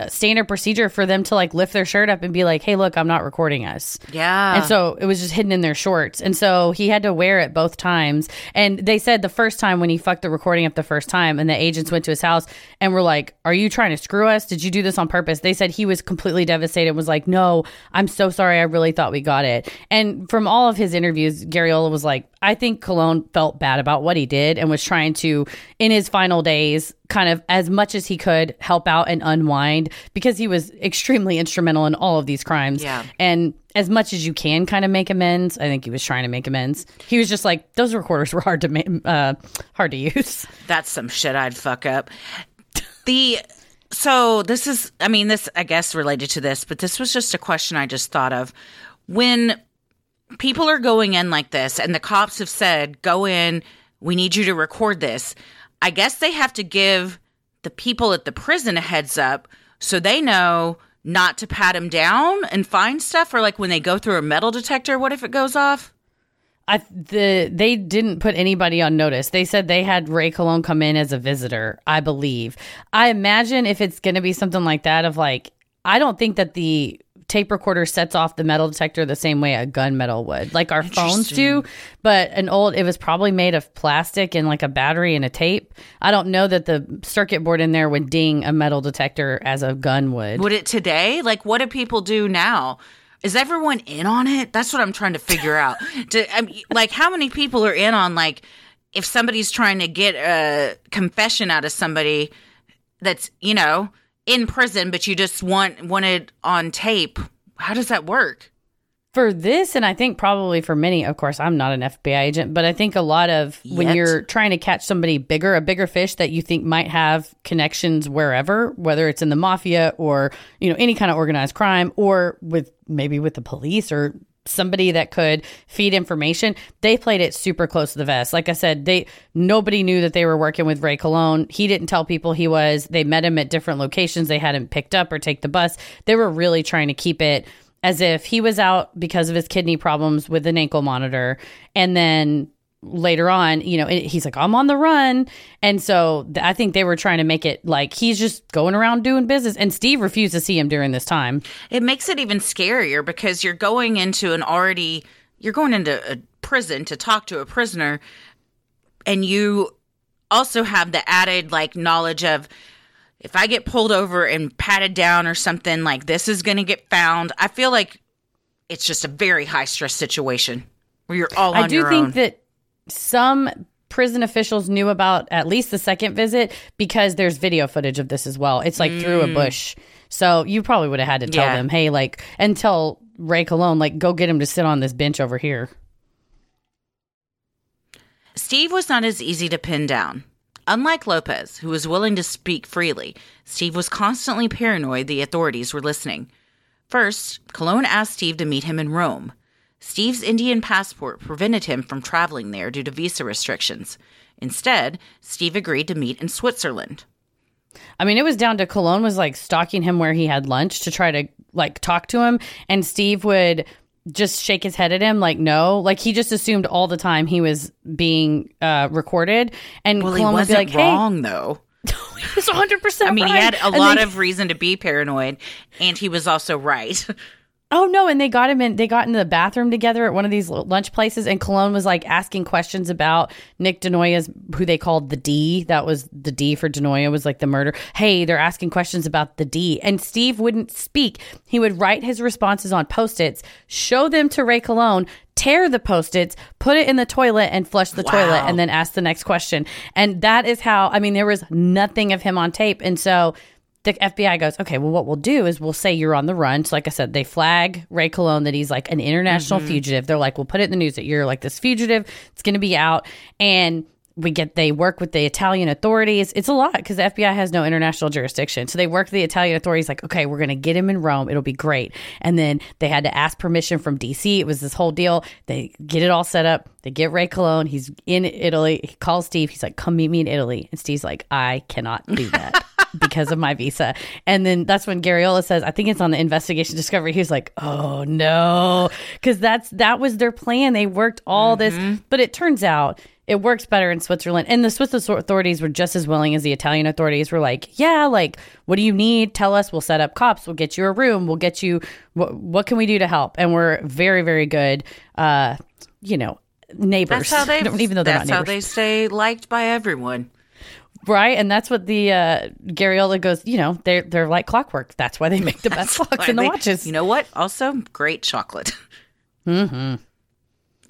standard 0.07 0.47
procedure 0.47 0.89
for 0.89 1.05
them 1.05 1.23
to 1.23 1.35
like 1.35 1.53
lift 1.53 1.73
their 1.73 1.85
shirt 1.85 2.09
up 2.09 2.21
and 2.23 2.33
be 2.33 2.43
like, 2.43 2.61
"Hey, 2.61 2.75
look, 2.75 2.97
I'm 2.97 3.07
not 3.07 3.23
recording 3.23 3.65
us." 3.65 3.97
Yeah. 4.11 4.55
And 4.55 4.65
so 4.65 4.97
it 4.99 5.05
was 5.05 5.19
just 5.19 5.33
hidden 5.33 5.51
in 5.51 5.61
their 5.61 5.75
shorts. 5.75 6.21
And 6.21 6.37
so 6.37 6.71
he 6.71 6.87
had 6.87 7.03
to 7.03 7.13
wear 7.13 7.39
it 7.39 7.53
both 7.53 7.77
times. 7.77 8.29
And 8.53 8.79
they 8.79 8.99
said 8.99 9.21
the 9.21 9.29
first 9.29 9.59
time 9.59 9.79
when 9.79 9.89
he 9.89 9.97
fucked 9.97 10.21
the 10.21 10.29
recording 10.29 10.65
up 10.65 10.75
the 10.75 10.83
first 10.83 11.09
time 11.09 11.39
and 11.39 11.49
the 11.49 11.55
agents 11.55 11.91
went 11.91 12.05
to 12.05 12.11
his 12.11 12.21
house 12.21 12.45
and 12.79 12.93
were 12.93 13.01
like, 13.01 13.35
"Are 13.43 13.53
you 13.53 13.69
trying 13.69 13.91
to 13.91 13.97
screw 13.97 14.27
us? 14.27 14.45
Did 14.45 14.63
you 14.63 14.69
do 14.69 14.83
this 14.83 14.97
on 14.97 15.07
purpose?" 15.07 15.39
They 15.39 15.53
said 15.53 15.71
he 15.71 15.85
was 15.85 16.01
completely 16.01 16.45
devastated 16.45 16.91
was 16.91 17.07
like, 17.07 17.27
"No, 17.27 17.63
I'm 17.91 18.07
so 18.07 18.29
sorry. 18.29 18.59
I 18.59 18.63
really 18.63 18.91
thought 18.91 19.11
we 19.11 19.21
got 19.21 19.45
it." 19.45 19.71
And 19.89 20.29
from 20.29 20.47
all 20.47 20.69
of 20.69 20.77
his 20.77 20.93
interviews, 20.93 21.45
Garriola 21.45 21.89
was 21.89 22.03
like, 22.03 22.27
I 22.41 22.53
think 22.53 22.81
Colon 22.81 23.23
felt 23.33 23.59
bad 23.59 23.79
about 23.79 24.03
what 24.03 24.15
he 24.15 24.25
did 24.25 24.57
and 24.57 24.69
was 24.69 24.83
trying 24.83 25.13
to, 25.15 25.45
in 25.79 25.91
his 25.91 26.07
final 26.07 26.43
days, 26.43 26.93
kind 27.09 27.29
of 27.29 27.41
as 27.49 27.69
much 27.69 27.95
as 27.95 28.05
he 28.05 28.17
could 28.17 28.53
help 28.59 28.87
out 28.87 29.09
and 29.09 29.21
unwind 29.23 29.86
because 30.13 30.37
he 30.37 30.47
was 30.47 30.71
extremely 30.71 31.37
instrumental 31.37 31.85
in 31.85 31.95
all 31.95 32.19
of 32.19 32.25
these 32.25 32.43
crimes. 32.43 32.83
Yeah. 32.83 33.03
And 33.19 33.53
as 33.75 33.89
much 33.89 34.13
as 34.13 34.25
you 34.25 34.33
can 34.33 34.65
kind 34.65 34.83
of 34.83 34.91
make 34.91 35.09
amends, 35.09 35.57
I 35.57 35.63
think 35.63 35.83
he 35.85 35.91
was 35.91 36.03
trying 36.03 36.23
to 36.23 36.29
make 36.29 36.47
amends. 36.47 36.85
He 37.07 37.17
was 37.17 37.29
just 37.29 37.45
like, 37.45 37.73
those 37.73 37.93
recorders 37.93 38.33
were 38.33 38.41
hard 38.41 38.61
to 38.61 38.69
ma- 38.69 39.09
uh, 39.09 39.33
hard 39.73 39.91
to 39.91 39.97
use. 40.15 40.45
That's 40.67 40.89
some 40.89 41.07
shit 41.09 41.35
I'd 41.35 41.55
fuck 41.55 41.85
up. 41.85 42.09
The 43.05 43.39
so 43.91 44.43
this 44.43 44.67
is 44.67 44.91
I 44.99 45.07
mean 45.07 45.27
this 45.27 45.47
I 45.55 45.63
guess 45.63 45.95
related 45.95 46.29
to 46.31 46.41
this, 46.41 46.65
but 46.65 46.79
this 46.79 46.99
was 46.99 47.13
just 47.13 47.33
a 47.33 47.37
question 47.37 47.77
I 47.77 47.85
just 47.85 48.11
thought 48.11 48.33
of. 48.33 48.53
When 49.07 49.61
people 50.39 50.67
are 50.67 50.79
going 50.79 51.13
in 51.13 51.29
like 51.29 51.51
this 51.51 51.79
and 51.79 51.95
the 51.95 51.99
cops 51.99 52.39
have 52.39 52.49
said, 52.49 53.01
"Go 53.01 53.25
in, 53.25 53.63
we 54.01 54.15
need 54.15 54.35
you 54.35 54.43
to 54.45 54.53
record 54.53 54.99
this." 54.99 55.35
I 55.81 55.91
guess 55.91 56.15
they 56.17 56.31
have 56.31 56.51
to 56.53 56.63
give 56.63 57.19
the 57.61 57.69
people 57.69 58.11
at 58.13 58.25
the 58.25 58.31
prison 58.31 58.77
a 58.77 58.81
heads 58.81 59.17
up 59.17 59.47
so 59.79 59.99
they 59.99 60.21
know 60.21 60.77
not 61.03 61.37
to 61.37 61.47
pat 61.47 61.75
him 61.75 61.89
down 61.89 62.43
and 62.45 62.67
find 62.67 63.01
stuff 63.01 63.33
or 63.33 63.41
like 63.41 63.57
when 63.57 63.69
they 63.69 63.79
go 63.79 63.97
through 63.97 64.17
a 64.17 64.21
metal 64.21 64.51
detector, 64.51 64.99
what 64.99 65.13
if 65.13 65.23
it 65.23 65.31
goes 65.31 65.55
off? 65.55 65.93
I 66.67 66.79
the 66.89 67.49
they 67.51 67.77
didn't 67.77 68.19
put 68.19 68.35
anybody 68.35 68.81
on 68.81 68.97
notice. 68.97 69.29
They 69.29 69.45
said 69.45 69.67
they 69.67 69.83
had 69.83 70.09
Ray 70.09 70.31
Colon 70.31 70.63
come 70.63 70.81
in 70.81 70.97
as 70.97 71.13
a 71.13 71.17
visitor, 71.17 71.79
I 71.87 72.01
believe. 72.01 72.57
I 72.91 73.07
imagine 73.07 73.65
if 73.65 73.79
it's 73.79 74.01
going 74.01 74.15
to 74.15 74.21
be 74.21 74.33
something 74.33 74.65
like 74.65 74.83
that 74.83 75.05
of 75.05 75.15
like 75.15 75.53
I 75.85 75.99
don't 75.99 76.19
think 76.19 76.35
that 76.35 76.53
the 76.55 76.99
tape 77.27 77.51
recorder 77.51 77.85
sets 77.85 78.15
off 78.15 78.37
the 78.37 78.43
metal 78.43 78.69
detector 78.69 79.05
the 79.05 79.15
same 79.15 79.41
way 79.41 79.53
a 79.55 79.65
gun 79.65 79.97
metal 79.97 80.23
would. 80.25 80.53
Like 80.53 80.71
our 80.71 80.83
phones 80.83 81.29
do, 81.29 81.63
but 82.01 82.31
an 82.31 82.47
old 82.47 82.75
it 82.75 82.83
was 82.83 82.97
probably 82.97 83.31
made 83.31 83.53
of 83.53 83.73
plastic 83.73 84.33
and 84.35 84.47
like 84.47 84.63
a 84.63 84.67
battery 84.67 85.15
and 85.15 85.25
a 85.25 85.29
tape. 85.29 85.73
I 86.01 86.11
don't 86.11 86.29
know 86.29 86.47
that 86.47 86.65
the 86.65 86.99
circuit 87.03 87.43
board 87.43 87.59
in 87.59 87.73
there 87.73 87.89
would 87.89 88.09
ding 88.09 88.45
a 88.45 88.53
metal 88.53 88.81
detector 88.81 89.39
as 89.43 89.61
a 89.61 89.73
gun 89.73 90.13
would. 90.13 90.39
Would 90.39 90.53
it 90.53 90.65
today? 90.65 91.21
Like, 91.21 91.45
what 91.45 91.57
do 91.57 91.67
people 91.67 92.01
do 92.01 92.29
now? 92.29 92.77
Is 93.23 93.35
everyone 93.35 93.79
in 93.79 94.05
on 94.05 94.27
it? 94.27 94.53
That's 94.53 94.71
what 94.71 94.81
I'm 94.81 94.93
trying 94.93 95.13
to 95.13 95.19
figure 95.19 95.57
out. 95.57 95.77
Do, 96.09 96.23
I 96.31 96.41
mean, 96.41 96.61
like, 96.71 96.91
how 96.91 97.09
many 97.09 97.31
people 97.31 97.65
are 97.65 97.73
in 97.73 97.95
on 97.95 98.13
like 98.13 98.43
if 98.93 99.05
somebody's 99.05 99.49
trying 99.49 99.79
to 99.79 99.87
get 99.87 100.15
a 100.15 100.77
confession 100.91 101.49
out 101.49 101.65
of 101.65 101.71
somebody 101.71 102.31
that's 103.01 103.31
you 103.41 103.53
know 103.53 103.89
in 104.27 104.45
prison, 104.45 104.91
but 104.91 105.07
you 105.07 105.15
just 105.15 105.41
want 105.41 105.83
want 105.85 106.05
it 106.05 106.31
on 106.43 106.69
tape? 106.69 107.17
How 107.57 107.73
does 107.73 107.87
that 107.87 108.05
work? 108.05 108.51
for 109.17 109.33
this 109.33 109.75
and 109.75 109.83
i 109.83 109.95
think 109.95 110.15
probably 110.15 110.61
for 110.61 110.75
many 110.75 111.03
of 111.03 111.17
course 111.17 111.39
i'm 111.39 111.57
not 111.57 111.71
an 111.71 111.81
fbi 111.81 112.19
agent 112.19 112.53
but 112.53 112.63
i 112.63 112.71
think 112.71 112.95
a 112.95 113.01
lot 113.01 113.31
of 113.31 113.59
when 113.65 113.95
you're 113.95 114.21
trying 114.21 114.51
to 114.51 114.59
catch 114.59 114.85
somebody 114.85 115.17
bigger 115.17 115.55
a 115.55 115.61
bigger 115.61 115.87
fish 115.87 116.13
that 116.13 116.29
you 116.29 116.39
think 116.39 116.63
might 116.63 116.87
have 116.87 117.33
connections 117.43 118.07
wherever 118.07 118.73
whether 118.75 119.09
it's 119.09 119.23
in 119.23 119.29
the 119.29 119.35
mafia 119.35 119.91
or 119.97 120.31
you 120.59 120.69
know 120.69 120.75
any 120.77 120.93
kind 120.93 121.09
of 121.09 121.17
organized 121.17 121.55
crime 121.55 121.91
or 121.95 122.37
with 122.43 122.69
maybe 122.87 123.17
with 123.17 123.33
the 123.33 123.41
police 123.41 123.91
or 123.91 124.13
somebody 124.47 124.91
that 124.91 125.11
could 125.11 125.43
feed 125.67 125.93
information 125.93 126.55
they 126.81 126.97
played 126.97 127.21
it 127.21 127.33
super 127.33 127.67
close 127.67 127.93
to 127.93 127.99
the 127.99 128.05
vest. 128.05 128.33
Like 128.33 128.49
i 128.49 128.53
said 128.53 128.85
they 128.85 129.05
nobody 129.33 129.83
knew 129.83 130.01
that 130.01 130.13
they 130.13 130.25
were 130.25 130.37
working 130.37 130.65
with 130.65 130.81
ray 130.81 130.97
Colon 130.97 131.47
he 131.49 131.67
didn't 131.67 131.87
tell 131.87 132.05
people 132.05 132.33
he 132.33 132.47
was. 132.47 132.85
They 132.85 133.03
met 133.03 133.25
him 133.25 133.37
at 133.37 133.49
different 133.49 133.79
locations. 133.79 134.27
They 134.27 134.39
hadn't 134.39 134.69
picked 134.69 134.95
up 134.95 135.11
or 135.11 135.19
take 135.19 135.41
the 135.41 135.49
bus. 135.49 135.77
They 136.05 136.15
were 136.15 136.29
really 136.29 136.63
trying 136.63 136.87
to 136.87 136.93
keep 136.93 137.21
it 137.21 137.47
as 137.83 138.01
if 138.01 138.25
he 138.25 138.41
was 138.41 138.59
out 138.59 138.97
because 138.99 139.29
of 139.29 139.35
his 139.35 139.47
kidney 139.47 139.77
problems 139.77 140.27
with 140.27 140.47
an 140.47 140.57
ankle 140.57 140.81
monitor. 140.81 141.37
And 141.75 141.95
then 141.95 142.49
later 142.83 143.29
on 143.29 143.59
you 143.61 143.75
know 143.77 143.87
it- 143.87 144.05
he's 144.05 144.23
like 144.23 144.37
i'm 144.37 144.53
on 144.53 144.67
the 144.67 144.77
run 144.77 145.27
and 145.63 145.81
so 145.81 146.27
th- 146.33 146.43
i 146.45 146.53
think 146.53 146.73
they 146.73 146.83
were 146.83 146.95
trying 146.95 147.17
to 147.17 147.23
make 147.23 147.43
it 147.43 147.65
like 147.65 147.91
he's 147.93 148.19
just 148.19 148.49
going 148.51 148.75
around 148.75 149.03
doing 149.03 149.25
business 149.25 149.57
and 149.57 149.73
steve 149.73 149.99
refused 149.99 150.31
to 150.33 150.39
see 150.39 150.59
him 150.59 150.67
during 150.67 150.91
this 150.91 151.03
time 151.03 151.41
It 151.71 151.81
makes 151.81 152.07
it 152.07 152.19
even 152.19 152.37
scarier 152.37 153.03
because 153.03 153.43
you're 153.43 153.53
going 153.55 153.97
into 153.97 154.33
an 154.33 154.43
already 154.43 155.03
you're 155.39 155.53
going 155.53 155.73
into 155.73 155.99
a 156.11 156.17
prison 156.41 156.85
to 156.85 156.95
talk 156.95 157.25
to 157.27 157.39
a 157.39 157.45
prisoner 157.47 157.99
and 159.07 159.25
you 159.25 159.75
also 160.29 160.63
have 160.63 160.91
the 160.91 161.07
added 161.09 161.51
like 161.51 161.75
knowledge 161.75 162.23
of 162.23 162.47
if 163.19 163.35
I 163.35 163.47
get 163.47 163.65
pulled 163.65 163.91
over 163.91 164.25
and 164.25 164.55
patted 164.57 164.93
down 164.93 165.25
or 165.25 165.33
something 165.33 165.83
like 165.83 166.05
this 166.05 166.27
is 166.27 166.43
going 166.43 166.57
to 166.57 166.63
get 166.63 166.87
found. 166.89 167.31
I 167.39 167.47
feel 167.47 167.71
like 167.71 167.99
it's 168.69 168.85
just 168.85 169.03
a 169.05 169.07
very 169.07 169.45
high 169.45 169.65
stress 169.65 169.93
situation 169.93 170.63
where 171.07 171.17
you're 171.17 171.29
all 171.35 171.55
on 171.55 171.63
i 171.63 171.67
do 171.67 171.81
think 171.83 172.05
own. 172.07 172.11
that 172.11 172.41
some 172.87 173.49
prison 173.89 174.21
officials 174.23 174.69
knew 174.69 174.89
about 174.89 175.27
at 175.31 175.47
least 175.47 175.71
the 175.71 175.77
second 175.77 176.13
visit 176.15 176.51
because 176.77 177.15
there's 177.15 177.37
video 177.37 177.67
footage 177.67 177.99
of 177.99 178.09
this 178.09 178.27
as 178.27 178.37
well 178.37 178.59
it's 178.59 178.79
like 178.79 178.91
through 178.99 179.21
a 179.21 179.27
bush 179.33 179.75
so 180.09 180.43
you 180.43 180.61
probably 180.61 180.89
would 180.89 180.99
have 180.99 181.07
had 181.07 181.21
to 181.21 181.27
tell 181.27 181.45
Mm. 181.45 181.47
Yeah. 181.47 181.55
them 181.55 181.69
hey 181.69 181.89
like 181.89 182.21
and 182.37 182.55
tell 182.57 182.99
ray 183.17 183.45
Colon 183.45 183.79
like 183.79 183.97
go 183.97 184.11
get 184.13 184.27
him 184.29 184.39
to 184.39 184.45
sit 184.45 184.65
on 184.65 184.81
this 184.81 184.93
bench 184.93 185.19
over 185.21 185.37
here 185.37 185.69
Steve 188.35 188.71
was 188.71 188.87
not 188.89 189.03
as 189.03 189.21
easy 189.21 189.49
to 189.49 189.57
pin 189.57 189.87
down. 189.87 190.23
Unlike 190.67 191.07
Lopez, 191.07 191.57
who 191.57 191.69
was 191.69 191.87
willing 191.87 192.15
to 192.17 192.23
speak 192.23 192.67
freely, 192.67 193.15
Steve 193.45 193.75
was 193.75 193.89
constantly 193.89 194.47
paranoid 194.47 195.07
the 195.07 195.21
authorities 195.21 195.73
were 195.73 195.81
listening. 195.81 196.29
First, 196.87 197.39
Colon 197.53 197.85
asked 197.85 198.13
Steve 198.13 198.37
to 198.37 198.45
meet 198.45 198.65
him 198.65 198.77
in 198.79 198.89
Rome. 198.89 199.31
Steve's 199.79 200.23
Indian 200.23 200.61
passport 200.61 201.19
prevented 201.19 201.65
him 201.65 201.81
from 201.83 202.01
traveling 202.01 202.51
there 202.51 202.71
due 202.71 202.83
to 202.83 202.91
visa 202.91 203.23
restrictions. 203.23 203.97
Instead, 204.39 204.99
Steve 205.21 205.55
agreed 205.55 205.87
to 205.87 205.95
meet 205.95 206.21
in 206.21 206.27
Switzerland. 206.27 207.05
I 207.99 208.05
mean, 208.05 208.17
it 208.17 208.23
was 208.23 208.35
down 208.35 208.57
to 208.57 208.65
Colon 208.65 209.03
was 209.03 209.17
like 209.17 209.35
stalking 209.35 209.83
him 209.83 209.99
where 209.99 210.13
he 210.13 210.25
had 210.27 210.47
lunch 210.47 210.81
to 210.81 210.91
try 210.91 211.11
to 211.11 211.27
like 211.53 211.79
talk 211.79 212.07
to 212.07 212.21
him, 212.23 212.39
and 212.69 212.85
Steve 212.85 213.23
would 213.23 213.65
just 214.11 214.41
shake 214.43 214.63
his 214.63 214.75
head 214.75 214.93
at 214.93 215.01
him 215.01 215.19
like 215.19 215.37
no 215.37 215.79
like 215.81 215.99
he 215.99 216.13
just 216.13 216.31
assumed 216.31 216.65
all 216.65 216.87
the 216.87 216.95
time 216.95 217.27
he 217.27 217.41
was 217.41 217.73
being 217.93 218.49
uh 218.61 218.87
recorded 218.89 219.51
and 219.83 220.01
Well, 220.01 220.15
Colon 220.15 220.33
would 220.35 220.47
be 220.47 220.53
like 220.53 220.73
wrong 220.73 221.23
though. 221.23 221.59
he 221.85 222.25
was 222.35 222.45
100% 222.45 223.05
I 223.05 223.11
mean, 223.11 223.27
he 223.27 223.33
had 223.33 223.55
a 223.55 223.65
And 223.65 223.75
lot 223.77 223.97
they- 223.97 224.03
of 224.03 224.17
reason 224.17 224.47
to 224.47 224.55
be 224.55 224.77
paranoid, 224.77 225.37
and 225.79 225.97
he 225.97 226.07
was 226.09 226.25
also 226.27 226.57
right. 226.57 227.05
Oh 227.69 227.85
no! 227.85 228.07
And 228.07 228.21
they 228.21 228.29
got 228.29 228.49
him 228.49 228.61
in. 228.61 228.77
They 228.77 228.87
got 228.87 229.07
into 229.07 229.19
the 229.19 229.25
bathroom 229.25 229.69
together 229.69 230.05
at 230.05 230.13
one 230.13 230.23
of 230.23 230.31
these 230.31 230.49
lunch 230.49 230.93
places, 230.93 231.27
and 231.27 231.41
Colon 231.41 231.73
was 231.73 231.85
like 231.85 232.05
asking 232.05 232.45
questions 232.45 232.89
about 232.89 233.33
Nick 233.59 233.81
DeNoia's, 233.81 234.29
who 234.55 234.65
they 234.65 234.77
called 234.77 235.09
the 235.09 235.17
D. 235.17 235.65
That 235.65 235.85
was 235.85 236.07
the 236.13 236.31
D 236.31 236.55
for 236.55 236.69
DeNoia 236.69 237.11
was 237.11 237.25
like 237.25 237.39
the 237.39 237.47
murder. 237.47 237.73
Hey, 237.93 238.23
they're 238.23 238.37
asking 238.37 238.69
questions 238.69 239.05
about 239.05 239.35
the 239.35 239.43
D, 239.43 239.81
and 239.81 239.99
Steve 239.99 240.39
wouldn't 240.39 240.71
speak. 240.71 241.19
He 241.45 241.59
would 241.59 241.77
write 241.77 242.05
his 242.05 242.21
responses 242.21 242.71
on 242.71 242.85
post-its, 242.85 243.43
show 243.67 244.07
them 244.07 244.29
to 244.29 244.45
Ray 244.45 244.61
Colon, 244.61 245.05
tear 245.35 245.69
the 245.69 245.77
post-its, 245.77 246.37
put 246.59 246.77
it 246.77 246.87
in 246.87 246.95
the 246.95 247.05
toilet, 247.05 247.49
and 247.51 247.67
flush 247.67 247.91
the 247.91 248.03
toilet, 248.03 248.43
and 248.45 248.57
then 248.57 248.69
ask 248.69 248.93
the 248.93 249.01
next 249.01 249.23
question. 249.23 249.65
And 249.93 250.21
that 250.21 250.45
is 250.45 250.61
how. 250.61 250.87
I 250.93 250.99
mean, 250.99 251.15
there 251.15 251.25
was 251.25 251.43
nothing 251.49 252.13
of 252.13 252.21
him 252.21 252.37
on 252.37 252.53
tape, 252.53 252.81
and 252.81 252.97
so 252.97 253.33
the 253.83 253.93
FBI 253.93 254.39
goes, 254.39 254.59
okay, 254.59 254.77
well, 254.77 254.91
what 254.91 255.05
we'll 255.05 255.15
do 255.15 255.45
is 255.45 255.61
we'll 255.61 255.73
say 255.73 255.93
you're 255.93 256.15
on 256.15 256.25
the 256.25 256.35
run. 256.35 256.65
So, 256.65 256.75
like 256.75 256.87
I 256.87 256.89
said, 256.89 257.13
they 257.13 257.23
flag 257.23 257.85
Ray 257.89 258.09
Colon 258.09 258.43
that 258.43 258.53
he's 258.53 258.69
like 258.69 258.91
an 258.91 258.99
international 258.99 259.59
mm-hmm. 259.59 259.69
fugitive. 259.69 260.07
They're 260.07 260.17
like, 260.17 260.37
we'll 260.37 260.45
put 260.45 260.59
it 260.59 260.65
in 260.65 260.71
the 260.71 260.77
news 260.77 260.95
that 260.95 261.05
you're 261.05 261.25
like 261.25 261.41
this 261.41 261.57
fugitive. 261.57 262.05
It's 262.33 262.41
going 262.41 262.55
to 262.55 262.59
be 262.59 262.75
out. 262.75 263.07
And 263.39 263.85
we 264.17 264.31
get, 264.31 264.55
they 264.55 264.71
work 264.71 264.99
with 264.99 265.11
the 265.11 265.25
Italian 265.25 265.69
authorities. 265.69 266.33
It's 266.35 266.47
a 266.47 266.53
lot 266.53 266.73
because 266.73 266.97
the 266.97 267.03
FBI 267.03 267.33
has 267.33 267.53
no 267.53 267.63
international 267.63 268.09
jurisdiction. 268.09 268.67
So 268.67 268.77
they 268.77 268.87
work 268.87 269.07
with 269.07 269.11
the 269.11 269.21
Italian 269.21 269.55
authorities, 269.55 269.87
like, 269.87 270.03
okay, 270.03 270.25
we're 270.25 270.39
going 270.39 270.49
to 270.49 270.55
get 270.55 270.75
him 270.75 270.89
in 270.89 271.01
Rome. 271.01 271.29
It'll 271.29 271.43
be 271.43 271.53
great. 271.53 271.93
And 272.19 272.37
then 272.37 272.59
they 272.79 272.87
had 272.89 273.03
to 273.03 273.15
ask 273.15 273.37
permission 273.37 273.77
from 273.77 273.97
DC. 273.99 274.39
It 274.39 274.47
was 274.47 274.59
this 274.59 274.73
whole 274.73 274.91
deal. 274.91 275.23
They 275.45 275.71
get 275.85 276.01
it 276.01 276.09
all 276.09 276.23
set 276.23 276.47
up. 276.47 276.67
They 276.81 276.89
get 276.89 277.11
Ray 277.11 277.27
Colon. 277.27 277.67
He's 277.67 277.91
in 278.07 278.25
Italy. 278.25 278.81
He 278.83 278.95
calls 278.95 279.27
Steve. 279.27 279.51
He's 279.51 279.61
like, 279.61 279.75
come 279.75 279.95
meet 279.95 280.09
me 280.09 280.19
in 280.19 280.27
Italy. 280.27 280.67
And 280.71 280.79
Steve's 280.79 281.03
like, 281.03 281.25
I 281.29 281.63
cannot 281.67 282.05
do 282.07 282.27
that 282.31 282.65
because 282.97 283.31
of 283.31 283.39
my 283.39 283.53
visa. 283.53 283.93
And 284.25 284.45
then 284.45 284.65
that's 284.65 284.87
when 284.87 285.01
Garriola 285.01 285.43
says, 285.43 285.63
I 285.63 285.71
think 285.71 285.89
it's 285.89 286.01
on 286.01 286.11
the 286.11 286.19
investigation 286.19 286.75
discovery. 286.75 287.13
He 287.13 287.19
was 287.19 287.31
like, 287.31 287.51
oh 287.57 288.03
no. 288.05 288.89
Cause 289.21 289.39
that's, 289.39 289.69
that 289.71 289.99
was 289.99 290.17
their 290.17 290.31
plan. 290.31 290.73
They 290.73 290.85
worked 290.85 291.21
all 291.27 291.55
this, 291.55 291.77
but 292.09 292.19
it 292.19 292.33
turns 292.33 292.63
out 292.63 292.99
it 293.27 293.41
works 293.41 293.65
better 293.65 293.91
in 293.91 293.99
Switzerland. 293.99 294.47
And 294.47 294.63
the 294.63 294.71
Swiss 294.71 294.93
authorities 294.93 295.61
were 295.61 295.67
just 295.67 295.95
as 295.97 296.07
willing 296.07 296.33
as 296.33 296.43
the 296.43 296.53
Italian 296.53 296.85
authorities 296.85 297.29
were 297.29 297.41
like, 297.41 297.77
yeah, 297.77 298.05
like, 298.05 298.37
what 298.65 298.77
do 298.77 298.81
you 298.81 298.93
need? 298.93 299.33
Tell 299.33 299.53
us. 299.53 299.71
We'll 299.71 299.81
set 299.81 299.99
up 299.99 300.15
cops. 300.15 300.47
We'll 300.47 300.55
get 300.55 300.77
you 300.77 300.85
a 300.85 300.91
room. 300.93 301.27
We'll 301.27 301.35
get 301.35 301.61
you, 301.61 301.81
what, 302.13 302.33
what 302.35 302.65
can 302.65 302.77
we 302.77 302.85
do 302.85 302.97
to 302.99 303.07
help? 303.07 303.35
And 303.37 303.53
we're 303.53 303.81
very, 303.83 304.21
very 304.21 304.45
good, 304.45 304.85
uh, 305.17 305.57
you 306.01 306.17
know, 306.17 306.39
neighbors. 306.73 307.29
That's 307.29 307.31
how 307.31 307.45
they. 307.73 307.83
even 307.83 307.95
though 307.95 308.03
they're 308.03 308.19
that's 308.19 308.29
not 308.29 308.33
how 308.33 308.41
neighbors 308.43 308.47
they 308.47 308.61
stay 308.61 309.07
liked 309.09 309.49
by 309.49 309.65
everyone. 309.65 310.31
Right? 311.07 311.37
And 311.37 311.49
that's 311.49 311.69
what 311.69 311.85
the 311.85 312.11
uh, 312.11 312.49
Garriola 312.67 313.19
goes. 313.19 313.45
You 313.45 313.57
know, 313.57 313.77
they're 313.83 314.01
they're 314.03 314.27
like 314.27 314.45
clockwork. 314.47 314.95
That's 314.97 315.19
why 315.19 315.29
they 315.29 315.39
make 315.39 315.61
the 315.61 315.69
best 315.79 315.97
clocks 315.97 316.27
and 316.27 316.37
the 316.37 316.43
They- 316.43 316.47
watches. 316.47 316.85
You 316.85 316.93
know 316.93 317.05
what? 317.05 317.27
Also, 317.33 317.73
great 317.93 318.23
chocolate. 318.23 318.71
mm-hmm. 319.47 319.95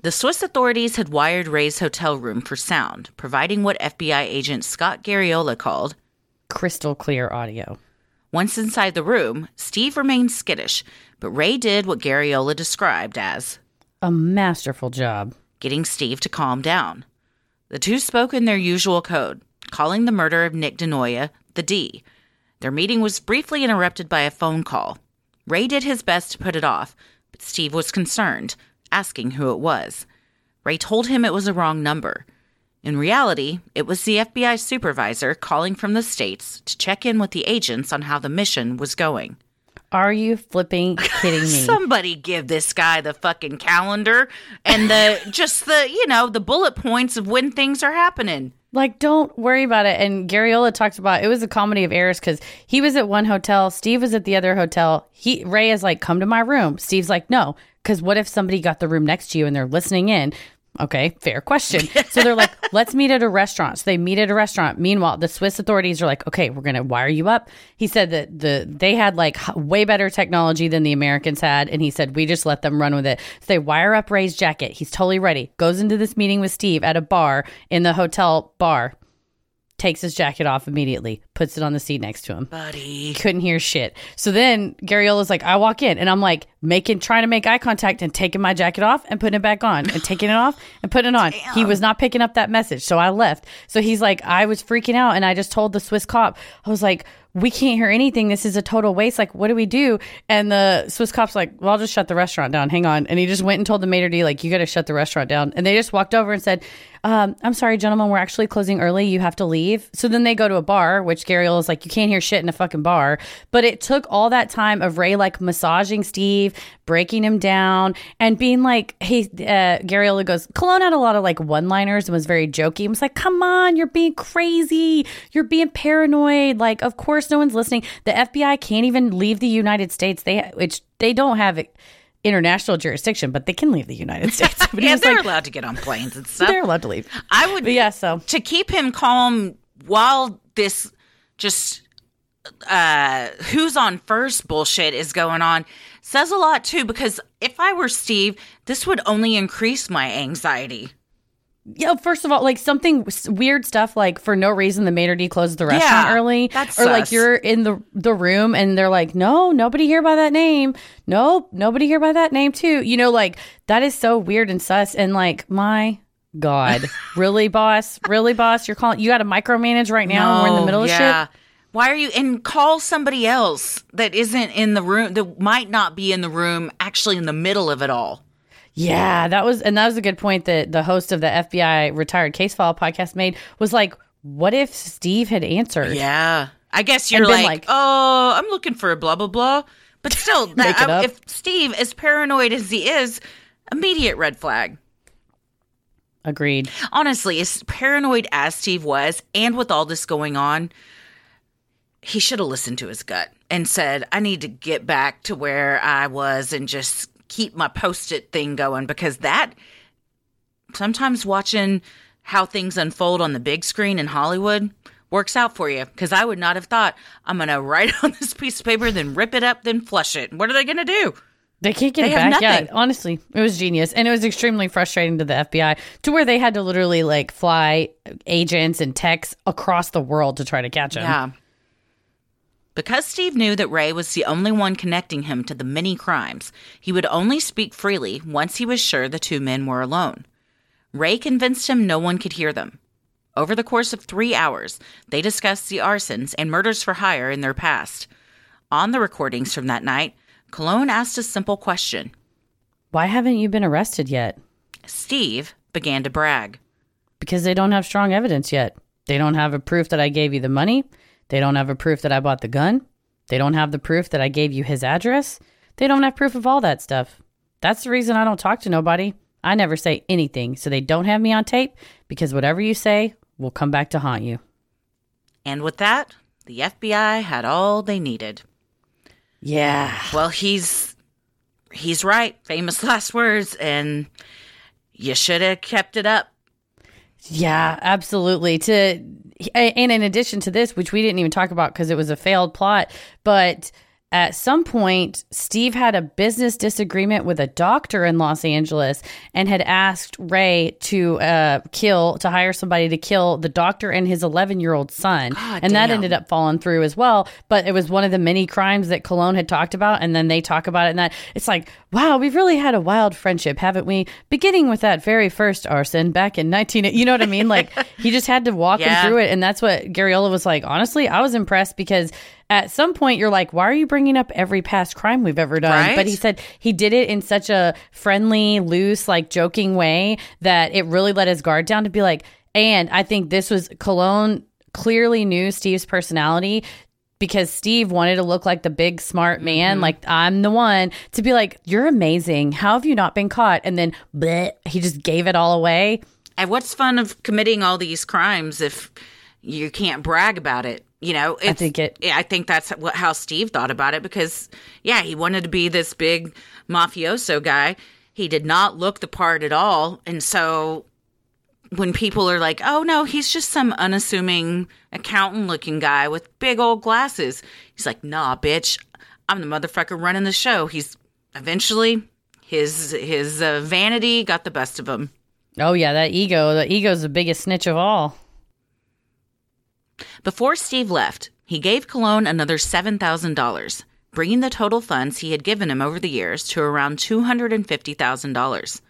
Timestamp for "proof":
259.59-259.89, 261.75-262.01, 263.79-264.09, 266.15-266.35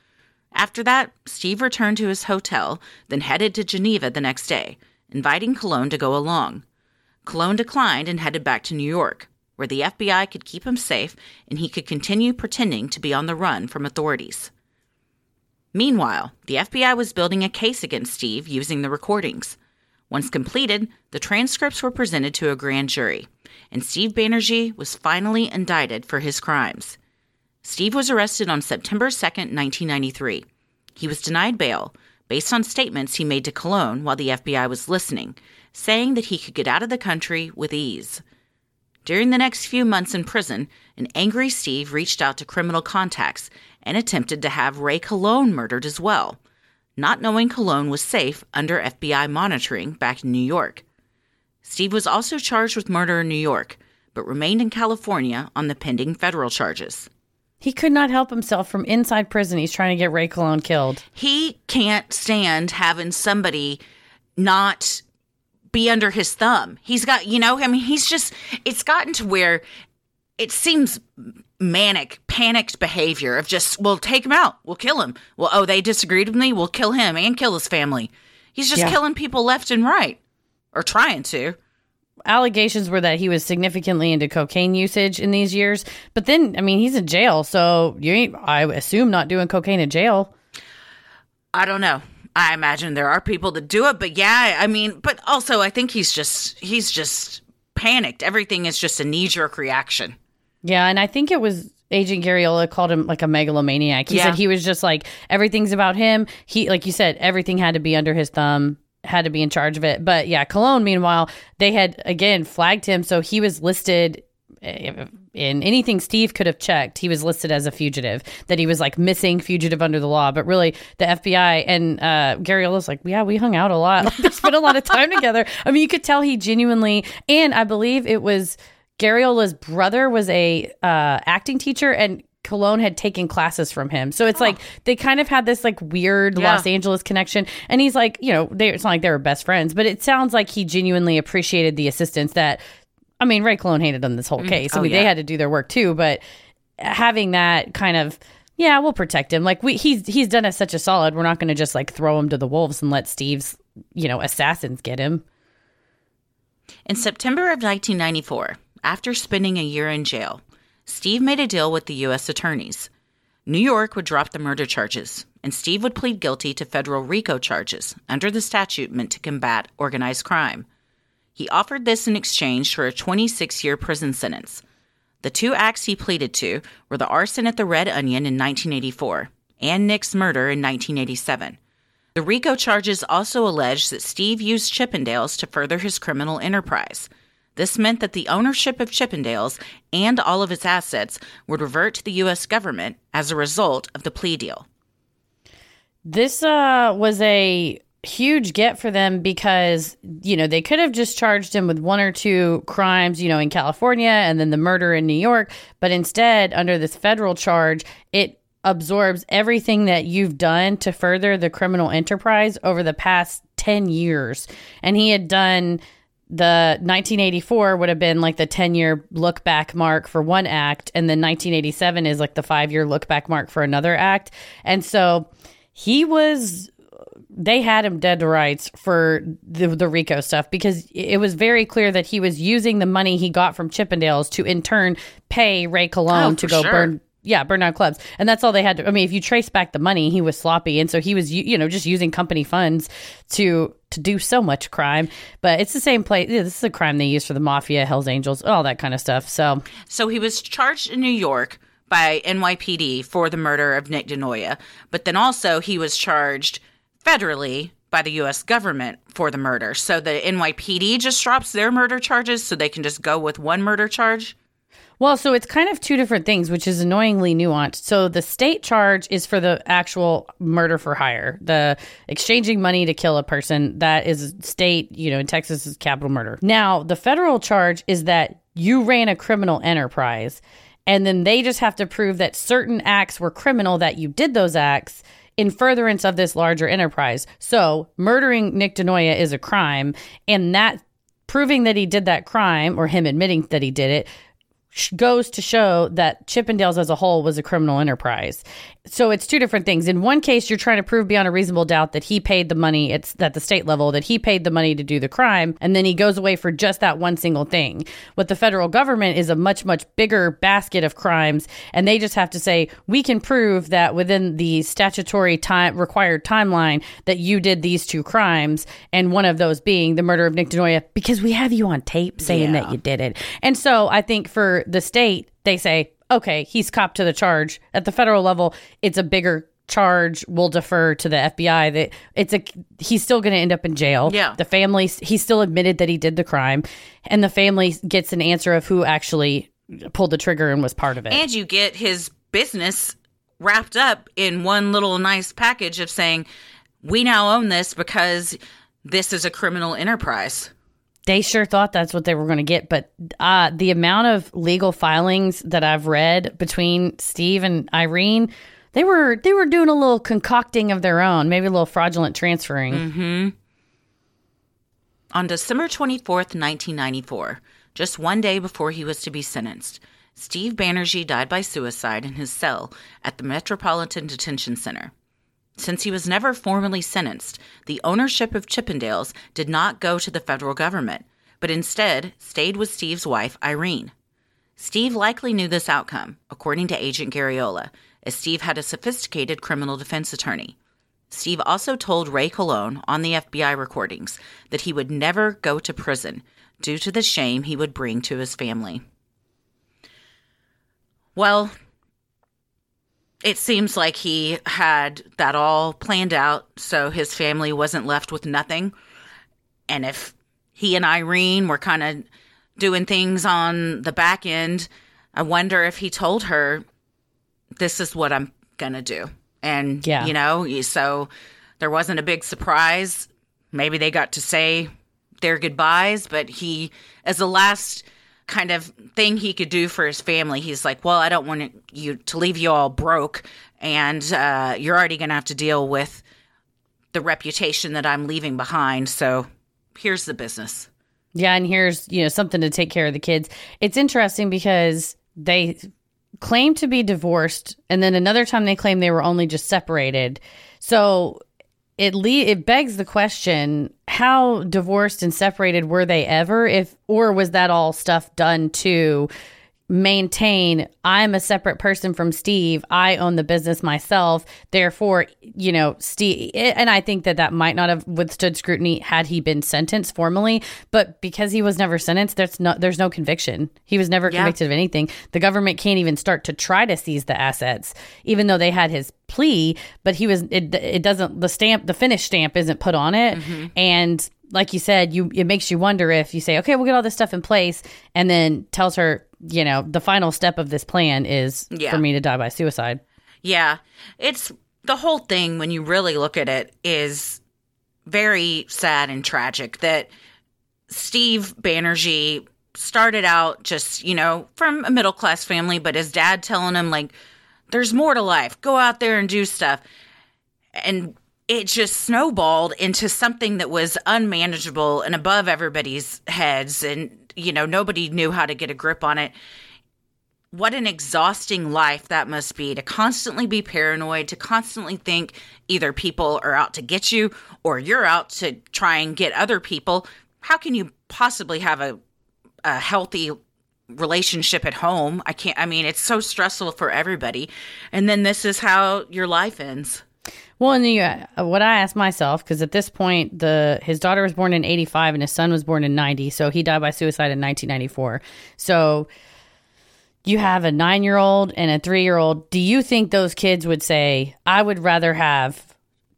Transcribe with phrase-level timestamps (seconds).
[0.54, 4.78] After that, Steve returned to his hotel, then headed to Geneva the next day,
[5.12, 6.64] inviting Colon to go along.
[7.26, 11.16] Colon declined and headed back to New York, where the FBI could keep him safe
[11.48, 14.50] and he could continue pretending to be on the run from authorities.
[15.74, 19.58] Meanwhile, the FBI was building a case against Steve using the recordings.
[20.10, 23.28] Once completed, the transcripts were presented to a grand jury,
[23.72, 26.98] and Steve Banerjee was finally indicted for his crimes.
[27.62, 30.46] Steve was arrested on September 2, 1993.
[30.96, 31.94] He was denied bail
[32.28, 35.36] based on statements he made to Colon while the FBI was listening,
[35.74, 38.22] saying that he could get out of the country with ease.
[39.06, 43.50] During the next few months in prison, an angry Steve reached out to criminal contacts
[43.84, 46.38] and attempted to have Ray Colon murdered as well,
[46.98, 50.84] not knowing Colon was safe under FBI monitoring back in New York.
[51.62, 53.78] Steve was also charged with murder in New York,
[54.14, 57.10] but remained in California on the pending federal charges.
[57.60, 59.58] He could not help himself from inside prison.
[59.58, 61.04] He's trying to get Ray Colon killed.
[61.12, 63.80] He can't stand having somebody
[64.36, 65.02] not
[65.72, 66.78] be under his thumb.
[66.82, 68.34] He's got, you know, I mean, he's just,
[68.66, 69.62] it's gotten to where
[70.38, 71.00] it seems
[71.60, 75.16] manic, panicked behavior of just, we'll take him out, we'll kill him.
[75.38, 78.12] Well, oh, they disagreed with me, we'll kill him and kill his family.
[78.54, 78.90] He's just Yeah.
[78.90, 80.20] killing people left and right,
[80.74, 81.56] or trying to.
[82.26, 85.86] Allegations were that he was significantly into cocaine usage in these years.
[86.14, 89.80] But then, I mean, he's in jail, so you ain't, I assume, not doing cocaine
[89.80, 90.34] in jail.
[91.54, 92.02] I don't know.
[92.36, 95.70] I imagine there are people that do it, but yeah, I mean, but also I
[95.72, 97.42] think he's just he's just
[97.74, 98.22] panicked.
[98.22, 100.16] Everything is just a knee jerk reaction.
[100.68, 104.10] Yeah, and I think it was Agent Garriola called him like a megalomaniac.
[104.10, 104.26] He Yeah.
[104.26, 106.28] said he was just like everything's about him.
[106.46, 109.50] He like you said, everything had to be under his thumb, had to be in
[109.50, 110.04] charge of it.
[110.04, 114.22] But yeah, Colon, meanwhile, they had again flagged him, so he was listed
[114.62, 116.98] eh, in anything Steve could have checked.
[116.98, 120.32] He was listed as a fugitive, that he was like missing fugitive under the law.
[120.34, 124.04] But really, the FBI and uh, Garriola's like, yeah, we hung out a lot.
[124.06, 125.46] Like, they spent a lot of time together.
[125.64, 128.58] I mean, you could tell he genuinely, and I believe it was.
[129.00, 134.12] Garriola's brother was a uh, acting teacher, and Colon had taken classes from him.
[134.12, 136.54] So it's like they kind of had this like weird Yeah.
[136.54, 137.46] Los Angeles connection.
[137.68, 140.02] And he's like, you know, they, it's not like they were best friends, but it
[140.02, 142.62] sounds like he genuinely appreciated the assistance that.
[143.20, 144.76] I mean, Ray Colon hated on this whole case.
[144.76, 145.00] I Oh, mean, yeah.
[145.00, 146.20] they had to do their work too, but
[146.80, 148.18] having that kind of
[148.58, 149.44] yeah, we'll protect him.
[149.44, 151.16] Like we he's he's done us such a solid.
[151.16, 153.58] We're not going to just like throw him to the wolves and let Steve's
[153.94, 155.24] you know assassins get him.
[156.86, 160.42] In September of 1994, after spending a year in jail,
[160.86, 162.30] Steve made a deal with the U.S.
[162.30, 162.90] attorneys.
[163.46, 167.38] New York would drop the murder charges, and Steve would plead guilty to federal RICO
[167.38, 170.66] charges under the statute meant to combat organized crime.
[171.34, 174.64] He offered this in exchange for a 26 year prison sentence.
[175.22, 179.30] The two acts he pleaded to were the arson at the Red Onion in 1984
[179.60, 181.58] and Nick's murder in 1987.
[182.14, 187.10] The RICO charges also allege that Steve used Chippendales to further his criminal enterprise.
[187.58, 189.60] This meant that the ownership of Chippendales
[189.92, 192.46] and all of its assets would revert to the U.S.
[192.46, 194.68] government as a result of the plea deal.
[196.06, 201.18] This uh, was a huge get for them because you know they could have just
[201.18, 204.94] charged him with one or two crimes you know in California and then the murder
[204.94, 207.84] in New York but instead under this federal charge
[208.14, 213.90] it absorbs everything that you've done to further the criminal enterprise over the past 10
[213.90, 214.48] years
[214.84, 215.80] and he had done
[216.30, 220.92] the 1984 would have been like the 10 year look back mark for one act
[220.94, 224.32] and then 1987 is like the 5 year look back mark for another act
[224.66, 225.30] and so
[225.72, 226.70] he was
[227.30, 231.66] they had him dead to rights for the, the RICO stuff because it was very
[231.66, 234.98] clear that he was using the money he got from Chippendales to in turn
[235.30, 236.72] pay Ray Colon Oh, to go sure.
[236.72, 237.02] burn.
[237.28, 238.88] Yeah, burn down clubs, and that's all they had to.
[238.88, 241.32] I mean, if you trace back the money, he was sloppy, and so he was,
[241.32, 242.90] you you know, just using company funds
[243.32, 245.10] to to do so much crime.
[245.42, 246.30] But it's the same place.
[246.30, 248.94] yeah, This is a crime they use for the mafia, Hell's Angels, all that kind
[248.94, 249.28] of stuff.
[249.30, 251.60] So So he was charged in New York
[251.90, 254.58] by NYPD for the murder of Nick DeNoia,
[254.92, 256.60] but then also he was charged
[257.06, 258.44] federally by the U.S.
[258.44, 259.74] government for the murder.
[259.74, 263.62] So the NYPD just drops their murder charges so they can just go with one
[263.62, 264.36] murder charge.
[265.00, 267.84] Well, so it's kind of two different things, which is annoyingly nuanced.
[267.84, 271.78] So the state charge is for the actual murder for hire, the
[272.08, 273.78] exchanging money to kill a person.
[273.78, 276.40] That is state, you know, in Texas is capital murder.
[276.42, 280.42] Now, the federal charge is that you ran a criminal enterprise,
[280.88, 284.34] and then they just have to prove that certain acts were criminal, that you did
[284.34, 285.04] those acts
[285.36, 287.28] in furtherance of this larger enterprise.
[287.38, 289.94] So murdering Nick DeNoia is a crime,
[290.28, 290.82] and that
[291.28, 294.08] proving that he did that crime or him admitting that he did it
[294.96, 298.44] goes to show that Chippendales as a whole was a criminal enterprise.
[298.86, 299.88] So it's two different things.
[299.88, 302.56] In one case, you're trying to prove beyond a reasonable doubt that he paid the
[302.56, 302.94] money.
[302.94, 305.76] It's at the state level that he paid the money to do the crime, and
[305.76, 307.86] then he goes away for just that one single thing.
[308.16, 312.16] What the federal government is a much much bigger basket of crimes, and they just
[312.16, 317.42] have to say we can prove that within the statutory time required timeline that you
[317.42, 321.22] did these two crimes, and one of those being the murder of Nick DeNoia, because
[321.22, 323.18] we have you on tape saying that you did it.
[323.42, 327.62] And so I think for the state, they say, okay, he's copped to the charge.
[327.74, 330.24] At the federal level, it's a bigger charge.
[330.28, 332.44] We'll defer to the FBI that it's a
[332.80, 334.10] he's still going to end up in jail.
[334.14, 334.34] Yeah.
[334.38, 336.64] The family he still admitted that he did the crime
[337.06, 339.50] and the family gets an answer of who actually
[339.94, 341.14] pulled the trigger and was part of it.
[341.14, 342.96] And you get his business
[343.40, 346.26] wrapped up in one little nice package of saying,
[346.82, 348.38] we now own this because
[348.86, 350.52] this is a criminal enterprise.
[351.08, 354.30] They sure thought that's what they were going to get, but uh, the amount of
[354.36, 358.34] legal filings that I've read between Steve and Irene,
[358.74, 362.14] they were they were doing a little concocting of their own, maybe a little fraudulent
[362.14, 362.74] transferring.
[362.74, 363.30] Mm-hmm.
[365.14, 367.40] On December 24th, 1994,
[367.74, 369.80] just one day before he was to be sentenced,
[370.14, 372.74] Steve Banerjee died by suicide in his cell
[373.06, 374.92] at the Metropolitan Detention Center.
[375.58, 380.20] Since he was never formally sentenced, the ownership of Chippendales did not go to the
[380.20, 381.06] federal government,
[381.40, 383.92] but instead stayed with Steve's wife, Irene.
[384.56, 387.70] Steve likely knew this outcome, according to Agent Garriola,
[388.04, 390.58] as Steve had a sophisticated criminal defense attorney.
[391.10, 394.20] Steve also told Ray Colon on the FBI recordings
[394.50, 396.24] that he would never go to prison
[396.62, 398.82] due to the shame he would bring to his family.
[401.16, 401.52] Well,
[403.28, 408.26] it seems like he had that all planned out so his family wasn't left with
[408.26, 408.72] nothing.
[409.68, 410.14] And if
[410.54, 412.04] he and Irene were kind of
[412.58, 414.70] doing things on the back end,
[415.14, 416.64] I wonder if he told her,
[417.60, 419.10] this is what I'm going to do.
[419.44, 420.06] And, Yeah.
[420.06, 421.10] you know, so
[421.60, 423.10] there wasn't a big surprise.
[423.52, 424.70] Maybe they got to say
[425.20, 426.72] their goodbyes, but he,
[427.04, 427.84] as the last
[428.28, 431.64] kind of thing he could do for his family, he's like, well, I don't want
[431.72, 433.24] you to leave you all broke.
[433.60, 436.04] And uh, you're already going to have to deal with
[436.92, 438.90] the reputation that I'm leaving behind.
[438.90, 439.28] So
[439.78, 440.70] here's the business.
[441.14, 443.30] Yeah, and here's, you know, something to take care of the kids.
[443.60, 445.58] It's interesting because they
[446.20, 450.20] claim to be divorced and then another time they claim they were only just separated.
[450.60, 451.20] So
[451.78, 457.14] it le- it begs the question, how divorced and separated were they ever if or
[457.14, 459.08] was that all stuff done to
[459.70, 462.64] maintain I'm a separate person from Steve.
[462.70, 464.26] I own the business myself.
[464.52, 469.08] Therefore, you know, Steve and I think that that might not have withstood scrutiny had
[469.08, 470.42] he been sentenced formally,
[470.72, 473.50] but because he was never sentenced, there's no there's no conviction.
[473.66, 474.20] He was never Yeah.
[474.20, 474.90] convicted of anything.
[475.12, 477.74] The government can't even start to try to seize the assets
[478.06, 481.74] even though they had his plea, but he was it it doesn't the stamp the
[481.74, 483.48] finish stamp isn't put on it mm-hmm.
[483.58, 486.76] and like you said, you it makes you wonder if you say, "Okay, we'll get
[486.76, 487.64] all this stuff in place,"
[487.96, 491.72] and then tells her, you know, the final step of this plan is Yeah.
[491.72, 492.80] for me to die by suicide.
[493.22, 493.58] Yeah.
[493.98, 494.32] It's
[494.64, 497.22] the whole thing when you really look at it is
[497.86, 499.90] very sad and tragic that
[500.70, 506.22] Steve Banerjee started out just, you know, from a middle class family, but his dad
[506.24, 506.92] telling him like
[507.52, 508.40] there's more to life.
[508.42, 509.62] Go out there and do stuff.
[510.54, 510.96] And
[511.28, 517.46] it just snowballed into something that was unmanageable and above everybody's heads and you know
[517.46, 519.12] nobody knew how to get a grip on it
[520.32, 525.14] what an exhausting life that must be to constantly be paranoid, to constantly think
[525.48, 527.12] either people are out to get you
[527.44, 529.88] or you're out to try and get other people.
[530.20, 531.80] How can you possibly have a,
[532.44, 533.12] a healthy
[533.70, 535.02] relationship at home?
[535.06, 537.30] I can't, I mean, it's so stressful for everybody.
[537.72, 539.84] And then this is how your life ends.
[540.40, 544.04] Well, and you, uh, what I asked myself, because at this point, the his daughter
[544.04, 546.70] was born in '85 and his son was born in '90, so he died by
[546.72, 548.02] suicide in 1994.
[548.38, 548.88] So
[550.06, 552.30] you have a nine year old and a three year old.
[552.30, 555.44] Do you think those kids would say, "I would rather have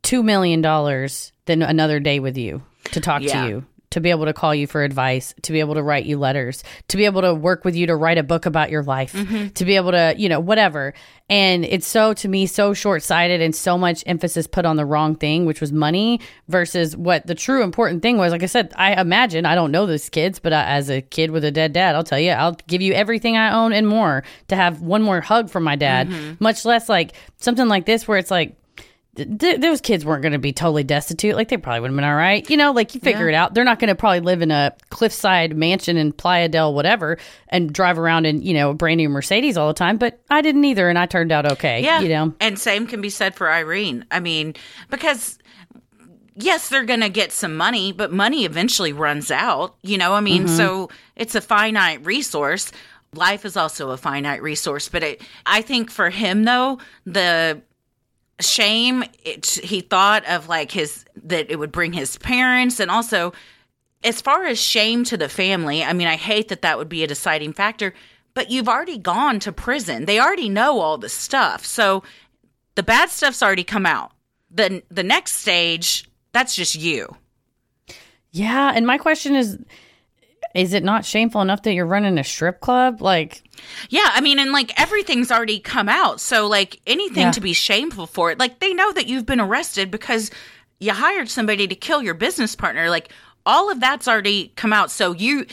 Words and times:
two 0.03 0.23
million 0.23 0.61
dollars 0.61 1.31
than 1.45 1.61
another 1.61 1.99
day 1.99 2.19
with 2.19 2.37
you 2.37 2.63
to 2.85 3.01
talk 3.01 3.21
Yeah. 3.21 3.43
to 3.43 3.47
you"? 3.49 3.65
To 3.91 3.99
be 3.99 4.11
able 4.11 4.25
to 4.25 4.33
call 4.33 4.53
you 4.53 4.67
for 4.67 4.83
advice, 4.83 5.33
to 5.41 5.51
be 5.51 5.61
able 5.61 5.73
to 5.73 5.81
write 5.81 6.05
you 6.05 6.19
letters, 6.19 6.63
to 6.89 6.97
be 6.97 7.05
able 7.05 7.21
to 7.21 7.33
work 7.33 7.65
with 7.65 7.75
you 7.75 7.87
to 7.87 7.95
write 7.95 8.19
a 8.19 8.23
book 8.23 8.45
about 8.45 8.69
your 8.69 8.83
life, 8.83 9.13
to 9.55 9.65
be 9.65 9.77
able 9.77 9.91
to, 9.91 10.13
you 10.15 10.29
know, 10.29 10.39
whatever. 10.39 10.93
And 11.27 11.65
it's 11.65 11.87
so, 11.87 12.13
to 12.13 12.27
me, 12.27 12.45
so 12.45 12.75
short 12.75 13.01
sighted 13.01 13.41
and 13.41 13.55
so 13.55 13.79
much 13.79 14.03
emphasis 14.05 14.45
put 14.45 14.65
on 14.65 14.75
the 14.75 14.85
wrong 14.85 15.15
thing, 15.15 15.45
which 15.45 15.59
was 15.59 15.71
money 15.71 16.19
versus 16.47 16.95
what 16.95 17.25
the 17.25 17.33
true 17.33 17.63
important 17.63 18.03
thing 18.03 18.17
was. 18.17 18.31
Like 18.31 18.43
I 18.43 18.47
said, 18.47 18.73
I 18.75 18.99
imagine, 19.01 19.47
I 19.47 19.55
don't 19.55 19.71
know 19.71 19.87
those 19.87 20.07
kids, 20.09 20.37
but 20.37 20.53
uh, 20.53 20.63
as 20.67 20.91
a 20.91 21.01
kid 21.01 21.31
with 21.31 21.43
a 21.43 21.51
dead 21.51 21.73
dad, 21.73 21.95
I'll 21.95 22.03
tell 22.03 22.19
you, 22.19 22.31
I'll 22.31 22.57
give 22.67 22.83
you 22.83 22.93
everything 22.93 23.37
I 23.37 23.53
own 23.53 23.73
and 23.73 23.87
more 23.87 24.23
to 24.49 24.55
have 24.55 24.81
one 24.81 25.01
more 25.01 25.19
hug 25.19 25.49
from 25.49 25.63
my 25.63 25.75
dad, 25.75 26.09
much 26.39 26.63
less 26.63 26.89
like 26.89 27.13
something 27.37 27.67
like 27.67 27.85
this 27.87 28.07
where 28.07 28.19
it's 28.19 28.29
like, 28.31 28.55
th- 29.25 29.61
those 29.61 29.81
kids 29.81 30.05
weren't 30.05 30.21
going 30.21 30.33
to 30.33 30.39
be 30.39 30.53
totally 30.53 30.83
destitute. 30.83 31.35
Like 31.35 31.49
they 31.49 31.57
probably 31.57 31.81
would 31.81 31.91
have 31.91 31.95
been 31.95 32.05
all 32.05 32.15
right. 32.15 32.49
You 32.49 32.57
know, 32.57 32.71
like 32.71 32.95
you 32.95 33.01
figure 33.01 33.29
it 33.29 33.35
out. 33.35 33.53
They're 33.53 33.63
not 33.63 33.79
going 33.79 33.89
to 33.89 33.95
probably 33.95 34.19
live 34.19 34.41
in 34.41 34.51
a 34.51 34.73
cliffside 34.89 35.55
mansion 35.55 35.97
in 35.97 36.11
Playa 36.11 36.49
del 36.49 36.73
whatever 36.73 37.17
and 37.49 37.73
drive 37.73 37.99
around 37.99 38.25
in, 38.25 38.41
you 38.41 38.53
know, 38.53 38.71
a 38.71 38.73
brand 38.73 38.97
new 38.97 39.09
Mercedes 39.09 39.57
all 39.57 39.67
the 39.67 39.73
time. 39.73 39.97
But 39.97 40.19
I 40.29 40.41
didn't 40.41 40.65
either. 40.65 40.89
And 40.89 40.97
I 40.97 41.05
turned 41.05 41.31
out 41.31 41.51
okay. 41.53 41.83
Yeah. 41.83 41.99
You 41.99 42.09
know, 42.09 42.33
And 42.39 42.57
same 42.57 42.87
can 42.87 43.01
be 43.01 43.09
said 43.09 43.35
for 43.35 43.51
Irene. 43.51 44.05
I 44.11 44.19
mean, 44.19 44.55
because 44.89 45.39
yes, 46.35 46.69
they're 46.69 46.85
going 46.85 47.01
to 47.01 47.09
get 47.09 47.31
some 47.31 47.55
money, 47.55 47.91
but 47.91 48.11
money 48.11 48.45
eventually 48.45 48.93
runs 48.93 49.31
out. 49.31 49.75
You 49.81 49.97
know, 49.97 50.13
I 50.13 50.21
mean, 50.21 50.47
so 50.47 50.87
mm-hmm. 50.87 50.95
it's 51.15 51.35
a 51.35 51.41
finite 51.41 52.05
resource. 52.05 52.71
Life 53.13 53.45
is 53.45 53.57
also 53.57 53.89
a 53.89 53.97
finite 53.97 54.41
resource, 54.41 54.87
but 54.87 55.03
it, 55.03 55.21
I 55.45 55.61
think 55.61 55.89
for 55.89 56.09
him 56.09 56.43
though, 56.43 56.79
the 57.05 57.61
shame 58.39 59.03
it, 59.23 59.45
he 59.45 59.81
thought 59.81 60.25
of 60.25 60.47
like 60.47 60.71
his 60.71 61.05
that 61.23 61.49
it 61.51 61.57
would 61.57 61.71
bring 61.71 61.93
his 61.93 62.17
parents 62.17 62.79
and 62.79 62.89
also 62.89 63.33
as 64.03 64.21
far 64.21 64.45
as 64.45 64.59
shame 64.59 65.03
to 65.05 65.17
the 65.17 65.29
family, 65.29 65.83
I 65.83 65.93
mean, 65.93 66.07
I 66.07 66.15
hate 66.15 66.47
that 66.49 66.61
that 66.61 66.77
would 66.77 66.89
be 66.89 67.03
a 67.03 67.07
deciding 67.07 67.53
factor, 67.53 67.93
but 68.33 68.49
you've 68.49 68.69
already 68.69 68.97
gone 68.97 69.39
to 69.41 69.51
prison. 69.51 70.05
They 70.05 70.19
already 70.19 70.47
know 70.47 70.79
all 70.79 70.97
the 70.97 71.09
stuff. 71.09 71.65
So 71.65 72.03
the 72.75 72.83
bad 72.83 73.09
stuff's 73.09 73.43
already 73.43 73.63
come 73.63 73.85
out. 73.85 74.11
The 74.51 74.83
the 74.89 75.03
next 75.03 75.33
stage, 75.33 76.09
that's 76.31 76.55
just 76.55 76.75
you. 76.75 77.15
yeah. 78.31 78.71
And 78.73 78.87
my 78.87 78.97
question 78.97 79.35
is, 79.35 79.59
is 80.55 80.73
it 80.73 80.83
not 80.83 81.05
shameful 81.05 81.41
enough 81.41 81.61
that 81.63 81.73
you're 81.73 81.85
running 81.85 82.17
a 82.17 82.23
strip 82.23 82.59
club? 82.59 83.01
Like, 83.01 83.43
Yeah, 83.89 84.09
I 84.13 84.21
mean, 84.21 84.39
and 84.39 84.51
like 84.51 84.79
everything's 84.79 85.31
already 85.31 85.59
come 85.59 85.87
out. 85.89 86.19
So 86.19 86.47
like 86.47 86.79
anything 86.87 87.23
Yeah. 87.23 87.31
to 87.31 87.41
be 87.41 87.53
shameful 87.53 88.07
for 88.07 88.31
it, 88.31 88.39
like 88.39 88.59
they 88.59 88.73
know 88.73 88.91
that 88.93 89.07
you've 89.07 89.25
been 89.25 89.39
arrested 89.41 89.91
because 89.91 90.31
you 90.79 90.93
hired 90.93 91.29
somebody 91.29 91.67
to 91.67 91.75
kill 91.75 92.01
your 92.01 92.13
business 92.13 92.55
partner. 92.55 92.89
Like 92.89 93.11
all 93.45 93.69
of 93.71 93.79
that's 93.79 94.07
already 94.07 94.51
come 94.55 94.73
out. 94.73 94.91
So 94.91 95.11
you 95.13 95.45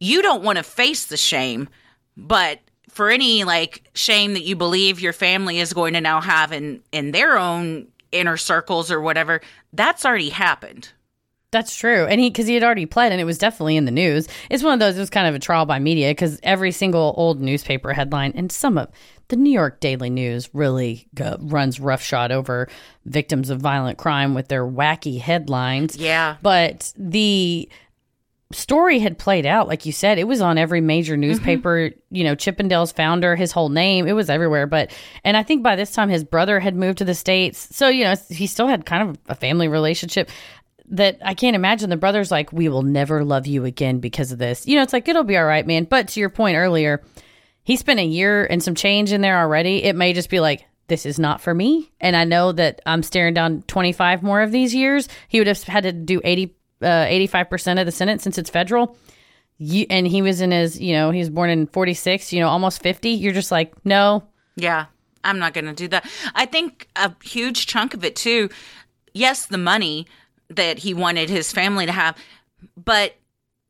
you 0.00 0.22
don't 0.22 0.42
want 0.42 0.58
to 0.58 0.62
face 0.62 1.06
the 1.06 1.16
shame, 1.16 1.68
but 2.16 2.60
for 2.90 3.10
any 3.10 3.44
like 3.44 3.88
shame 3.94 4.34
that 4.34 4.42
you 4.44 4.56
believe 4.56 5.00
your 5.00 5.12
family 5.12 5.58
is 5.58 5.72
going 5.72 5.94
to 5.94 6.00
now 6.00 6.20
have 6.20 6.52
in 6.52 6.82
in 6.92 7.12
their 7.12 7.38
own 7.38 7.86
inner 8.12 8.36
circles 8.36 8.90
or 8.90 9.00
whatever, 9.00 9.40
that's 9.72 10.04
already 10.06 10.30
happened. 10.30 10.88
That's 11.56 11.74
true. 11.74 12.04
And 12.04 12.20
he, 12.20 12.28
because 12.28 12.46
he 12.46 12.52
had 12.52 12.62
already 12.62 12.84
pled 12.84 13.12
and 13.12 13.20
it 13.20 13.24
was 13.24 13.38
definitely 13.38 13.78
in 13.78 13.86
the 13.86 13.90
news. 13.90 14.28
It's 14.50 14.62
one 14.62 14.74
of 14.74 14.78
those, 14.78 14.94
it 14.94 15.00
was 15.00 15.08
kind 15.08 15.26
of 15.26 15.34
a 15.34 15.38
trial 15.38 15.64
by 15.64 15.78
media 15.78 16.10
because 16.10 16.38
every 16.42 16.70
single 16.70 17.14
old 17.16 17.40
newspaper 17.40 17.94
headline 17.94 18.32
and 18.34 18.52
some 18.52 18.76
of 18.76 18.90
the 19.28 19.36
New 19.36 19.50
York 19.50 19.80
Daily 19.80 20.10
News 20.10 20.50
really 20.52 21.08
go, 21.14 21.38
runs 21.40 21.80
roughshod 21.80 22.30
over 22.30 22.68
victims 23.06 23.48
of 23.48 23.58
violent 23.58 23.96
crime 23.96 24.34
with 24.34 24.48
their 24.48 24.66
wacky 24.66 25.18
headlines. 25.18 25.96
Yeah. 25.96 26.36
But 26.42 26.92
the 26.94 27.70
story 28.52 28.98
had 28.98 29.16
played 29.16 29.46
out, 29.46 29.66
like 29.66 29.86
you 29.86 29.92
said, 29.92 30.18
it 30.18 30.28
was 30.28 30.42
on 30.42 30.58
every 30.58 30.82
major 30.82 31.14
mm-hmm. 31.14 31.22
newspaper. 31.22 31.90
You 32.10 32.24
know, 32.24 32.34
Chippendale's 32.34 32.92
founder, 32.92 33.34
his 33.34 33.50
whole 33.50 33.70
name, 33.70 34.06
it 34.06 34.12
was 34.12 34.28
everywhere. 34.28 34.66
But, 34.66 34.94
and 35.24 35.38
I 35.38 35.42
think 35.42 35.62
by 35.62 35.74
this 35.74 35.92
time 35.92 36.10
his 36.10 36.22
brother 36.22 36.60
had 36.60 36.76
moved 36.76 36.98
to 36.98 37.06
the 37.06 37.14
States. 37.14 37.74
So, 37.74 37.88
you 37.88 38.04
know, 38.04 38.14
he 38.28 38.46
still 38.46 38.66
had 38.66 38.84
kind 38.84 39.08
of 39.08 39.18
a 39.30 39.34
family 39.34 39.68
relationship 39.68 40.28
that 40.90 41.18
I 41.24 41.34
can't 41.34 41.56
imagine 41.56 41.90
the 41.90 41.96
brother's 41.96 42.30
like, 42.30 42.52
we 42.52 42.68
will 42.68 42.82
never 42.82 43.24
love 43.24 43.46
you 43.46 43.64
again 43.64 43.98
because 43.98 44.32
of 44.32 44.38
this. 44.38 44.66
You 44.66 44.76
know, 44.76 44.82
it's 44.82 44.92
like, 44.92 45.08
it'll 45.08 45.24
be 45.24 45.36
all 45.36 45.44
right, 45.44 45.66
man. 45.66 45.84
But 45.84 46.08
to 46.08 46.20
your 46.20 46.30
point 46.30 46.56
earlier, 46.56 47.02
he 47.64 47.76
spent 47.76 48.00
a 48.00 48.04
year 48.04 48.44
and 48.44 48.62
some 48.62 48.74
change 48.74 49.12
in 49.12 49.20
there 49.20 49.38
already. 49.38 49.82
It 49.82 49.96
may 49.96 50.12
just 50.12 50.30
be 50.30 50.40
like, 50.40 50.64
this 50.88 51.06
is 51.06 51.18
not 51.18 51.40
for 51.40 51.52
me. 51.52 51.90
And 52.00 52.14
I 52.14 52.24
know 52.24 52.52
that 52.52 52.80
I'm 52.86 53.02
staring 53.02 53.34
down 53.34 53.62
25 53.62 54.22
more 54.22 54.40
of 54.40 54.52
these 54.52 54.74
years. 54.74 55.08
He 55.28 55.40
would 55.40 55.48
have 55.48 55.62
had 55.64 55.82
to 55.82 55.92
do 55.92 56.20
80, 56.22 56.54
uh, 56.82 56.86
85% 56.86 57.80
of 57.80 57.86
the 57.86 57.92
sentence 57.92 58.22
since 58.22 58.38
it's 58.38 58.50
federal. 58.50 58.96
You, 59.58 59.86
and 59.88 60.06
he 60.06 60.22
was 60.22 60.40
in 60.40 60.50
his, 60.50 60.78
you 60.78 60.92
know, 60.92 61.10
he 61.10 61.18
was 61.18 61.30
born 61.30 61.50
in 61.50 61.66
46, 61.66 62.32
you 62.32 62.40
know, 62.40 62.48
almost 62.48 62.82
50. 62.82 63.10
You're 63.10 63.32
just 63.32 63.50
like, 63.50 63.72
no. 63.84 64.28
Yeah, 64.54 64.86
I'm 65.24 65.38
not 65.38 65.54
going 65.54 65.64
to 65.64 65.72
do 65.72 65.88
that. 65.88 66.08
I 66.34 66.46
think 66.46 66.88
a 66.94 67.12
huge 67.24 67.66
chunk 67.66 67.94
of 67.94 68.04
it, 68.04 68.14
too, 68.14 68.50
yes, 69.12 69.46
the 69.46 69.58
money 69.58 70.06
that 70.48 70.78
he 70.78 70.94
wanted 70.94 71.28
his 71.28 71.52
family 71.52 71.86
to 71.86 71.92
have, 71.92 72.16
but 72.82 73.16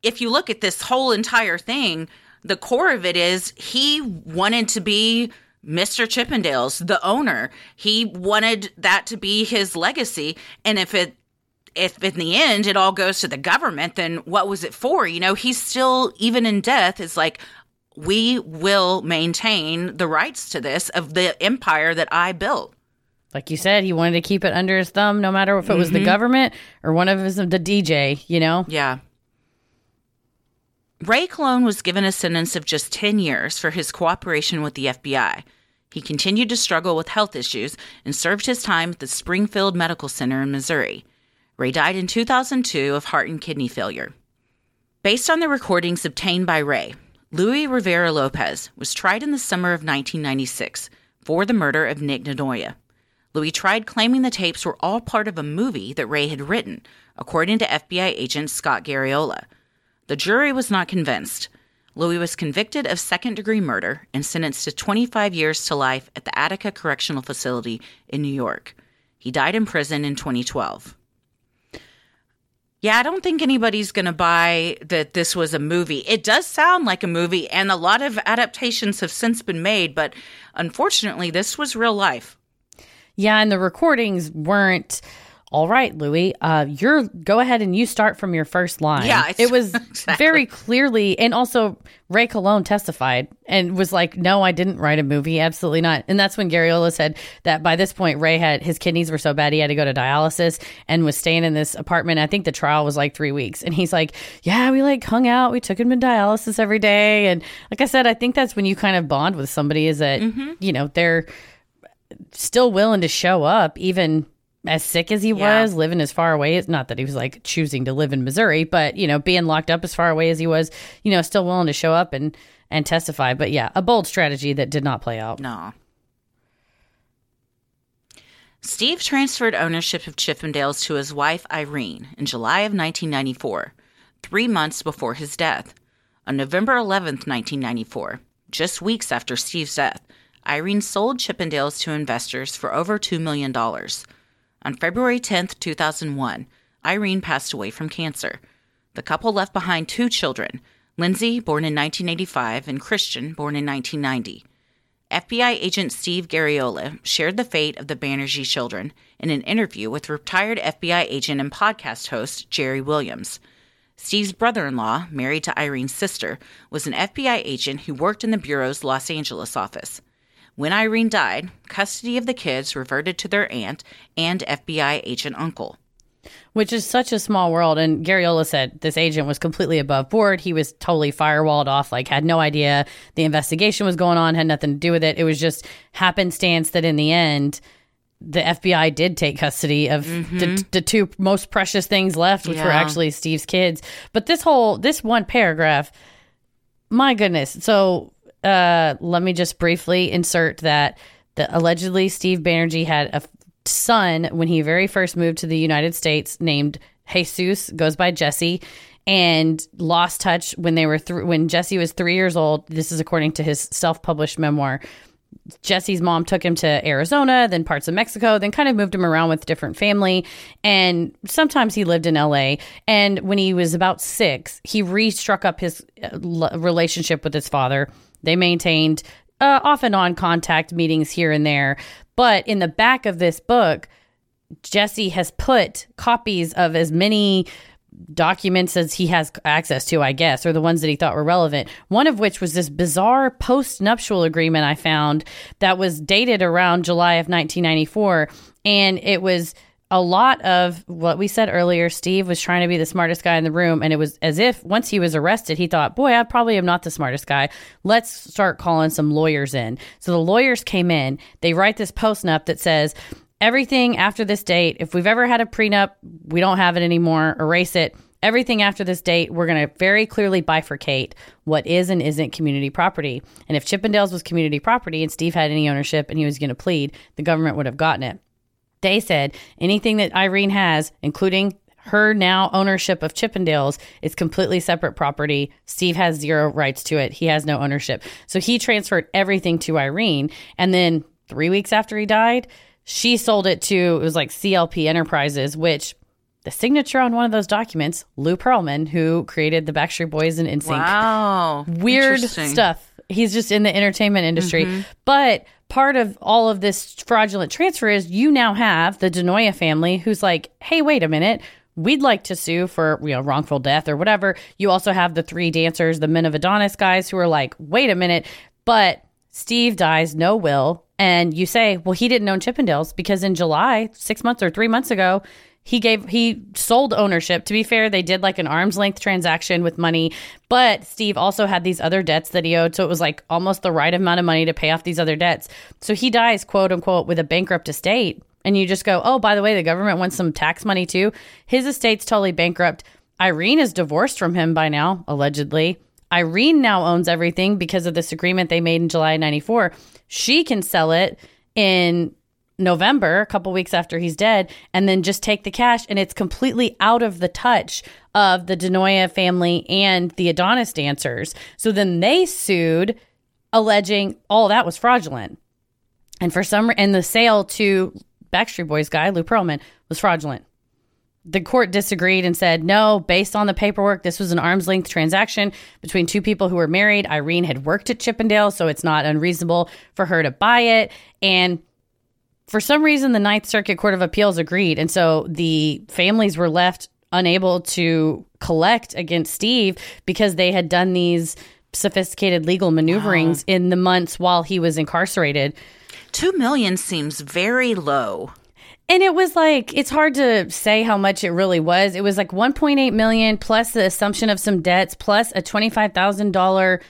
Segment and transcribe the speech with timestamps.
[0.02, 2.08] if you look at this whole entire thing,
[2.44, 5.32] the core of it is he wanted to be
[5.66, 6.06] Mr.
[6.06, 7.50] Chippendales, the owner.
[7.74, 10.36] He wanted that to be his legacy.
[10.64, 11.16] And if it
[11.74, 15.06] if in the end it all goes to the government, then what was it for?
[15.06, 17.40] You know, he's still even in death is like
[17.96, 22.75] we will maintain the rights to this of the empire that I built.
[23.36, 25.76] Like you said, he wanted to keep it under his thumb, no matter if it
[25.76, 26.06] was the mm-hmm.
[26.06, 28.24] government or one of his the DJ.
[28.28, 29.00] You know, Yeah.
[31.04, 34.86] Ray Colon was given a sentence of just 10 years for his cooperation with the
[34.86, 35.42] FBI.
[35.92, 37.76] He continued to struggle with health issues
[38.06, 41.04] and served his time at the Springfield Medical Center in Missouri.
[41.58, 44.14] Ray died in 2002 of heart and kidney failure.
[45.02, 46.94] Based on the recordings obtained by Ray,
[47.30, 50.88] Louis Rivera Lopez was tried in the summer of 1996
[51.22, 52.76] for the murder of Nick DeNoia.
[53.36, 56.80] Louis tried claiming the tapes were all part of a movie that Ray had written,
[57.18, 59.44] according to FBI agent Scott Garriola.
[60.06, 61.50] The jury was not convinced.
[61.94, 66.24] Louis was convicted of second degree murder and sentenced to 25 years to life at
[66.24, 68.74] the Attica Correctional Facility in New York.
[69.18, 70.96] He died in prison in 2012.
[72.80, 76.04] Yeah, I don't think anybody's going to buy that this was a movie.
[76.08, 79.94] It does sound like a movie, and a lot of adaptations have since been made,
[79.94, 80.14] but
[80.54, 82.38] unfortunately, this was real life.
[83.16, 85.00] Yeah, and the recordings weren't.
[85.52, 89.06] All right, Louis, uh, you're go ahead and you start from your first line.
[89.06, 90.16] Yeah, it was exactly.
[90.26, 91.78] very clearly, and also
[92.08, 96.18] Ray Colon testified and was like, "No, I didn't write a movie, absolutely not." And
[96.18, 99.52] that's when Garriola said that by this point, Ray had his kidneys were so bad
[99.52, 102.18] he had to go to dialysis and was staying in this apartment.
[102.18, 105.28] I think the trial was like three weeks, and he's like, "Yeah, we like hung
[105.28, 107.40] out, we took him to dialysis every day," and
[107.70, 110.20] like I said, I think that's when you kind of bond with somebody is that
[110.20, 110.52] Mm-hmm.
[110.58, 111.26] you know they're
[112.32, 114.26] still willing to show up even
[114.66, 115.62] as sick as he Yeah.
[115.62, 118.24] was living as far away as not that he was like choosing to live in
[118.24, 120.70] missouri but you know being locked up as far away as he was
[121.04, 122.36] you know still willing to show up and
[122.70, 125.72] and testify but yeah a bold strategy that did not play out No.
[128.62, 133.72] Steve transferred ownership of Chippendales to his wife Irene in July of 1994,
[134.24, 135.72] three months before his death.
[136.26, 138.20] On November 11th, 1994,
[138.50, 140.04] just weeks after Steve's death,
[140.46, 143.54] Irene sold Chippendales to investors for over $2 million.
[143.56, 146.46] On February 10, 2001,
[146.84, 148.40] Irene passed away from cancer.
[148.94, 150.60] The couple left behind two children
[150.98, 154.44] Lindsay, born in 1985, and Christian, born in 1990.
[155.10, 160.08] FBI agent Steve Garriola shared the fate of the Banerjee children in an interview with
[160.08, 163.40] retired FBI agent and podcast host Jerri Williams.
[163.96, 166.38] Steve's brother in law, married to Irene's sister,
[166.70, 170.00] was an FBI agent who worked in the Bureau's Los Angeles office.
[170.56, 173.84] When Irene died, custody of the kids reverted to their aunt
[174.16, 175.78] and FBI agent uncle.
[176.54, 180.40] which is such a small world and garriola said this agent was completely above board
[180.40, 182.84] he was totally firewalled off like had no idea
[183.14, 186.70] the investigation was going on had nothing to do with it it was just happenstance
[186.70, 187.60] that in the end
[188.20, 190.56] the FBI did take custody of the, mm-hmm.
[190.70, 193.82] the two most precious things left, which were actually Steve's kids.
[194.12, 195.92] But this whole this one paragraph,
[196.88, 197.58] my goodness.
[197.60, 198.12] So
[198.46, 200.98] uh, let me just briefly insert that
[201.34, 203.22] the allegedly Steve Banerjee had a
[203.66, 206.78] son when he very first moved to the United States named
[207.12, 208.62] Jesus, goes by Jesse,
[209.06, 212.66] and lost touch when they were th- when Jesse was three years old.
[212.68, 214.80] This is according to his self published memoir.
[215.62, 219.04] Jesse's mom took him to Arizona, then parts of Mexico, then kind of moved him
[219.04, 220.24] around with different family.
[220.64, 222.56] And sometimes he lived in LA.
[222.88, 226.18] And when he was about six, he re struck up his uh,
[226.58, 227.88] relationship with his father.
[228.26, 229.02] They maintained
[229.40, 231.78] uh, off and on contact meetings here and there.
[232.16, 233.88] But in the back of this book,
[234.62, 237.46] Jesse has put copies of as many
[238.12, 241.24] documents as he has access to, I guess, or the ones that he thought were
[241.24, 241.68] relevant.
[241.88, 245.24] One of which was this bizarre post nuptial agreement I found
[245.60, 248.28] that was dated around July of 1994.
[248.64, 249.54] And it was
[249.90, 251.88] a lot of what we said earlier.
[251.88, 253.82] Steve was trying to be the smartest guy in the room.
[253.82, 256.66] And it was as if once he was arrested, he thought, boy, I probably am
[256.66, 257.50] not the smartest guy.
[257.84, 259.78] Let's start calling some lawyers in.
[260.00, 261.20] So the lawyers came in.
[261.40, 262.96] They write this post nup that says,
[263.40, 265.92] everything after this date, if we've ever had a prenup,
[266.24, 267.94] we don't have it anymore, erase it.
[268.22, 271.12] everything after this date, we're going to very clearly bifurcate
[271.44, 273.22] what is and isn't community property.
[273.48, 276.48] And if Chippendales was community property and Steve had any ownership and he was going
[276.48, 278.18] to plead, the government would have gotten it.
[278.86, 284.92] They said anything that Irene has, including her now ownership of Chippendales is completely separate
[284.92, 285.52] property.
[285.64, 287.12] Steve has zero rights to it.
[287.12, 288.04] He has no ownership.
[288.28, 290.30] So he transferred everything to Irene.
[290.56, 292.46] And then three weeks after he died,
[292.84, 295.96] she sold it to, it was like CLP Enterprises, which
[296.44, 300.48] the signature on one of those documents, Lou Pearlman, who created the Backstreet Boys and
[300.48, 300.78] NSYNC.
[300.78, 301.64] Wow.
[301.66, 302.92] Weird stuff.
[303.08, 304.64] He's just in the entertainment industry.
[304.64, 304.80] Mm-hmm.
[305.04, 309.98] But part of all of this fraudulent transfer is you now have the DeNoia family
[309.98, 311.40] who's like, hey, wait a minute.
[311.74, 314.36] We'd like to sue for you know wrongful death or whatever.
[314.58, 317.90] You also have the three dancers, the Men of Adonis guys, who are like, wait
[317.90, 318.26] a minute,
[318.64, 323.34] but Steve dies, no will, and you say, well, he didn't own Chippendales because in
[323.34, 325.22] July, six months or three months ago,
[325.66, 327.44] he gave he sold ownership.
[327.46, 330.12] To be fair, they did like an arm's length transaction with money,
[330.48, 333.62] but Steve also had these other debts that he owed, so it was like almost
[333.62, 335.48] the right amount of money to pay off these other debts.
[335.80, 338.22] So he dies, quote unquote, with a bankrupt estate.
[338.44, 341.10] And you just go, oh, by the way, the government wants some tax money too.
[341.46, 342.84] His estate's totally bankrupt.
[343.20, 345.80] Irene is divorced from him by now, allegedly.
[346.12, 349.72] Irene now owns everything because of this agreement they made in July 94.
[350.06, 351.18] She can sell it
[351.56, 352.14] in
[352.58, 355.84] November, a couple weeks after he's dead, and then just take the cash.
[355.88, 357.82] And it's completely out of the touch
[358.14, 361.34] of the DeNoia family and the Adonis dancers.
[361.58, 362.98] So then they sued,
[363.52, 365.38] alleging all that was fraudulent.
[366.20, 367.92] And for some, and the sale to
[368.32, 369.60] Backstreet Boys guy, Lou Pearlman,
[369.90, 370.44] was fraudulent.
[371.28, 374.88] The court disagreed and said, no, based on the paperwork, this was an arm's length
[374.88, 377.06] transaction between two people who were married.
[377.06, 380.92] Irene had worked at Chippendale, so it's not unreasonable for her to buy it.
[381.20, 381.60] And
[382.46, 384.78] for some reason, the Ninth Circuit Court of Appeals agreed.
[384.78, 390.92] And so the families were left unable to collect against Steve because they had done
[390.92, 391.36] these
[391.72, 395.54] sophisticated legal maneuverings in the months while he was incarcerated.
[396.12, 398.32] Two million seems very low.
[398.88, 401.96] And it was like it's hard to say how much it really was.
[401.96, 406.80] It was like 1.8 million plus the assumption of some debts plus a $25,000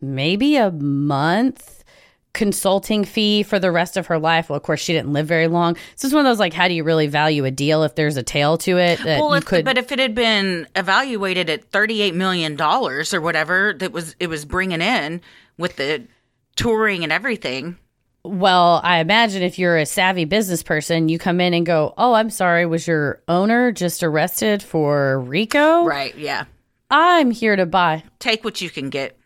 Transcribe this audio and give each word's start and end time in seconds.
maybe 0.00 0.56
a 0.56 0.72
month 0.72 1.83
consulting 2.34 3.04
fee 3.04 3.42
for 3.42 3.58
the 3.58 3.70
rest 3.72 3.96
of 3.96 4.08
her 4.08 4.18
life. 4.18 4.50
Well, 4.50 4.58
of 4.58 4.62
course 4.62 4.80
she 4.80 4.92
didn't 4.92 5.14
live 5.14 5.26
very 5.26 5.48
long. 5.48 5.76
So 5.96 6.06
it's 6.06 6.14
one 6.14 6.26
of 6.26 6.30
those 6.30 6.38
like 6.38 6.52
how 6.52 6.68
do 6.68 6.74
you 6.74 6.84
really 6.84 7.06
value 7.06 7.46
a 7.46 7.50
deal 7.50 7.82
if 7.84 7.94
there's 7.94 8.18
a 8.18 8.22
tail 8.22 8.58
to 8.58 8.76
it 8.76 8.98
that 9.04 9.20
Well, 9.20 9.30
you 9.30 9.36
if, 9.36 9.46
could 9.46 9.64
but 9.64 9.78
if 9.78 9.90
it 9.90 9.98
had 9.98 10.14
been 10.14 10.68
evaluated 10.76 11.48
at 11.48 11.64
thirty-eight 11.70 12.14
million 12.14 12.56
dollars 12.56 13.14
or 13.14 13.22
whatever 13.22 13.72
that 13.78 13.92
was 13.92 14.14
it 14.20 14.26
was 14.26 14.44
bringing 14.44 14.82
in 14.82 15.22
with 15.56 15.76
the 15.76 16.06
touring 16.56 17.02
and 17.04 17.12
everything, 17.12 17.78
Well, 18.24 18.80
I 18.82 18.98
imagine 18.98 19.42
if 19.42 19.58
you're 19.58 19.78
a 19.78 19.86
savvy 19.86 20.24
business 20.24 20.62
person, 20.62 21.08
you 21.08 21.18
come 21.18 21.40
in 21.40 21.54
and 21.54 21.64
go, 21.64 21.94
"Oh, 21.96 22.14
I'm 22.14 22.30
sorry, 22.30 22.66
was 22.66 22.86
your 22.86 23.22
owner 23.28 23.70
just 23.72 24.02
arrested 24.02 24.62
for 24.62 25.20
RICO? 25.20 25.84
right? 25.84 26.16
Yeah, 26.16 26.44
I'm 26.90 27.30
here 27.30 27.54
to 27.56 27.66
buy." 27.66 28.02
take 28.18 28.44
what 28.44 28.60
you 28.60 28.70
can 28.70 28.90
get. 28.90 29.16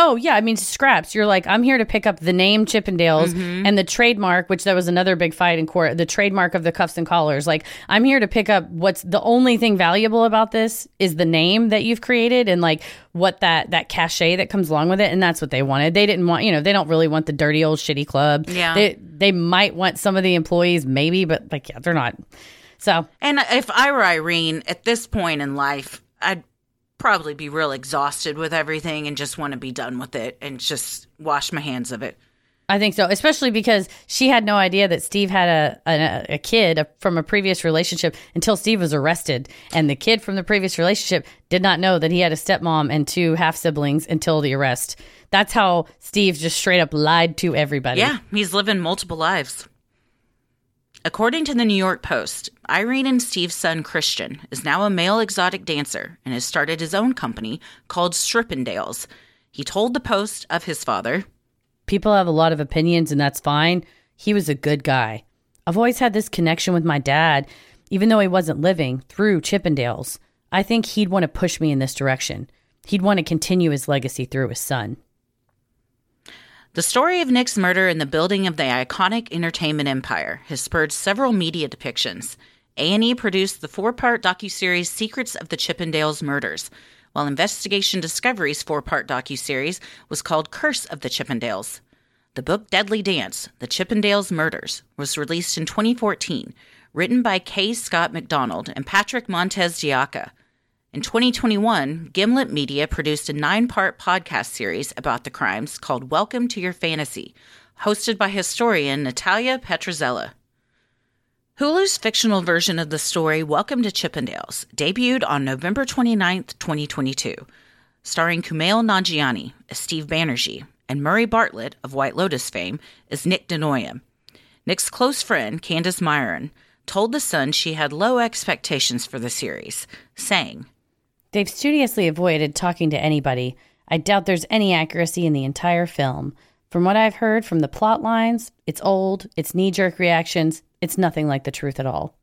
Oh 0.00 0.14
yeah, 0.14 0.36
I 0.36 0.40
mean 0.40 0.56
scraps. 0.56 1.12
You're 1.12 1.26
like, 1.26 1.44
I'm 1.48 1.64
here 1.64 1.76
to 1.76 1.84
pick 1.84 2.06
up 2.06 2.20
the 2.20 2.32
name 2.32 2.66
Chippendales 2.66 3.30
mm-hmm. 3.30 3.66
and 3.66 3.76
the 3.76 3.82
trademark, 3.82 4.48
which 4.48 4.62
that 4.62 4.74
was 4.74 4.86
another 4.86 5.16
big 5.16 5.34
fight 5.34 5.58
in 5.58 5.66
court. 5.66 5.98
The 5.98 6.06
trademark 6.06 6.54
of 6.54 6.62
the 6.62 6.70
cuffs 6.70 6.96
and 6.96 7.04
collars. 7.04 7.48
Like, 7.48 7.64
I'm 7.88 8.04
here 8.04 8.20
to 8.20 8.28
pick 8.28 8.48
up 8.48 8.70
what's 8.70 9.02
the 9.02 9.20
only 9.22 9.56
thing 9.56 9.76
valuable 9.76 10.24
about 10.24 10.52
this 10.52 10.86
is 11.00 11.16
the 11.16 11.24
name 11.24 11.70
that 11.70 11.82
you've 11.82 12.00
created 12.00 12.48
and 12.48 12.62
like 12.62 12.82
what 13.10 13.40
that 13.40 13.72
that 13.72 13.88
cachet 13.88 14.36
that 14.36 14.50
comes 14.50 14.70
along 14.70 14.88
with 14.88 15.00
it. 15.00 15.12
And 15.12 15.20
that's 15.20 15.40
what 15.40 15.50
they 15.50 15.64
wanted. 15.64 15.94
They 15.94 16.06
didn't 16.06 16.28
want, 16.28 16.44
you 16.44 16.52
know, 16.52 16.60
they 16.60 16.72
don't 16.72 16.86
really 16.86 17.08
want 17.08 17.26
the 17.26 17.32
dirty 17.32 17.64
old 17.64 17.80
shitty 17.80 18.06
club. 18.06 18.48
Yeah. 18.48 18.74
they 18.74 18.96
they 19.00 19.32
might 19.32 19.74
want 19.74 19.98
some 19.98 20.16
of 20.16 20.22
the 20.22 20.36
employees, 20.36 20.86
maybe, 20.86 21.24
but 21.24 21.50
like, 21.50 21.70
yeah, 21.70 21.80
they're 21.80 21.92
not. 21.92 22.14
So 22.78 23.04
And 23.20 23.40
if 23.50 23.68
I 23.68 23.90
were 23.90 24.04
Irene 24.04 24.62
at 24.68 24.84
this 24.84 25.08
point 25.08 25.42
in 25.42 25.56
life, 25.56 26.04
I'd 26.22 26.44
probably 26.98 27.34
be 27.34 27.48
real 27.48 27.72
exhausted 27.72 28.36
with 28.36 28.52
everything 28.52 29.06
and 29.06 29.16
just 29.16 29.38
want 29.38 29.52
to 29.52 29.58
be 29.58 29.72
done 29.72 29.98
with 29.98 30.14
it 30.14 30.36
and 30.42 30.60
just 30.60 31.06
wash 31.18 31.52
my 31.52 31.60
hands 31.60 31.92
of 31.92 32.02
it. 32.02 32.18
I 32.70 32.78
think 32.78 32.94
so, 32.94 33.06
especially 33.06 33.50
because 33.50 33.88
she 34.06 34.28
had 34.28 34.44
no 34.44 34.56
idea 34.56 34.88
that 34.88 35.02
Steve 35.02 35.30
had 35.30 35.48
a 35.48 35.80
a, 35.90 36.34
a 36.34 36.38
kid 36.38 36.86
from 36.98 37.16
a 37.16 37.22
previous 37.22 37.64
relationship 37.64 38.14
until 38.34 38.56
Steve 38.56 38.80
was 38.80 38.92
arrested, 38.92 39.48
and 39.72 39.88
the 39.88 39.96
kid 39.96 40.20
from 40.20 40.36
the 40.36 40.44
previous 40.44 40.78
relationship 40.78 41.26
did 41.48 41.62
not 41.62 41.80
know 41.80 41.98
that 41.98 42.10
he 42.10 42.20
had 42.20 42.30
a 42.30 42.36
stepmom 42.36 42.92
and 42.92 43.08
two 43.08 43.34
half 43.34 43.56
siblings 43.56 44.06
until 44.06 44.42
the 44.42 44.52
arrest. 44.52 45.00
That's 45.30 45.54
how 45.54 45.86
Steve 45.98 46.36
just 46.36 46.58
straight 46.58 46.80
up 46.80 46.92
lied 46.92 47.38
to 47.38 47.56
everybody. 47.56 48.00
Yeah, 48.00 48.18
he's 48.30 48.52
living 48.52 48.80
multiple 48.80 49.16
lives. 49.16 49.66
According 51.08 51.46
to 51.46 51.54
the 51.54 51.64
New 51.64 51.74
York 51.74 52.02
Post, 52.02 52.50
Irene 52.68 53.06
and 53.06 53.22
Steve's 53.22 53.54
son 53.54 53.82
Christian 53.82 54.42
is 54.50 54.62
now 54.62 54.82
a 54.82 54.90
male 54.90 55.20
exotic 55.20 55.64
dancer 55.64 56.18
and 56.22 56.34
has 56.34 56.44
started 56.44 56.80
his 56.80 56.92
own 56.92 57.14
company 57.14 57.62
called 57.88 58.12
Strippendales. 58.12 59.06
He 59.50 59.64
told 59.64 59.94
the 59.94 60.00
Post 60.00 60.44
of 60.50 60.64
his 60.64 60.84
father, 60.84 61.24
people 61.86 62.12
have 62.12 62.26
a 62.26 62.30
lot 62.30 62.52
of 62.52 62.60
opinions, 62.60 63.10
and 63.10 63.18
that's 63.18 63.40
fine. 63.40 63.84
He 64.16 64.34
was 64.34 64.50
a 64.50 64.54
good 64.54 64.84
guy. 64.84 65.24
I've 65.66 65.78
always 65.78 65.98
had 65.98 66.12
this 66.12 66.28
connection 66.28 66.74
with 66.74 66.84
my 66.84 66.98
dad, 66.98 67.48
even 67.88 68.10
though 68.10 68.20
he 68.20 68.28
wasn't 68.28 68.60
living, 68.60 69.02
through 69.08 69.40
Chippendales. 69.40 70.18
I 70.52 70.62
think 70.62 70.84
he'd 70.84 71.08
want 71.08 71.22
to 71.22 71.28
push 71.28 71.58
me 71.58 71.70
in 71.70 71.78
this 71.78 71.94
direction. 71.94 72.50
He'd 72.86 73.00
want 73.00 73.16
to 73.16 73.24
continue 73.24 73.70
his 73.70 73.88
legacy 73.88 74.26
through 74.26 74.50
his 74.50 74.58
son. 74.58 74.98
The 76.78 76.82
story 76.82 77.20
of 77.20 77.28
Nick's 77.28 77.58
murder 77.58 77.88
and 77.88 78.00
the 78.00 78.06
building 78.06 78.46
of 78.46 78.56
the 78.56 78.62
iconic 78.62 79.32
entertainment 79.32 79.88
empire 79.88 80.42
has 80.46 80.60
spurred 80.60 80.92
several 80.92 81.32
media 81.32 81.68
depictions. 81.68 82.36
A&E 82.76 83.16
produced 83.16 83.60
the 83.60 83.66
four-part 83.66 84.22
docuseries 84.22 84.86
Secrets 84.86 85.34
of 85.34 85.48
the 85.48 85.56
Chippendales 85.56 86.22
Murders, 86.22 86.70
while 87.14 87.26
Investigation 87.26 87.98
Discovery's 87.98 88.62
four-part 88.62 89.08
docuseries 89.08 89.80
was 90.08 90.22
called 90.22 90.52
Curse 90.52 90.84
of 90.84 91.00
the 91.00 91.08
Chippendales. 91.10 91.80
The 92.36 92.44
book 92.44 92.70
Deadly 92.70 93.02
Dance: 93.02 93.48
The 93.58 93.66
Chippendales 93.66 94.30
Murders 94.30 94.84
was 94.96 95.18
released 95.18 95.58
in 95.58 95.66
2014, 95.66 96.54
written 96.92 97.22
by 97.22 97.40
K. 97.40 97.74
Scott 97.74 98.12
McDonald 98.12 98.72
and 98.76 98.86
Patrick 98.86 99.26
MontesDeOca. 99.26 100.30
In 100.98 101.02
2021, 101.02 102.10
Gimlet 102.12 102.50
Media 102.50 102.88
produced 102.88 103.28
a 103.28 103.32
nine 103.32 103.68
part 103.68 104.00
podcast 104.00 104.46
series 104.46 104.92
about 104.96 105.22
the 105.22 105.30
crimes 105.30 105.78
called 105.78 106.10
Welcome 106.10 106.48
to 106.48 106.60
Your 106.60 106.72
Fantasy, 106.72 107.36
hosted 107.82 108.18
by 108.18 108.30
historian 108.30 109.04
Natalia 109.04 109.60
Petrzela. 109.60 110.32
Hulu's 111.60 111.96
fictional 111.96 112.42
version 112.42 112.80
of 112.80 112.90
the 112.90 112.98
story 112.98 113.44
Welcome 113.44 113.80
to 113.84 113.92
Chippendales 113.92 114.66
debuted 114.74 115.22
on 115.24 115.44
November 115.44 115.84
29, 115.84 116.42
2022, 116.58 117.46
starring 118.02 118.42
Kumail 118.42 118.84
Nanjiani 118.84 119.52
as 119.70 119.78
Steve 119.78 120.08
Banerjee 120.08 120.66
and 120.88 121.00
Murray 121.00 121.26
Bartlett 121.26 121.76
of 121.84 121.94
White 121.94 122.16
Lotus 122.16 122.50
fame 122.50 122.80
as 123.08 123.24
Nick 123.24 123.46
DeNoia. 123.46 124.00
Nick's 124.66 124.90
close 124.90 125.22
friend, 125.22 125.62
Candace 125.62 126.00
Mayron, 126.00 126.50
told 126.86 127.12
The 127.12 127.20
Sun 127.20 127.52
she 127.52 127.74
had 127.74 127.92
low 127.92 128.18
expectations 128.18 129.06
for 129.06 129.20
the 129.20 129.30
series, 129.30 129.86
saying, 130.16 130.66
They've 131.32 131.48
studiously 131.48 132.08
avoided 132.08 132.54
talking 132.54 132.90
to 132.90 133.00
anybody. 133.00 133.56
I 133.88 133.98
doubt 133.98 134.26
there's 134.26 134.46
any 134.48 134.72
accuracy 134.72 135.26
in 135.26 135.32
the 135.32 135.44
entire 135.44 135.86
film. 135.86 136.34
From 136.70 136.84
what 136.84 136.96
I've 136.96 137.16
heard 137.16 137.44
from 137.44 137.60
the 137.60 137.68
plot 137.68 138.02
lines, 138.02 138.52
it's 138.66 138.80
old, 138.82 139.26
it's 139.36 139.54
knee 139.54 139.70
jerk 139.70 139.98
reactions, 139.98 140.62
it's 140.80 140.98
nothing 140.98 141.26
like 141.26 141.44
the 141.44 141.50
truth 141.50 141.80
at 141.80 141.86
all. 141.86 142.14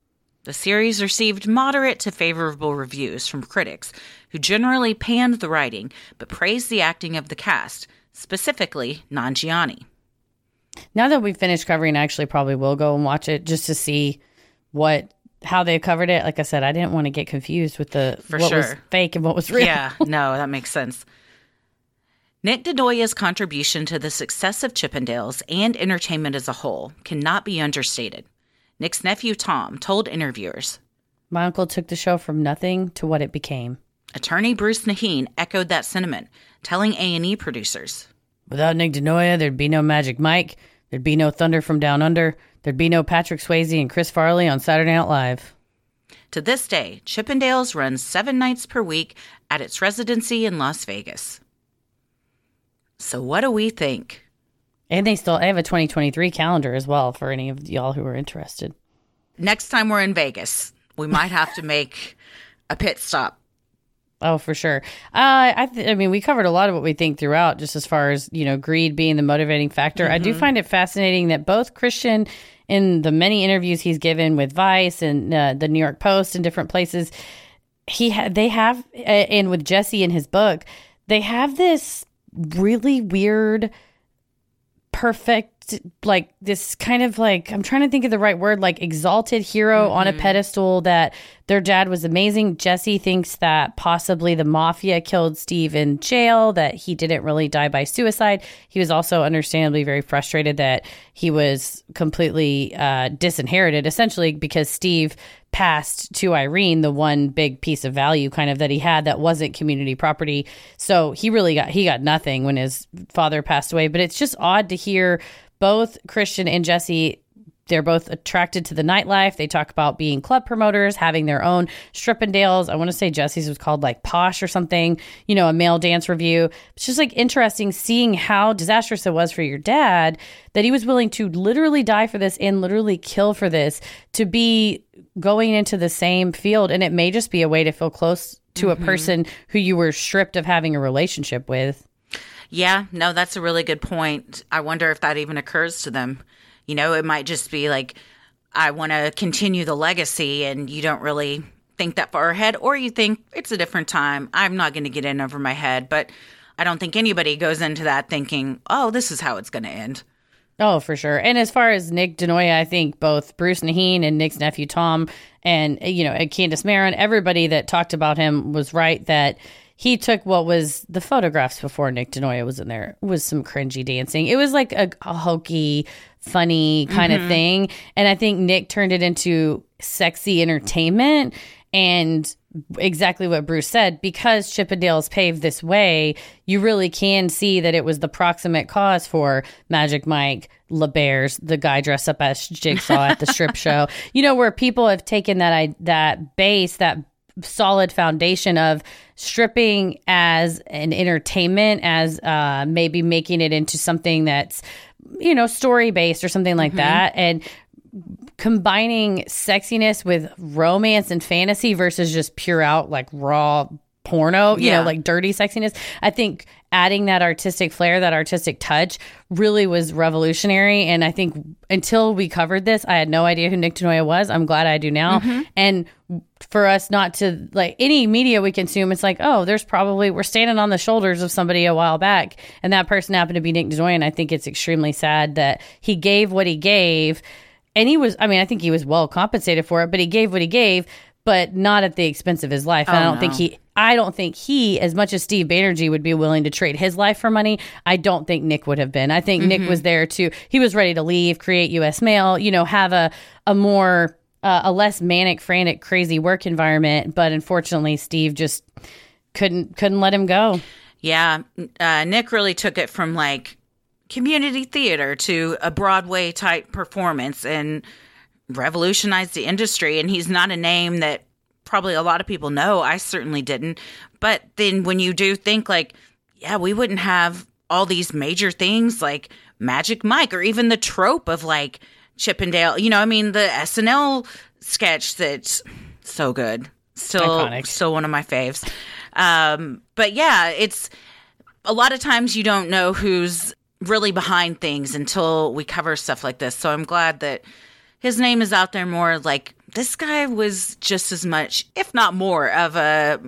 The 0.44 0.54
series 0.54 1.02
received 1.02 1.48
moderate 1.48 2.00
to 2.02 2.12
favorable 2.12 2.76
reviews 2.76 3.28
from 3.28 3.42
critics, 3.42 3.92
who 4.30 4.38
generally 4.38 4.94
panned 4.94 5.40
the 5.40 5.50
writing 5.50 5.92
but 6.20 6.30
praised 6.30 6.70
the 6.70 6.82
acting 6.82 7.18
of 7.18 7.30
the 7.30 7.36
cast, 7.36 7.88
specifically 8.14 9.04
Nanjiani. 9.12 9.86
Now 10.94 11.08
that 11.08 11.24
we've 11.24 11.36
finished 11.36 11.66
covering, 11.66 11.96
I 11.96 12.04
actually 12.04 12.28
probably 12.28 12.56
will 12.56 12.76
go 12.76 12.94
and 12.94 13.04
watch 13.04 13.28
it 13.28 13.46
just 13.46 13.66
to 13.66 13.74
see 13.74 14.20
what 14.72 15.15
how 15.46 15.64
they 15.64 15.80
covered 15.80 16.10
it. 16.10 16.24
Like 16.24 16.40
I 16.40 16.44
said, 16.44 16.64
I 16.64 16.72
didn't 16.72 16.92
want 16.92 17.06
to 17.06 17.12
get 17.12 17.28
confused 17.28 17.80
with 17.80 17.92
the 17.92 18.18
For 18.28 18.40
what 18.40 18.52
was 18.54 18.76
fake 18.90 19.16
and 19.16 19.24
what 19.24 19.36
was 19.36 19.52
real. 19.52 19.66
Yeah, 19.66 19.94
no, 20.00 20.34
that 20.34 20.50
makes 20.50 20.72
sense. 20.72 21.06
Nick 22.44 22.64
DeNoia's 22.64 23.16
contribution 23.16 23.88
to 23.88 23.98
the 23.98 24.12
success 24.12 24.64
of 24.64 24.76
Chippendales 24.76 25.42
and 25.50 25.76
entertainment 25.78 26.36
as 26.36 26.48
a 26.48 26.54
whole 26.54 26.94
cannot 27.04 27.44
be 27.44 27.60
understated. 27.60 28.26
Nick's 28.80 29.04
nephew 29.04 29.34
Tom 29.34 29.80
told 29.80 30.08
interviewers. 30.08 30.80
My 31.32 31.46
uncle 31.46 31.66
took 31.66 31.88
the 31.88 31.96
show 31.96 32.20
from 32.20 32.44
nothing 32.44 32.90
to 32.92 33.08
what 33.08 33.24
it 33.24 33.32
became. 33.32 33.80
Attorney 34.14 34.54
Bruce 34.54 34.86
Nahin 34.86 35.28
echoed 35.38 35.70
that 35.70 35.86
sentiment, 35.86 36.28
telling 36.62 36.94
A&E 36.94 37.36
producers. 37.36 38.08
Without 38.48 38.76
Nick 38.76 38.94
DeNoia, 38.94 39.40
there'd 39.40 39.58
be 39.58 39.68
no 39.68 39.82
Magic 39.82 40.20
Mike, 40.20 40.58
there'd 40.90 41.04
be 41.04 41.16
no 41.16 41.32
Thunder 41.32 41.62
from 41.62 41.80
Down 41.80 42.02
Under, 42.02 42.38
there'd 42.66 42.76
be 42.76 42.90
no 42.90 43.04
Patrick 43.04 43.40
Swayze 43.40 43.80
and 43.80 43.90
Chris 43.90 44.10
Farley 44.10 44.48
on 44.48 44.60
Saturday 44.60 44.94
Night 44.94 45.08
Live. 45.08 45.54
To 46.32 46.42
this 46.42 46.68
day, 46.68 47.02
Chippendales 47.06 47.76
runs 47.76 48.04
seven 48.04 48.40
nights 48.40 48.66
per 48.66 48.82
week 48.82 49.16
at 49.52 49.62
its 49.62 49.82
residency 49.82 50.48
in 50.48 50.58
Las 50.58 50.84
Vegas. 50.84 51.40
So, 52.98 53.22
what 53.22 53.42
do 53.42 53.52
we 53.52 53.70
think? 53.70 54.26
And 54.90 55.06
they 55.06 55.16
still 55.16 55.40
they 55.40 55.48
have 55.48 55.58
a 55.58 55.64
2023 55.64 56.32
calendar 56.32 56.74
as 56.74 56.88
well 56.88 57.14
for 57.14 57.32
any 57.32 57.50
of 57.50 57.70
y'all 57.70 57.94
who 57.94 58.06
are 58.06 58.16
interested. 58.16 58.74
Next 59.38 59.70
time 59.70 59.90
we're 59.90 60.02
in 60.02 60.16
Vegas, 60.16 60.74
we 60.98 61.06
might 61.06 61.32
have 61.32 61.54
to 61.56 61.62
make 61.62 62.18
a 62.70 62.76
pit 62.76 62.98
stop. 62.98 63.40
Oh, 64.26 64.40
for 64.40 64.56
sure. 64.56 64.82
Uh, 65.14 65.54
I, 65.56 65.70
th- 65.72 65.88
I 65.88 65.94
mean, 65.94 66.10
we 66.10 66.20
covered 66.20 66.48
a 66.48 66.52
lot 66.52 66.68
of 66.68 66.74
what 66.74 66.84
we 66.84 66.94
think 66.94 67.20
throughout, 67.20 67.60
just 67.60 67.76
as 67.76 67.86
far 67.86 68.10
as 68.10 68.28
you 68.32 68.44
know, 68.44 68.58
greed 68.58 68.96
being 68.96 69.18
the 69.18 69.22
motivating 69.22 69.70
factor. 69.70 70.10
I 70.10 70.18
do 70.18 70.34
find 70.34 70.58
it 70.58 70.66
fascinating 70.66 71.28
that 71.28 71.46
both 71.46 71.76
Christian, 71.76 72.26
in 72.68 73.04
the 73.04 73.12
many 73.12 73.44
interviews 73.44 73.82
he's 73.82 74.00
given 74.00 74.36
with 74.36 74.52
Vice 74.52 75.04
and 75.04 75.32
uh, 75.32 75.54
the 75.54 75.68
New 75.68 75.78
York 75.78 76.00
Post 76.00 76.34
and 76.34 76.44
different 76.44 76.70
places, 76.70 77.12
he 77.86 78.10
ha- 78.10 78.30
they 78.32 78.48
have, 78.48 78.84
uh, 78.96 78.98
and 79.00 79.52
with 79.52 79.64
Jesse 79.64 80.02
in 80.04 80.10
his 80.10 80.26
book, 80.26 80.66
they 81.06 81.22
have 81.22 81.56
this 81.56 82.04
really 82.34 83.02
weird 83.02 83.70
perfect 84.92 85.55
like 86.04 86.34
this 86.42 86.76
kind 86.76 87.04
of 87.04 87.18
like 87.18 87.52
I'm 87.52 87.62
trying 87.62 87.82
to 87.82 87.90
think 87.90 88.06
of 88.06 88.12
the 88.12 88.20
right 88.20 88.38
word 88.38 88.60
like 88.60 88.82
exalted 88.82 89.42
hero 89.42 89.90
on 89.90 90.08
a 90.08 90.14
pedestal 90.14 90.82
that 90.82 91.14
their 91.48 91.62
dad 91.62 91.90
was 91.90 92.04
amazing. 92.04 92.58
Jesse 92.58 92.98
thinks 92.98 93.38
that 93.38 93.76
possibly 93.78 94.36
the 94.36 94.44
mafia 94.44 95.02
killed 95.02 95.38
Steve 95.38 95.76
in 95.76 96.00
jail 96.00 96.54
that 96.54 96.76
he 96.76 96.96
didn't 96.96 97.24
really 97.24 97.48
die 97.48 97.70
by 97.70 97.84
suicide. 97.84 98.44
He 98.70 98.80
was 98.80 98.92
also 98.92 99.24
understandably 99.24 99.84
very 99.84 100.02
frustrated 100.02 100.58
that 100.58 100.86
he 101.14 101.32
was 101.32 101.84
completely 101.94 102.76
uh 102.76 103.10
disinherited 103.10 103.86
essentially 103.88 104.34
because 104.34 104.70
Steve 104.70 105.16
passed 105.56 106.12
to 106.12 106.34
Irene 106.34 106.82
the 106.82 106.92
one 106.92 107.30
big 107.30 107.62
piece 107.62 107.86
of 107.86 107.94
value 107.94 108.30
kind 108.30 108.50
of 108.50 108.58
that 108.58 108.70
he 108.70 108.78
had 108.78 109.06
that 109.06 109.22
wasn't 109.22 109.54
community 109.54 109.96
property. 109.96 110.46
So 110.76 111.14
he 111.14 111.30
really 111.30 111.56
got 111.56 111.70
he 111.70 111.86
got 111.86 112.02
nothing 112.02 112.44
when 112.44 112.58
his 112.58 112.86
father 113.08 113.42
passed 113.42 113.72
away. 113.72 113.88
But 113.88 114.02
it's 114.02 114.18
just 114.18 114.36
odd 114.38 114.68
to 114.68 114.76
hear 114.76 115.22
both 115.60 115.98
Christian 116.08 116.48
and 116.48 116.66
Jesse 116.66 117.22
they're 117.68 117.82
both 117.82 118.10
attracted 118.10 118.66
to 118.66 118.74
the 118.76 118.84
nightlife. 118.84 119.38
They 119.38 119.48
talk 119.48 119.72
about 119.72 119.98
being 119.98 120.22
club 120.22 120.46
promoters, 120.46 120.96
having 120.96 121.26
their 121.26 121.44
own 121.44 121.68
Strippendales. 121.94 122.70
I 122.70 122.76
want 122.76 122.90
to 122.90 122.96
say 122.96 123.10
Jesse's 123.10 123.50
was 123.50 123.58
called 123.58 123.82
like 123.82 124.04
Posh 124.04 124.44
or 124.44 124.48
something, 124.48 125.00
you 125.28 125.34
know, 125.34 125.48
a 125.48 125.54
male 125.54 125.80
dance 125.80 126.08
revue. 126.08 126.50
It's 126.76 126.86
just 126.86 127.00
like 127.00 127.14
interesting 127.14 127.72
seeing 127.72 128.14
how 128.14 128.54
disastrous 128.54 129.06
it 129.08 129.14
was 129.14 129.32
for 129.32 129.42
your 129.42 129.58
dad 129.58 130.20
that 130.54 130.64
he 130.64 130.72
was 130.72 130.86
willing 130.86 131.10
to 131.12 131.28
literally 131.30 131.82
die 131.82 132.08
for 132.08 132.20
this 132.20 132.38
and 132.38 132.62
literally 132.62 132.98
kill 132.98 133.34
for 133.34 133.50
this 133.50 133.82
to 134.14 134.26
be 134.26 134.86
going 135.20 135.52
into 135.52 135.76
the 135.76 135.90
same 135.90 136.32
field. 136.32 136.70
And 136.70 136.84
it 136.84 136.92
may 136.92 137.10
just 137.10 137.32
be 137.32 137.42
a 137.42 137.50
way 137.50 137.64
to 137.64 137.72
feel 137.72 137.90
close 137.90 138.40
to 138.56 138.70
a 138.70 138.76
mm-hmm. 138.76 138.86
person 138.86 139.26
who 139.48 139.60
you 139.60 139.76
were 139.76 139.92
stripped 139.92 140.36
of 140.36 140.46
having 140.46 140.76
a 140.76 140.80
relationship 140.80 141.50
with. 141.50 141.85
Yeah, 142.50 142.86
no, 142.92 143.14
that's 143.14 143.36
a 143.36 143.42
really 143.42 143.64
good 143.64 143.82
point. 143.82 144.44
I 144.52 144.62
wonder 144.62 144.92
if 144.92 145.02
that 145.02 145.18
even 145.18 145.38
occurs 145.38 145.82
to 145.84 145.92
them. 145.92 146.24
You 146.66 146.76
know, 146.76 146.94
it 146.94 147.06
might 147.06 147.26
just 147.26 147.52
be 147.52 147.70
like, 147.70 147.96
I 148.54 148.72
want 148.72 148.92
to 148.92 149.12
continue 149.16 149.66
the 149.66 149.76
legacy, 149.76 150.46
and 150.46 150.70
you 150.70 150.82
don't 150.82 151.02
really 151.02 151.44
think 151.78 151.96
that 151.96 152.12
far 152.12 152.30
ahead, 152.30 152.56
or 152.56 152.76
you 152.76 152.90
think 152.90 153.24
it's 153.34 153.52
a 153.52 153.58
different 153.58 153.88
time. 153.88 154.30
I'm 154.34 154.56
not 154.56 154.74
going 154.74 154.86
to 154.86 154.90
get 154.90 155.06
in 155.06 155.20
over 155.20 155.38
my 155.38 155.52
head, 155.52 155.90
but 155.90 156.10
I 156.58 156.64
don't 156.64 156.80
think 156.80 156.96
anybody 156.96 157.36
goes 157.36 157.62
into 157.62 157.84
that 157.84 158.10
thinking, 158.10 158.62
oh, 158.70 158.92
this 158.92 159.12
is 159.12 159.20
how 159.20 159.38
it's 159.38 159.50
going 159.50 159.64
to 159.64 159.70
end. 159.70 160.04
Oh, 160.58 160.80
for 160.80 160.96
sure. 160.96 161.18
And 161.18 161.38
as 161.38 161.52
far 161.52 161.72
as 161.72 161.92
Nick 161.92 162.18
DeNoia, 162.18 162.58
I 162.58 162.64
think 162.64 163.00
both 163.02 163.36
Bruce 163.36 163.60
Nahin 163.60 164.06
and 164.06 164.18
Nick's 164.18 164.40
nephew 164.40 164.66
Tom 164.66 165.10
and, 165.44 165.78
you 165.82 166.06
know, 166.06 166.14
and 166.14 166.32
Candace 166.32 166.64
Mayron, 166.64 166.94
everybody 166.94 167.48
that 167.48 167.68
talked 167.68 167.94
about 167.94 168.18
him 168.18 168.54
was 168.54 168.74
right 168.74 169.06
that 169.08 169.38
he 169.76 169.98
took 169.98 170.26
what 170.26 170.46
was 170.46 170.86
the 170.88 171.02
photographs 171.02 171.60
before 171.60 171.92
Nick 171.92 172.12
DeNoia 172.12 172.46
was 172.46 172.60
in 172.60 172.70
there 172.70 172.98
was 173.02 173.24
some 173.24 173.44
cringy 173.44 173.84
dancing. 173.84 174.28
It 174.28 174.38
was 174.38 174.54
like 174.54 174.72
a, 174.72 174.90
a 175.02 175.14
hokey, 175.14 175.86
funny 176.20 176.88
kind 176.90 177.12
of 177.12 177.20
mm-hmm. 177.20 177.30
thing. 177.30 177.70
And 177.96 178.08
I 178.08 178.16
think 178.16 178.40
Nick 178.40 178.70
turned 178.70 178.94
it 178.94 179.04
into 179.04 179.64
sexy 179.80 180.42
entertainment 180.42 181.34
and 181.74 182.34
exactly 182.78 183.28
what 183.28 183.46
Bruce 183.46 183.68
said 183.68 184.00
because 184.00 184.50
Chippendales 184.50 185.10
paved 185.10 185.42
this 185.42 185.62
way, 185.62 186.16
you 186.46 186.62
really 186.62 186.90
can 186.90 187.28
see 187.28 187.60
that 187.60 187.76
it 187.76 187.84
was 187.84 188.00
the 188.00 188.08
proximate 188.08 188.70
cause 188.70 189.06
for 189.06 189.44
Magic 189.68 190.08
Mike, 190.08 190.50
LeBears, 190.72 191.38
the 191.44 191.58
guy 191.58 191.82
dressed 191.82 192.08
up 192.08 192.22
as 192.22 192.48
Jigsaw 192.48 193.08
at 193.08 193.20
the 193.20 193.26
strip 193.26 193.56
show. 193.58 193.88
You 194.14 194.22
know, 194.22 194.36
where 194.36 194.52
people 194.52 194.88
have 194.88 195.04
taken 195.04 195.40
that 195.40 195.52
I, 195.52 195.76
that 195.82 196.38
base, 196.38 196.78
that 196.78 196.98
solid 197.42 197.92
foundation 197.92 198.58
of 198.58 198.82
stripping 199.16 200.00
as 200.08 200.60
an 200.68 200.94
entertainment, 200.94 201.82
as 201.84 202.20
uh, 202.20 202.66
maybe 202.68 203.02
making 203.02 203.42
it 203.42 203.54
into 203.54 203.78
something 203.78 204.26
that's 204.26 204.62
you 205.20 205.36
know 205.36 205.48
story 205.48 205.92
based 205.92 206.24
or 206.24 206.30
something 206.30 206.58
like 206.58 206.74
that, 206.74 207.14
and 207.16 207.44
combining 208.38 209.24
sexiness 209.26 210.04
with 210.04 210.32
romance 210.38 211.12
and 211.12 211.24
fantasy 211.24 211.74
versus 211.74 212.12
just 212.12 212.36
pure 212.36 212.62
out 212.62 212.90
like 212.90 213.08
raw 213.12 213.68
porno, 214.06 214.58
you 214.58 214.68
Yeah. 214.68 214.80
know, 214.80 214.84
like 214.86 215.04
dirty 215.04 215.34
sexiness. 215.34 215.76
I 216.02 216.10
think 216.10 216.46
adding 216.72 217.06
that 217.06 217.22
artistic 217.22 217.72
flair, 217.72 218.00
that 218.00 218.14
artistic 218.14 218.58
touch 218.60 218.98
really 219.30 219.66
was 219.66 219.94
revolutionary. 219.94 220.84
And 220.86 221.04
I 221.04 221.12
think 221.12 221.36
until 221.70 222.14
we 222.14 222.28
covered 222.30 222.66
this, 222.66 222.86
I 222.88 222.98
had 222.98 223.10
no 223.10 223.26
idea 223.26 223.50
who 223.50 223.58
Nick 223.58 223.76
DeNoia 223.76 224.06
was. 224.06 224.30
I'm 224.30 224.46
glad 224.46 224.68
I 224.68 224.78
do 224.78 224.92
now. 224.92 225.20
Mm-hmm. 225.20 225.42
And 225.56 225.86
for 226.50 226.68
us 226.68 226.92
not 226.92 227.14
to 227.16 227.48
like 227.54 227.76
any 227.80 228.08
media 228.08 228.42
we 228.42 228.52
consume, 228.52 228.92
it's 228.92 229.04
like, 229.04 229.18
oh, 229.20 229.46
there's 229.46 229.64
probably 229.64 230.12
we're 230.12 230.24
standing 230.24 230.60
on 230.60 230.70
the 230.70 230.78
shoulders 230.78 231.22
of 231.22 231.32
somebody 231.32 231.66
a 231.66 231.74
while 231.74 231.98
back, 231.98 232.38
and 232.62 232.74
that 232.74 232.88
person 232.88 233.16
happened 233.16 233.36
to 233.36 233.42
be 233.42 233.52
Nick 233.52 233.68
DeNoia. 233.68 233.96
And 233.96 234.04
I 234.04 234.10
think 234.10 234.32
it's 234.32 234.48
extremely 234.48 234.92
sad 234.92 235.36
that 235.36 235.62
he 235.82 235.96
gave 235.96 236.32
what 236.32 236.46
he 236.46 236.58
gave 236.58 237.22
and 237.76 237.90
he 237.90 237.98
was 237.98 238.16
i 238.20 238.28
mean 238.28 238.40
i 238.40 238.46
think 238.46 238.62
he 238.62 238.72
was 238.72 238.86
well 238.86 239.08
compensated 239.08 239.66
for 239.66 239.84
it 239.84 239.92
but 239.92 240.00
he 240.00 240.08
gave 240.08 240.32
what 240.32 240.42
he 240.42 240.48
gave 240.48 240.86
but 241.26 241.56
not 241.56 241.84
at 241.84 241.96
the 241.96 242.06
expense 242.06 242.44
of 242.44 242.50
his 242.50 242.66
life 242.66 242.88
and 242.88 242.98
i 242.98 243.02
oh, 243.02 243.12
don't 243.12 243.20
think 243.20 243.34
he 243.34 243.60
i 243.76 243.96
don't 243.96 244.16
think 244.16 244.36
he 244.36 244.80
as 244.80 244.96
much 244.96 245.14
as 245.14 245.24
steve 245.24 245.48
banerjee 245.48 245.90
would 245.90 246.04
be 246.04 246.14
willing 246.14 246.44
to 246.44 246.50
trade 246.50 246.76
his 246.76 246.96
life 246.96 247.18
for 247.18 247.30
money 247.30 247.60
i 247.86 247.98
don't 247.98 248.28
think 248.28 248.44
nick 248.44 248.68
would 248.68 248.80
have 248.80 248.92
been. 248.92 249.12
I 249.12 249.22
think 249.22 249.44
nick 249.44 249.68
was 249.68 249.82
there 249.82 250.06
to 250.08 250.32
he 250.50 250.60
was 250.60 250.76
ready 250.76 250.94
to 250.94 251.04
leave 251.04 251.40
create 251.40 251.72
us 251.72 252.02
mail 252.02 252.38
you 252.38 252.52
know 252.52 252.66
have 252.66 252.94
a 252.94 253.12
a 253.48 253.56
more 253.56 254.18
uh, 254.44 254.62
a 254.64 254.72
less 254.72 255.02
manic 255.02 255.42
frantic 255.42 255.82
crazy 255.82 256.20
work 256.20 256.46
environment. 256.46 257.16
But 257.16 257.32
unfortunately 257.32 257.98
steve 257.98 258.34
just 258.36 258.64
couldn't 259.34 259.78
couldn't 259.78 260.00
let 260.00 260.14
him 260.14 260.26
go. 260.26 260.60
Yeah, 261.02 261.44
uh, 261.80 262.04
Nick 262.06 262.32
really 262.32 262.56
took 262.56 262.80
it 262.80 262.90
from 262.90 263.14
like 263.14 263.58
community 264.10 264.64
theater 264.64 265.16
to 265.16 265.58
a 265.62 265.70
Broadway 265.70 266.32
type 266.32 266.72
performance 266.72 267.46
and 267.46 267.84
revolutionized 268.50 269.36
the 269.36 269.46
industry. 269.46 270.00
And 270.00 270.10
he's 270.10 270.28
not 270.28 270.50
a 270.50 270.58
name 270.58 271.02
that 271.02 271.24
probably 271.66 271.94
a 271.94 272.02
lot 272.02 272.22
of 272.22 272.28
people 272.28 272.50
know. 272.50 272.82
I 272.82 272.98
certainly 272.98 273.42
didn't. 273.42 273.80
But 274.20 274.44
then 274.56 274.84
when 274.84 275.00
you 275.00 275.14
do 275.14 275.36
think 275.36 275.68
like, 275.68 275.94
yeah, 276.38 276.58
we 276.58 276.74
wouldn't 276.74 277.00
have 277.00 277.46
all 277.70 277.86
these 277.86 278.14
major 278.14 278.52
things 278.52 279.02
like 279.02 279.30
Magic 279.60 280.04
Mike 280.04 280.34
or 280.34 280.42
even 280.42 280.70
the 280.70 280.78
trope 280.78 281.28
of 281.28 281.44
like 281.44 281.80
Chippendale, 282.18 282.78
you 282.78 282.90
know, 282.90 283.00
I 283.00 283.06
mean, 283.06 283.32
the 283.32 283.48
SNL 283.52 284.26
sketch 284.62 285.16
that's 285.16 285.62
so 286.02 286.34
good. 286.34 286.70
Still, 286.96 287.22
Iconic. 287.22 287.68
still 287.68 287.92
one 287.92 288.06
of 288.06 288.12
my 288.12 288.22
faves. 288.22 288.68
Um, 289.14 289.82
but 289.96 290.14
yeah, 290.14 290.50
it's 290.50 290.90
a 291.66 291.74
lot 291.74 291.92
of 291.92 292.00
times 292.00 292.38
you 292.38 292.44
don't 292.44 292.70
know 292.70 292.94
who's 292.94 293.54
really 293.82 294.12
behind 294.12 294.62
things 294.62 294.96
until 294.96 295.54
we 295.54 295.64
cover 295.64 295.96
stuff 295.96 296.24
like 296.24 296.38
this. 296.38 296.56
So 296.56 296.70
I'm 296.70 296.84
glad 296.84 297.20
that 297.20 297.44
his 298.06 298.20
name 298.20 298.44
is 298.44 298.54
out 298.54 298.72
there 298.72 298.86
more. 298.86 299.18
Like 299.18 299.56
this 299.74 299.96
guy 299.96 300.28
was 300.28 300.76
just 300.76 301.12
as 301.12 301.26
much, 301.26 301.66
if 301.76 301.92
not 301.92 302.14
more, 302.14 302.52
of 302.52 302.76
a 302.76 303.20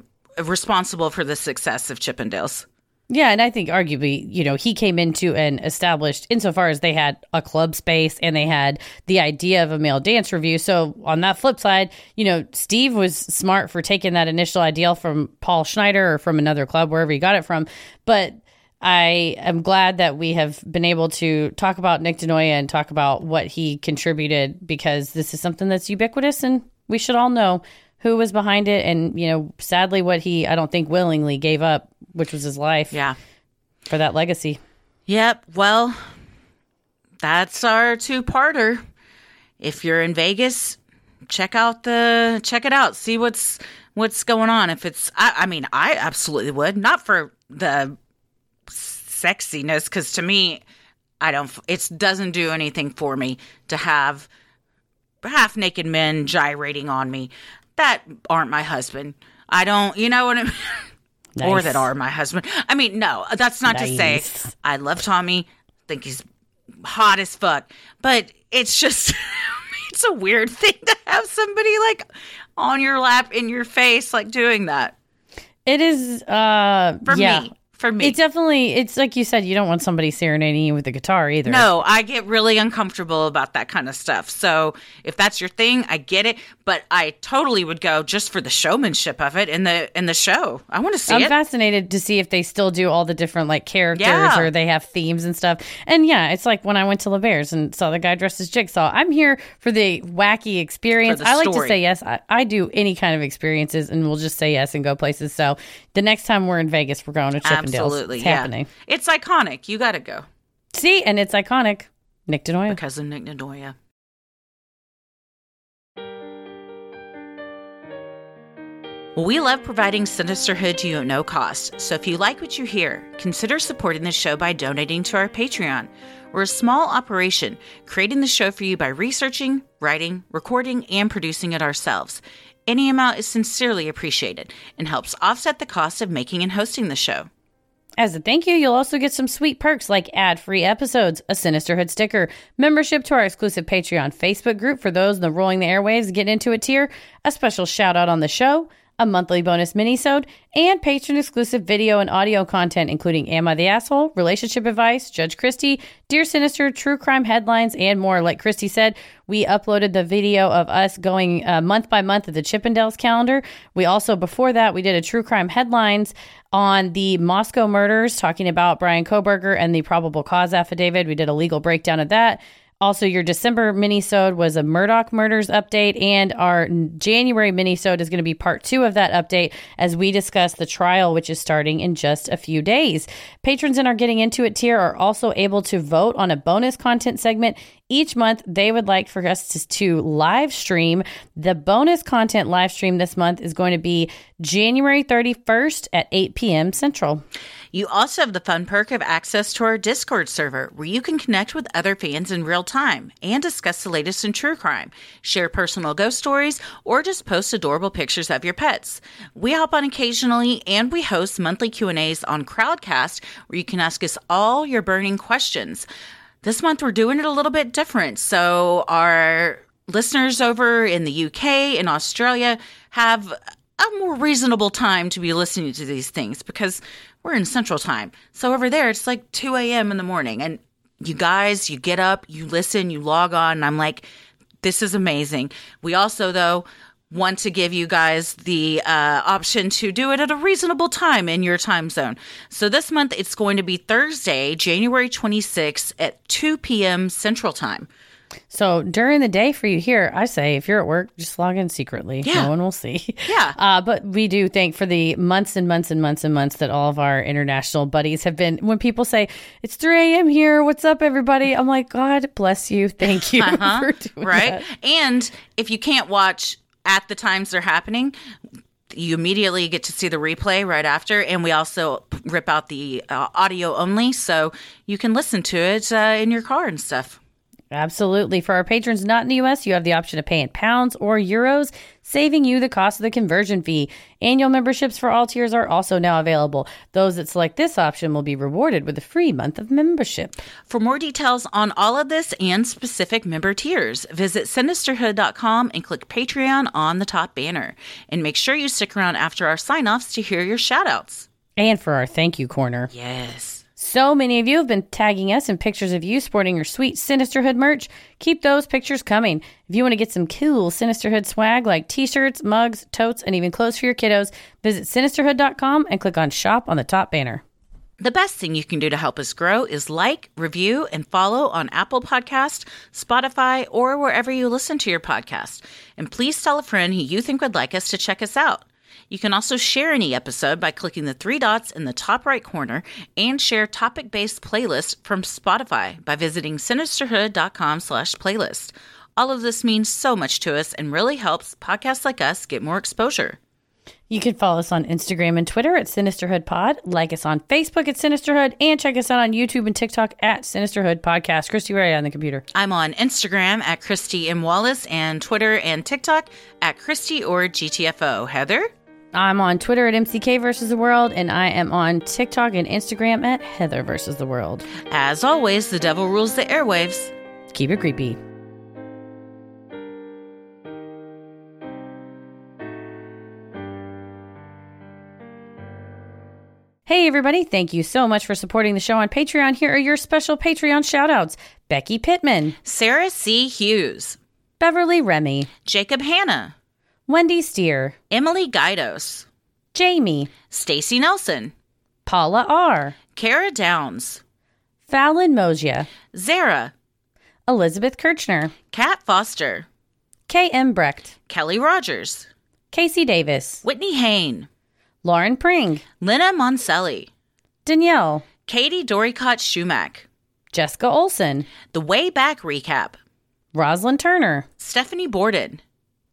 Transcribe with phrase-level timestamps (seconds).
[0.44, 2.68] responsible for the success of Chippendales.
[3.10, 6.94] Yeah, and I think arguably, you know, he came into and established insofar as they
[6.94, 10.60] had a club space and they had the idea of a male dance revue.
[10.60, 14.94] So on that flip side, you know, Steve was smart for taking that initial ideal
[14.94, 17.66] from Paul Schneider or from another club, wherever he got it from.
[18.06, 18.36] But
[18.82, 22.92] I am glad that we have been able to talk about Nick DeNoia and talk
[22.92, 27.64] about what he contributed because this is something that's ubiquitous and we should all know
[28.00, 31.64] who was behind it and, you know, sadly what he I don't think willingly gave
[31.64, 33.16] up, which was his life Yeah.
[33.86, 34.60] for that legacy.
[35.08, 35.46] Yep.
[35.56, 35.96] Well,
[37.20, 38.80] that's our two-parter.
[39.60, 40.78] If you're in Vegas,
[41.30, 42.96] check out the check it out.
[42.96, 43.58] See what's
[43.96, 44.70] what's going on.
[44.70, 46.78] If it's, I, I mean, I absolutely would.
[46.78, 47.98] Not for the
[49.22, 50.62] sexiness, because to me,
[51.20, 51.52] I don't.
[51.68, 53.38] It doesn't do anything for me
[53.70, 54.28] to have
[55.24, 57.30] half naked men gyrating on me
[57.78, 59.14] that aren't my husband.
[59.48, 59.96] I don't.
[59.96, 60.54] You know what I mean?
[61.44, 62.48] Or that are my husband.
[62.68, 64.24] I mean, no, that's not to say
[64.64, 65.48] I love Tommy.
[65.88, 66.24] Think he's
[66.84, 67.72] hot as fuck.
[68.02, 69.14] But it's just
[69.92, 72.12] it's a weird thing to have somebody like
[72.58, 74.98] on your lap in your face like doing that.
[75.68, 77.42] It is uh For yeah.
[77.42, 77.54] me.
[77.78, 78.08] For me.
[78.08, 81.30] It definitely it's like you said, you don't want somebody serenading you with a guitar
[81.30, 81.52] either.
[81.52, 84.30] no, I get really uncomfortable about that kind of stuff.
[84.30, 84.74] So
[85.04, 86.38] if that's your thing, I get it.
[86.66, 90.14] But I totally would go just for the showmanship of it in the in the
[90.16, 90.62] show.
[90.70, 91.30] I want to see I'm it.
[91.30, 94.40] fascinated to see if they still do all the different like characters Yeah.
[94.40, 95.62] or they have themes and stuff.
[95.86, 98.40] And yeah, it's like when I went to La Bears and saw the guy dressed
[98.42, 98.90] as Jigsaw.
[98.94, 101.20] I'm here for the wacky experience.
[101.20, 102.02] The I like to say yes.
[102.02, 105.32] I, I do any kind of experiences and we'll just say yes and go places.
[105.32, 105.58] So
[105.94, 107.86] the next time we're in Vegas, we're going to Chippendales.
[107.86, 108.36] Absolutely, It's yeah.
[108.36, 108.68] happening.
[108.88, 109.68] It's iconic.
[109.68, 110.26] You got to go
[110.74, 111.84] See, and it's iconic.
[112.28, 112.72] Nick DeNoia.
[112.72, 113.26] because of Nick.
[119.16, 121.80] Well, we love providing Sinisterhood to you at no cost.
[121.82, 125.28] So if you like what you hear, consider supporting the show by donating to our
[125.28, 125.88] Patreon.
[126.32, 127.58] We're a small operation,
[127.88, 132.22] creating the show for you by researching, writing, recording, and producing it ourselves.
[132.68, 136.96] Any amount is sincerely appreciated and helps offset the cost of making and hosting the
[136.96, 137.30] show.
[138.00, 141.34] As a thank you, you'll also get some sweet perks like ad free episodes, a
[141.34, 145.66] Sinisterhood sticker, membership to our exclusive Patreon Facebook group for those in the Rolling the
[145.66, 146.92] Airwaves Get Into a tier,
[147.26, 148.70] a special shout out on the show,
[149.00, 150.26] a monthly bonus minisode,
[150.56, 155.38] and patron exclusive video and audio content, including Am I the Asshole, Relationship Advice, Judge
[155.38, 158.24] Christie, Dear Sinister, True Crime Headlines, and more.
[158.24, 158.98] Like Christy said,
[159.28, 163.44] we uploaded the video of us going uh, month by month of the Chippendales calendar.
[163.76, 166.16] We also, before that, we did a True Crime Headlines
[166.52, 171.06] on the Moscow murders, talking about Bryan Kohberger and the probable cause affidavit.
[171.06, 172.42] We did a legal breakdown of that.
[172.80, 178.20] Also, your December minisode was a Murdaugh murders update, and our January minisode is going
[178.20, 181.80] to be part two of that update as we discuss the trial, which is starting
[181.80, 183.08] in just a few days.
[183.42, 186.78] Patrons in our Getting Into It tier are also able to vote on a bonus
[186.78, 187.58] content segment
[187.90, 188.44] each month.
[188.46, 191.02] They would like for us to, to live stream.
[191.36, 196.36] The bonus content live stream this month is going to be January 31st at 8
[196.36, 196.74] p.m.
[196.74, 197.24] Central.
[197.78, 201.20] You also have the fun perk of access to our Discord server, where you can
[201.20, 204.90] connect with other fans in real time and discuss the latest in true crime,
[205.22, 209.00] share personal ghost stories, or just post adorable pictures of your pets.
[209.36, 213.64] We hop on occasionally, and we host monthly Q and A's on Crowdcast, where you
[213.64, 215.86] can ask us all your burning questions.
[216.42, 221.26] This month, we're doing it a little bit different, so our listeners over in the
[221.26, 221.46] UK
[221.78, 222.58] and Australia
[222.90, 223.32] have
[223.80, 226.82] a more reasonable time to be listening to these things because
[227.28, 228.14] we're in central time.
[228.32, 229.92] So over there, it's like 2 a.m.
[229.92, 230.42] in the morning.
[230.42, 230.60] And
[231.04, 233.58] you guys, you get up, you listen, you log on.
[233.58, 234.06] And I'm like,
[234.62, 235.52] this is amazing.
[235.82, 236.64] We also, though,
[237.12, 241.28] want to give you guys the uh, option to do it at a reasonable time
[241.28, 242.18] in your time zone.
[242.50, 247.10] So this month, it's going to be Thursday, January 26th at 2 p.m.
[247.10, 247.90] Central Time.
[248.50, 251.58] So during the day for you here, I say if you're at work, just log
[251.58, 252.22] in secretly.
[252.22, 252.44] Yeah.
[252.44, 253.16] No one will see.
[253.28, 253.54] Yeah.
[253.58, 256.70] Uh, but we do thank for the months and months and months and months that
[256.70, 258.58] all of our international buddies have been.
[258.60, 259.28] When people say
[259.64, 260.28] it's 3 a.m.
[260.28, 261.54] here, what's up, everybody?
[261.56, 262.88] I'm like, God bless you.
[262.90, 263.92] Thank you for doing Uh-huh.
[264.26, 264.60] right?
[264.60, 264.64] that.
[264.84, 268.14] And if you can't watch at the times they're happening,
[268.96, 271.22] you immediately get to see the replay right after.
[271.24, 274.52] And we also rip out the uh, audio only, so
[274.86, 277.20] you can listen to it uh, in your car and stuff.
[277.72, 278.40] Absolutely.
[278.40, 280.96] For our patrons not in the US, you have the option to pay in pounds
[280.98, 281.72] or euros,
[282.02, 283.90] saving you the cost of the conversion fee.
[284.22, 286.68] Annual memberships for all tiers are also now available.
[286.94, 290.36] Those that select this option will be rewarded with a free month of membership.
[290.66, 296.08] For more details on all of this and specific member tiers, visit sinisterhood.com and click
[296.08, 297.76] Patreon on the top banner.
[298.08, 301.28] And make sure you stick around after our sign offs to hear your shout outs.
[301.58, 302.90] And for our thank you corner.
[302.94, 303.57] Yes.
[303.90, 306.96] So many of you have been tagging us in pictures of you sporting your sweet
[306.96, 307.88] Sinisterhood merch.
[308.20, 309.42] Keep those pictures coming.
[309.70, 313.34] If you want to get some cool Sinisterhood swag like t shirts, mugs, totes, and
[313.34, 317.46] even clothes for your kiddos, visit sinisterhood.com and click on shop on the top banner.
[317.98, 321.48] The best thing you can do to help us grow is like, review, and follow
[321.48, 325.62] on Apple Podcast, Spotify, or wherever you listen to your podcast.
[325.96, 328.66] And please tell a friend who you think would like us to check us out.
[329.10, 332.44] You can also share any episode by clicking the three dots in the top right
[332.44, 332.84] corner
[333.16, 338.72] and share topic-based playlists from Spotify by visiting sinisterhood.com slash playlist.
[339.16, 342.62] All of this means so much to us and really helps podcasts like us get
[342.62, 343.40] more exposure.
[344.10, 347.88] You can follow us on Instagram and Twitter at Sinisterhood Pod, like us on Facebook
[347.88, 351.50] at Sinisterhood, and check us out on YouTube and TikTok at Sinisterhood Podcast.
[351.50, 352.44] Christy, where are you on the computer?
[352.56, 354.44] I'm on Instagram at Christy M.
[354.44, 356.30] Wallace and Twitter and TikTok
[356.62, 358.30] at Christy or GTFO.
[358.30, 358.70] Heather?
[359.14, 363.26] I'm on Twitter at MCK versus the world, and I am on TikTok and Instagram
[363.26, 364.64] at Heather versus the world.
[364.92, 367.12] As always, the devil rules the airwaves.
[367.54, 368.18] Keep it creepy.
[376.86, 377.44] Hey, everybody.
[377.44, 379.56] Thank you so much for supporting the show on Patreon.
[379.56, 381.36] Here are your special Patreon shoutouts
[381.70, 383.48] Becky Pittman, Sarah C.
[383.48, 384.18] Hughes,
[384.60, 386.56] Beverly Remy, Jacob Hanna,
[387.10, 389.28] Wendy Steer, Emily Guidos,
[389.74, 391.54] Jamie, Stacy Nelson,
[392.04, 394.24] Paula R., Kara Downs,
[394.90, 396.74] Fallon Mosia, Zara,
[397.48, 399.68] Elizabeth Kirchner, Kat Foster,
[400.28, 400.74] K.M.
[400.74, 402.28] Brecht, Kelly Rogers,
[402.72, 404.50] Casey Davis, Whitney Hain,
[405.04, 407.08] Lauren Pring, Lena Monselli,
[407.64, 410.08] Danielle, Katie Doricott Schumack,
[410.52, 412.96] Jessica Olson, The Way Back Recap,
[413.54, 415.62] Rosalind Turner, Stephanie Borden,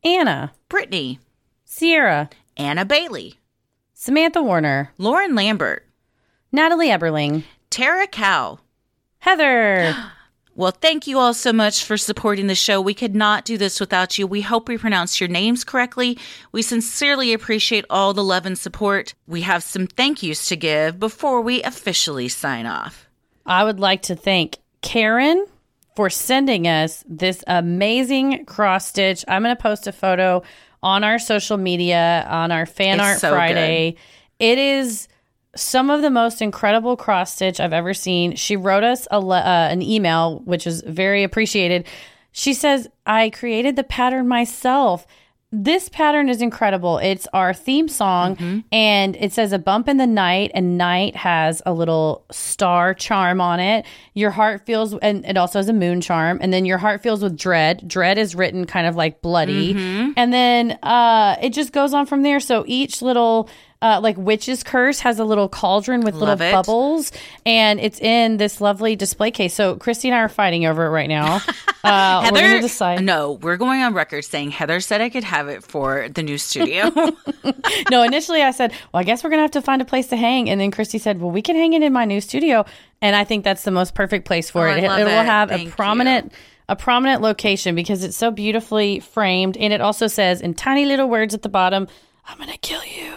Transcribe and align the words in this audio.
Anna, 0.04 0.52
Brittany, 0.74 1.20
Sierra, 1.64 2.28
Anna 2.56 2.84
Bailey, 2.84 3.38
Samantha 3.92 4.42
Warner, 4.42 4.90
Lauren 4.98 5.36
Lambert, 5.36 5.86
Natalie 6.50 6.88
Eberling, 6.88 7.44
Tara 7.70 8.08
Cow. 8.08 8.58
Heather. 9.18 9.94
Well, 10.56 10.70
thank 10.70 11.08
you 11.08 11.18
all 11.18 11.34
so 11.34 11.52
much 11.52 11.84
for 11.84 11.96
supporting 11.96 12.46
the 12.46 12.54
show. 12.54 12.80
We 12.80 12.94
could 12.94 13.16
not 13.16 13.44
do 13.44 13.58
this 13.58 13.80
without 13.80 14.18
you. 14.18 14.26
We 14.28 14.40
hope 14.40 14.68
we 14.68 14.78
pronounced 14.78 15.20
your 15.20 15.28
names 15.28 15.64
correctly. 15.64 16.16
We 16.52 16.62
sincerely 16.62 17.32
appreciate 17.32 17.84
all 17.90 18.14
the 18.14 18.22
love 18.22 18.46
and 18.46 18.56
support. 18.56 19.14
We 19.26 19.40
have 19.40 19.64
some 19.64 19.88
thank 19.88 20.22
yous 20.22 20.46
to 20.46 20.56
give 20.56 21.00
before 21.00 21.40
we 21.40 21.60
officially 21.64 22.28
sign 22.28 22.66
off. 22.66 23.08
I 23.44 23.64
would 23.64 23.80
like 23.80 24.02
to 24.02 24.14
thank 24.14 24.58
Karen 24.80 25.44
for 25.94 26.10
sending 26.10 26.66
us 26.66 27.04
this 27.08 27.44
amazing 27.46 28.44
cross 28.46 28.88
stitch. 28.88 29.24
I'm 29.28 29.42
going 29.42 29.56
to 29.56 29.62
post 29.62 29.86
a 29.86 29.92
photo 29.92 30.42
on 30.84 31.02
our 31.02 31.18
social 31.18 31.56
media 31.56 32.26
on 32.28 32.52
our 32.52 32.66
fan 32.66 33.00
It's 33.00 33.04
art 33.04 33.18
so 33.18 33.30
Friday. 33.30 33.96
It 34.38 34.58
is 34.58 35.08
some 35.56 35.88
of 35.88 36.02
the 36.02 36.10
most 36.10 36.42
incredible 36.42 36.96
cross 36.96 37.34
stitch 37.34 37.58
I've 37.58 37.72
ever 37.72 37.94
seen. 37.94 38.36
She 38.36 38.54
wrote 38.54 38.84
us 38.84 39.08
a 39.10 39.18
le- 39.18 39.40
uh, 39.40 39.68
an 39.70 39.80
email, 39.80 40.40
which 40.44 40.66
is 40.66 40.82
very 40.82 41.24
appreciated. 41.24 41.86
She 42.32 42.52
says, 42.52 42.86
"I 43.06 43.30
created 43.30 43.76
the 43.76 43.84
pattern 43.84 44.28
myself." 44.28 45.06
This 45.56 45.88
pattern 45.88 46.28
is 46.28 46.42
incredible. 46.42 46.98
It's 46.98 47.28
our 47.32 47.54
theme 47.54 47.86
song, 47.86 48.64
and 48.72 49.14
it 49.14 49.32
says 49.32 49.52
a 49.52 49.58
bump 49.58 49.88
in 49.88 49.98
the 49.98 50.06
night, 50.06 50.50
and 50.52 50.76
night 50.76 51.14
has 51.14 51.62
a 51.64 51.72
little 51.72 52.24
star 52.32 52.92
charm 52.92 53.40
on 53.40 53.60
it. 53.60 53.86
Your 54.14 54.32
heart 54.32 54.66
feels, 54.66 54.94
and 54.94 55.24
it 55.24 55.36
also 55.36 55.60
has 55.60 55.68
a 55.68 55.72
moon 55.72 56.00
charm, 56.00 56.38
and 56.40 56.52
then 56.52 56.64
your 56.64 56.78
heart 56.78 57.02
feels 57.04 57.22
with 57.22 57.38
dread. 57.38 57.86
Dread 57.86 58.18
is 58.18 58.34
written 58.34 58.64
kind 58.64 58.88
of 58.88 58.96
like 58.96 59.22
bloody, 59.22 59.72
and 60.16 60.32
then 60.32 60.72
uh, 60.82 61.36
it 61.40 61.50
just 61.50 61.72
goes 61.72 61.94
on 61.94 62.06
from 62.06 62.22
there. 62.22 62.40
So 62.40 62.64
each 62.66 63.00
little 63.00 63.48
uh, 63.84 64.00
like 64.02 64.16
witch's 64.16 64.62
curse 64.62 64.98
has 65.00 65.18
a 65.18 65.24
little 65.24 65.48
cauldron 65.48 66.00
with 66.00 66.14
Love 66.14 66.40
little 66.40 66.48
it. 66.48 66.52
bubbles 66.52 67.12
and 67.44 67.78
it's 67.78 68.00
in 68.00 68.38
this 68.38 68.60
lovely 68.60 68.96
display 68.96 69.30
case 69.30 69.52
so 69.52 69.76
christy 69.76 70.08
and 70.08 70.14
i 70.16 70.20
are 70.20 70.28
fighting 70.28 70.64
over 70.64 70.86
it 70.86 70.90
right 70.90 71.08
now 71.08 71.40
uh, 71.84 72.30
we're 72.32 72.60
decide 72.62 73.02
no, 73.04 73.32
we're 73.32 73.58
going 73.58 73.82
on 73.82 73.92
record 73.92 74.24
saying 74.24 74.50
Heather 74.50 74.80
said 74.80 75.02
I 75.02 75.10
could 75.10 75.24
have 75.24 75.48
it 75.48 75.62
for 75.62 76.08
the 76.08 76.22
new 76.22 76.38
studio. 76.38 76.90
no 77.90 78.02
initially 78.02 78.40
i 78.42 78.50
said 78.50 78.72
well 78.92 79.00
i 79.00 79.04
guess 79.04 79.22
we're 79.22 79.28
gonna 79.30 79.42
have 79.42 79.50
to 79.50 79.60
find 79.62 79.82
a 79.82 79.84
place 79.84 80.06
to 80.06 80.16
hang 80.16 80.48
and 80.48 80.58
then 80.60 80.70
christy 80.70 80.96
said 80.98 81.20
well 81.20 81.30
we 81.30 81.42
can 81.42 81.54
hang 81.56 81.74
it 81.74 81.82
in 81.82 81.92
my 81.92 82.06
new 82.06 82.20
studio 82.22 82.64
and 83.02 83.14
i 83.14 83.22
think 83.24 83.44
that's 83.44 83.64
the 83.64 83.70
most 83.70 83.94
perfect 83.94 84.26
place 84.26 84.48
for 84.50 84.66
Oh, 84.66 84.72
it 84.72 84.84
I 84.84 84.86
love 85.02 85.06
will 85.06 85.22
have 85.22 85.48
Thank 85.50 85.60
a 85.62 85.64
you. 85.66 85.70
prominent 85.72 86.32
a 86.70 86.76
prominent 86.76 87.20
location 87.20 87.74
because 87.74 88.02
it's 88.02 88.16
so 88.16 88.30
beautifully 88.30 89.00
framed 89.00 89.58
and 89.58 89.72
it 89.74 89.82
also 89.82 90.06
says 90.06 90.40
in 90.40 90.54
tiny 90.54 90.86
little 90.86 91.08
words 91.10 91.34
at 91.34 91.42
the 91.42 91.50
bottom 91.50 91.86
i'm 92.26 92.38
gonna 92.38 92.56
kill 92.56 92.82
you 92.84 93.12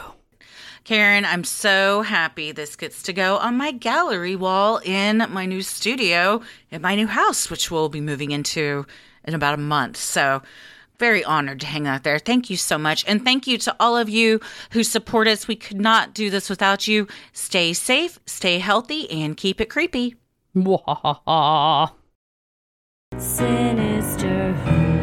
Karen, 0.87 1.25
I'm 1.25 1.43
so 1.43 2.01
happy 2.01 2.53
this 2.53 2.77
gets 2.77 3.03
to 3.03 3.11
go 3.11 3.35
on 3.39 3.57
my 3.57 3.71
gallery 3.71 4.37
wall 4.37 4.79
in 4.85 5.17
my 5.31 5.45
new 5.45 5.61
studio 5.61 6.41
in 6.71 6.81
my 6.81 6.95
new 6.95 7.07
house, 7.07 7.49
which 7.49 7.69
we'll 7.69 7.89
be 7.89 7.99
moving 7.99 8.31
into 8.31 8.85
in 9.25 9.33
about 9.33 9.55
a 9.55 9.57
month. 9.57 9.97
So, 9.97 10.41
very 10.97 11.25
honored 11.25 11.59
to 11.59 11.67
hang 11.67 11.87
out 11.87 12.03
there. 12.03 12.19
Thank 12.19 12.49
you 12.49 12.55
so 12.55 12.77
much. 12.77 13.03
And 13.05 13.25
thank 13.25 13.47
you 13.47 13.57
to 13.57 13.75
all 13.81 13.97
of 13.97 14.07
you 14.07 14.39
who 14.71 14.81
support 14.81 15.27
us. 15.27 15.45
We 15.45 15.57
could 15.57 15.81
not 15.81 16.13
do 16.13 16.29
this 16.29 16.49
without 16.49 16.87
you. 16.87 17.09
Stay 17.33 17.73
safe, 17.73 18.17
stay 18.25 18.59
healthy, 18.59 19.11
and 19.11 19.35
keep 19.35 19.59
it 19.59 19.69
creepy. 19.69 20.15
Mwahaha. 20.55 21.91
Sinisterhood. 23.17 24.96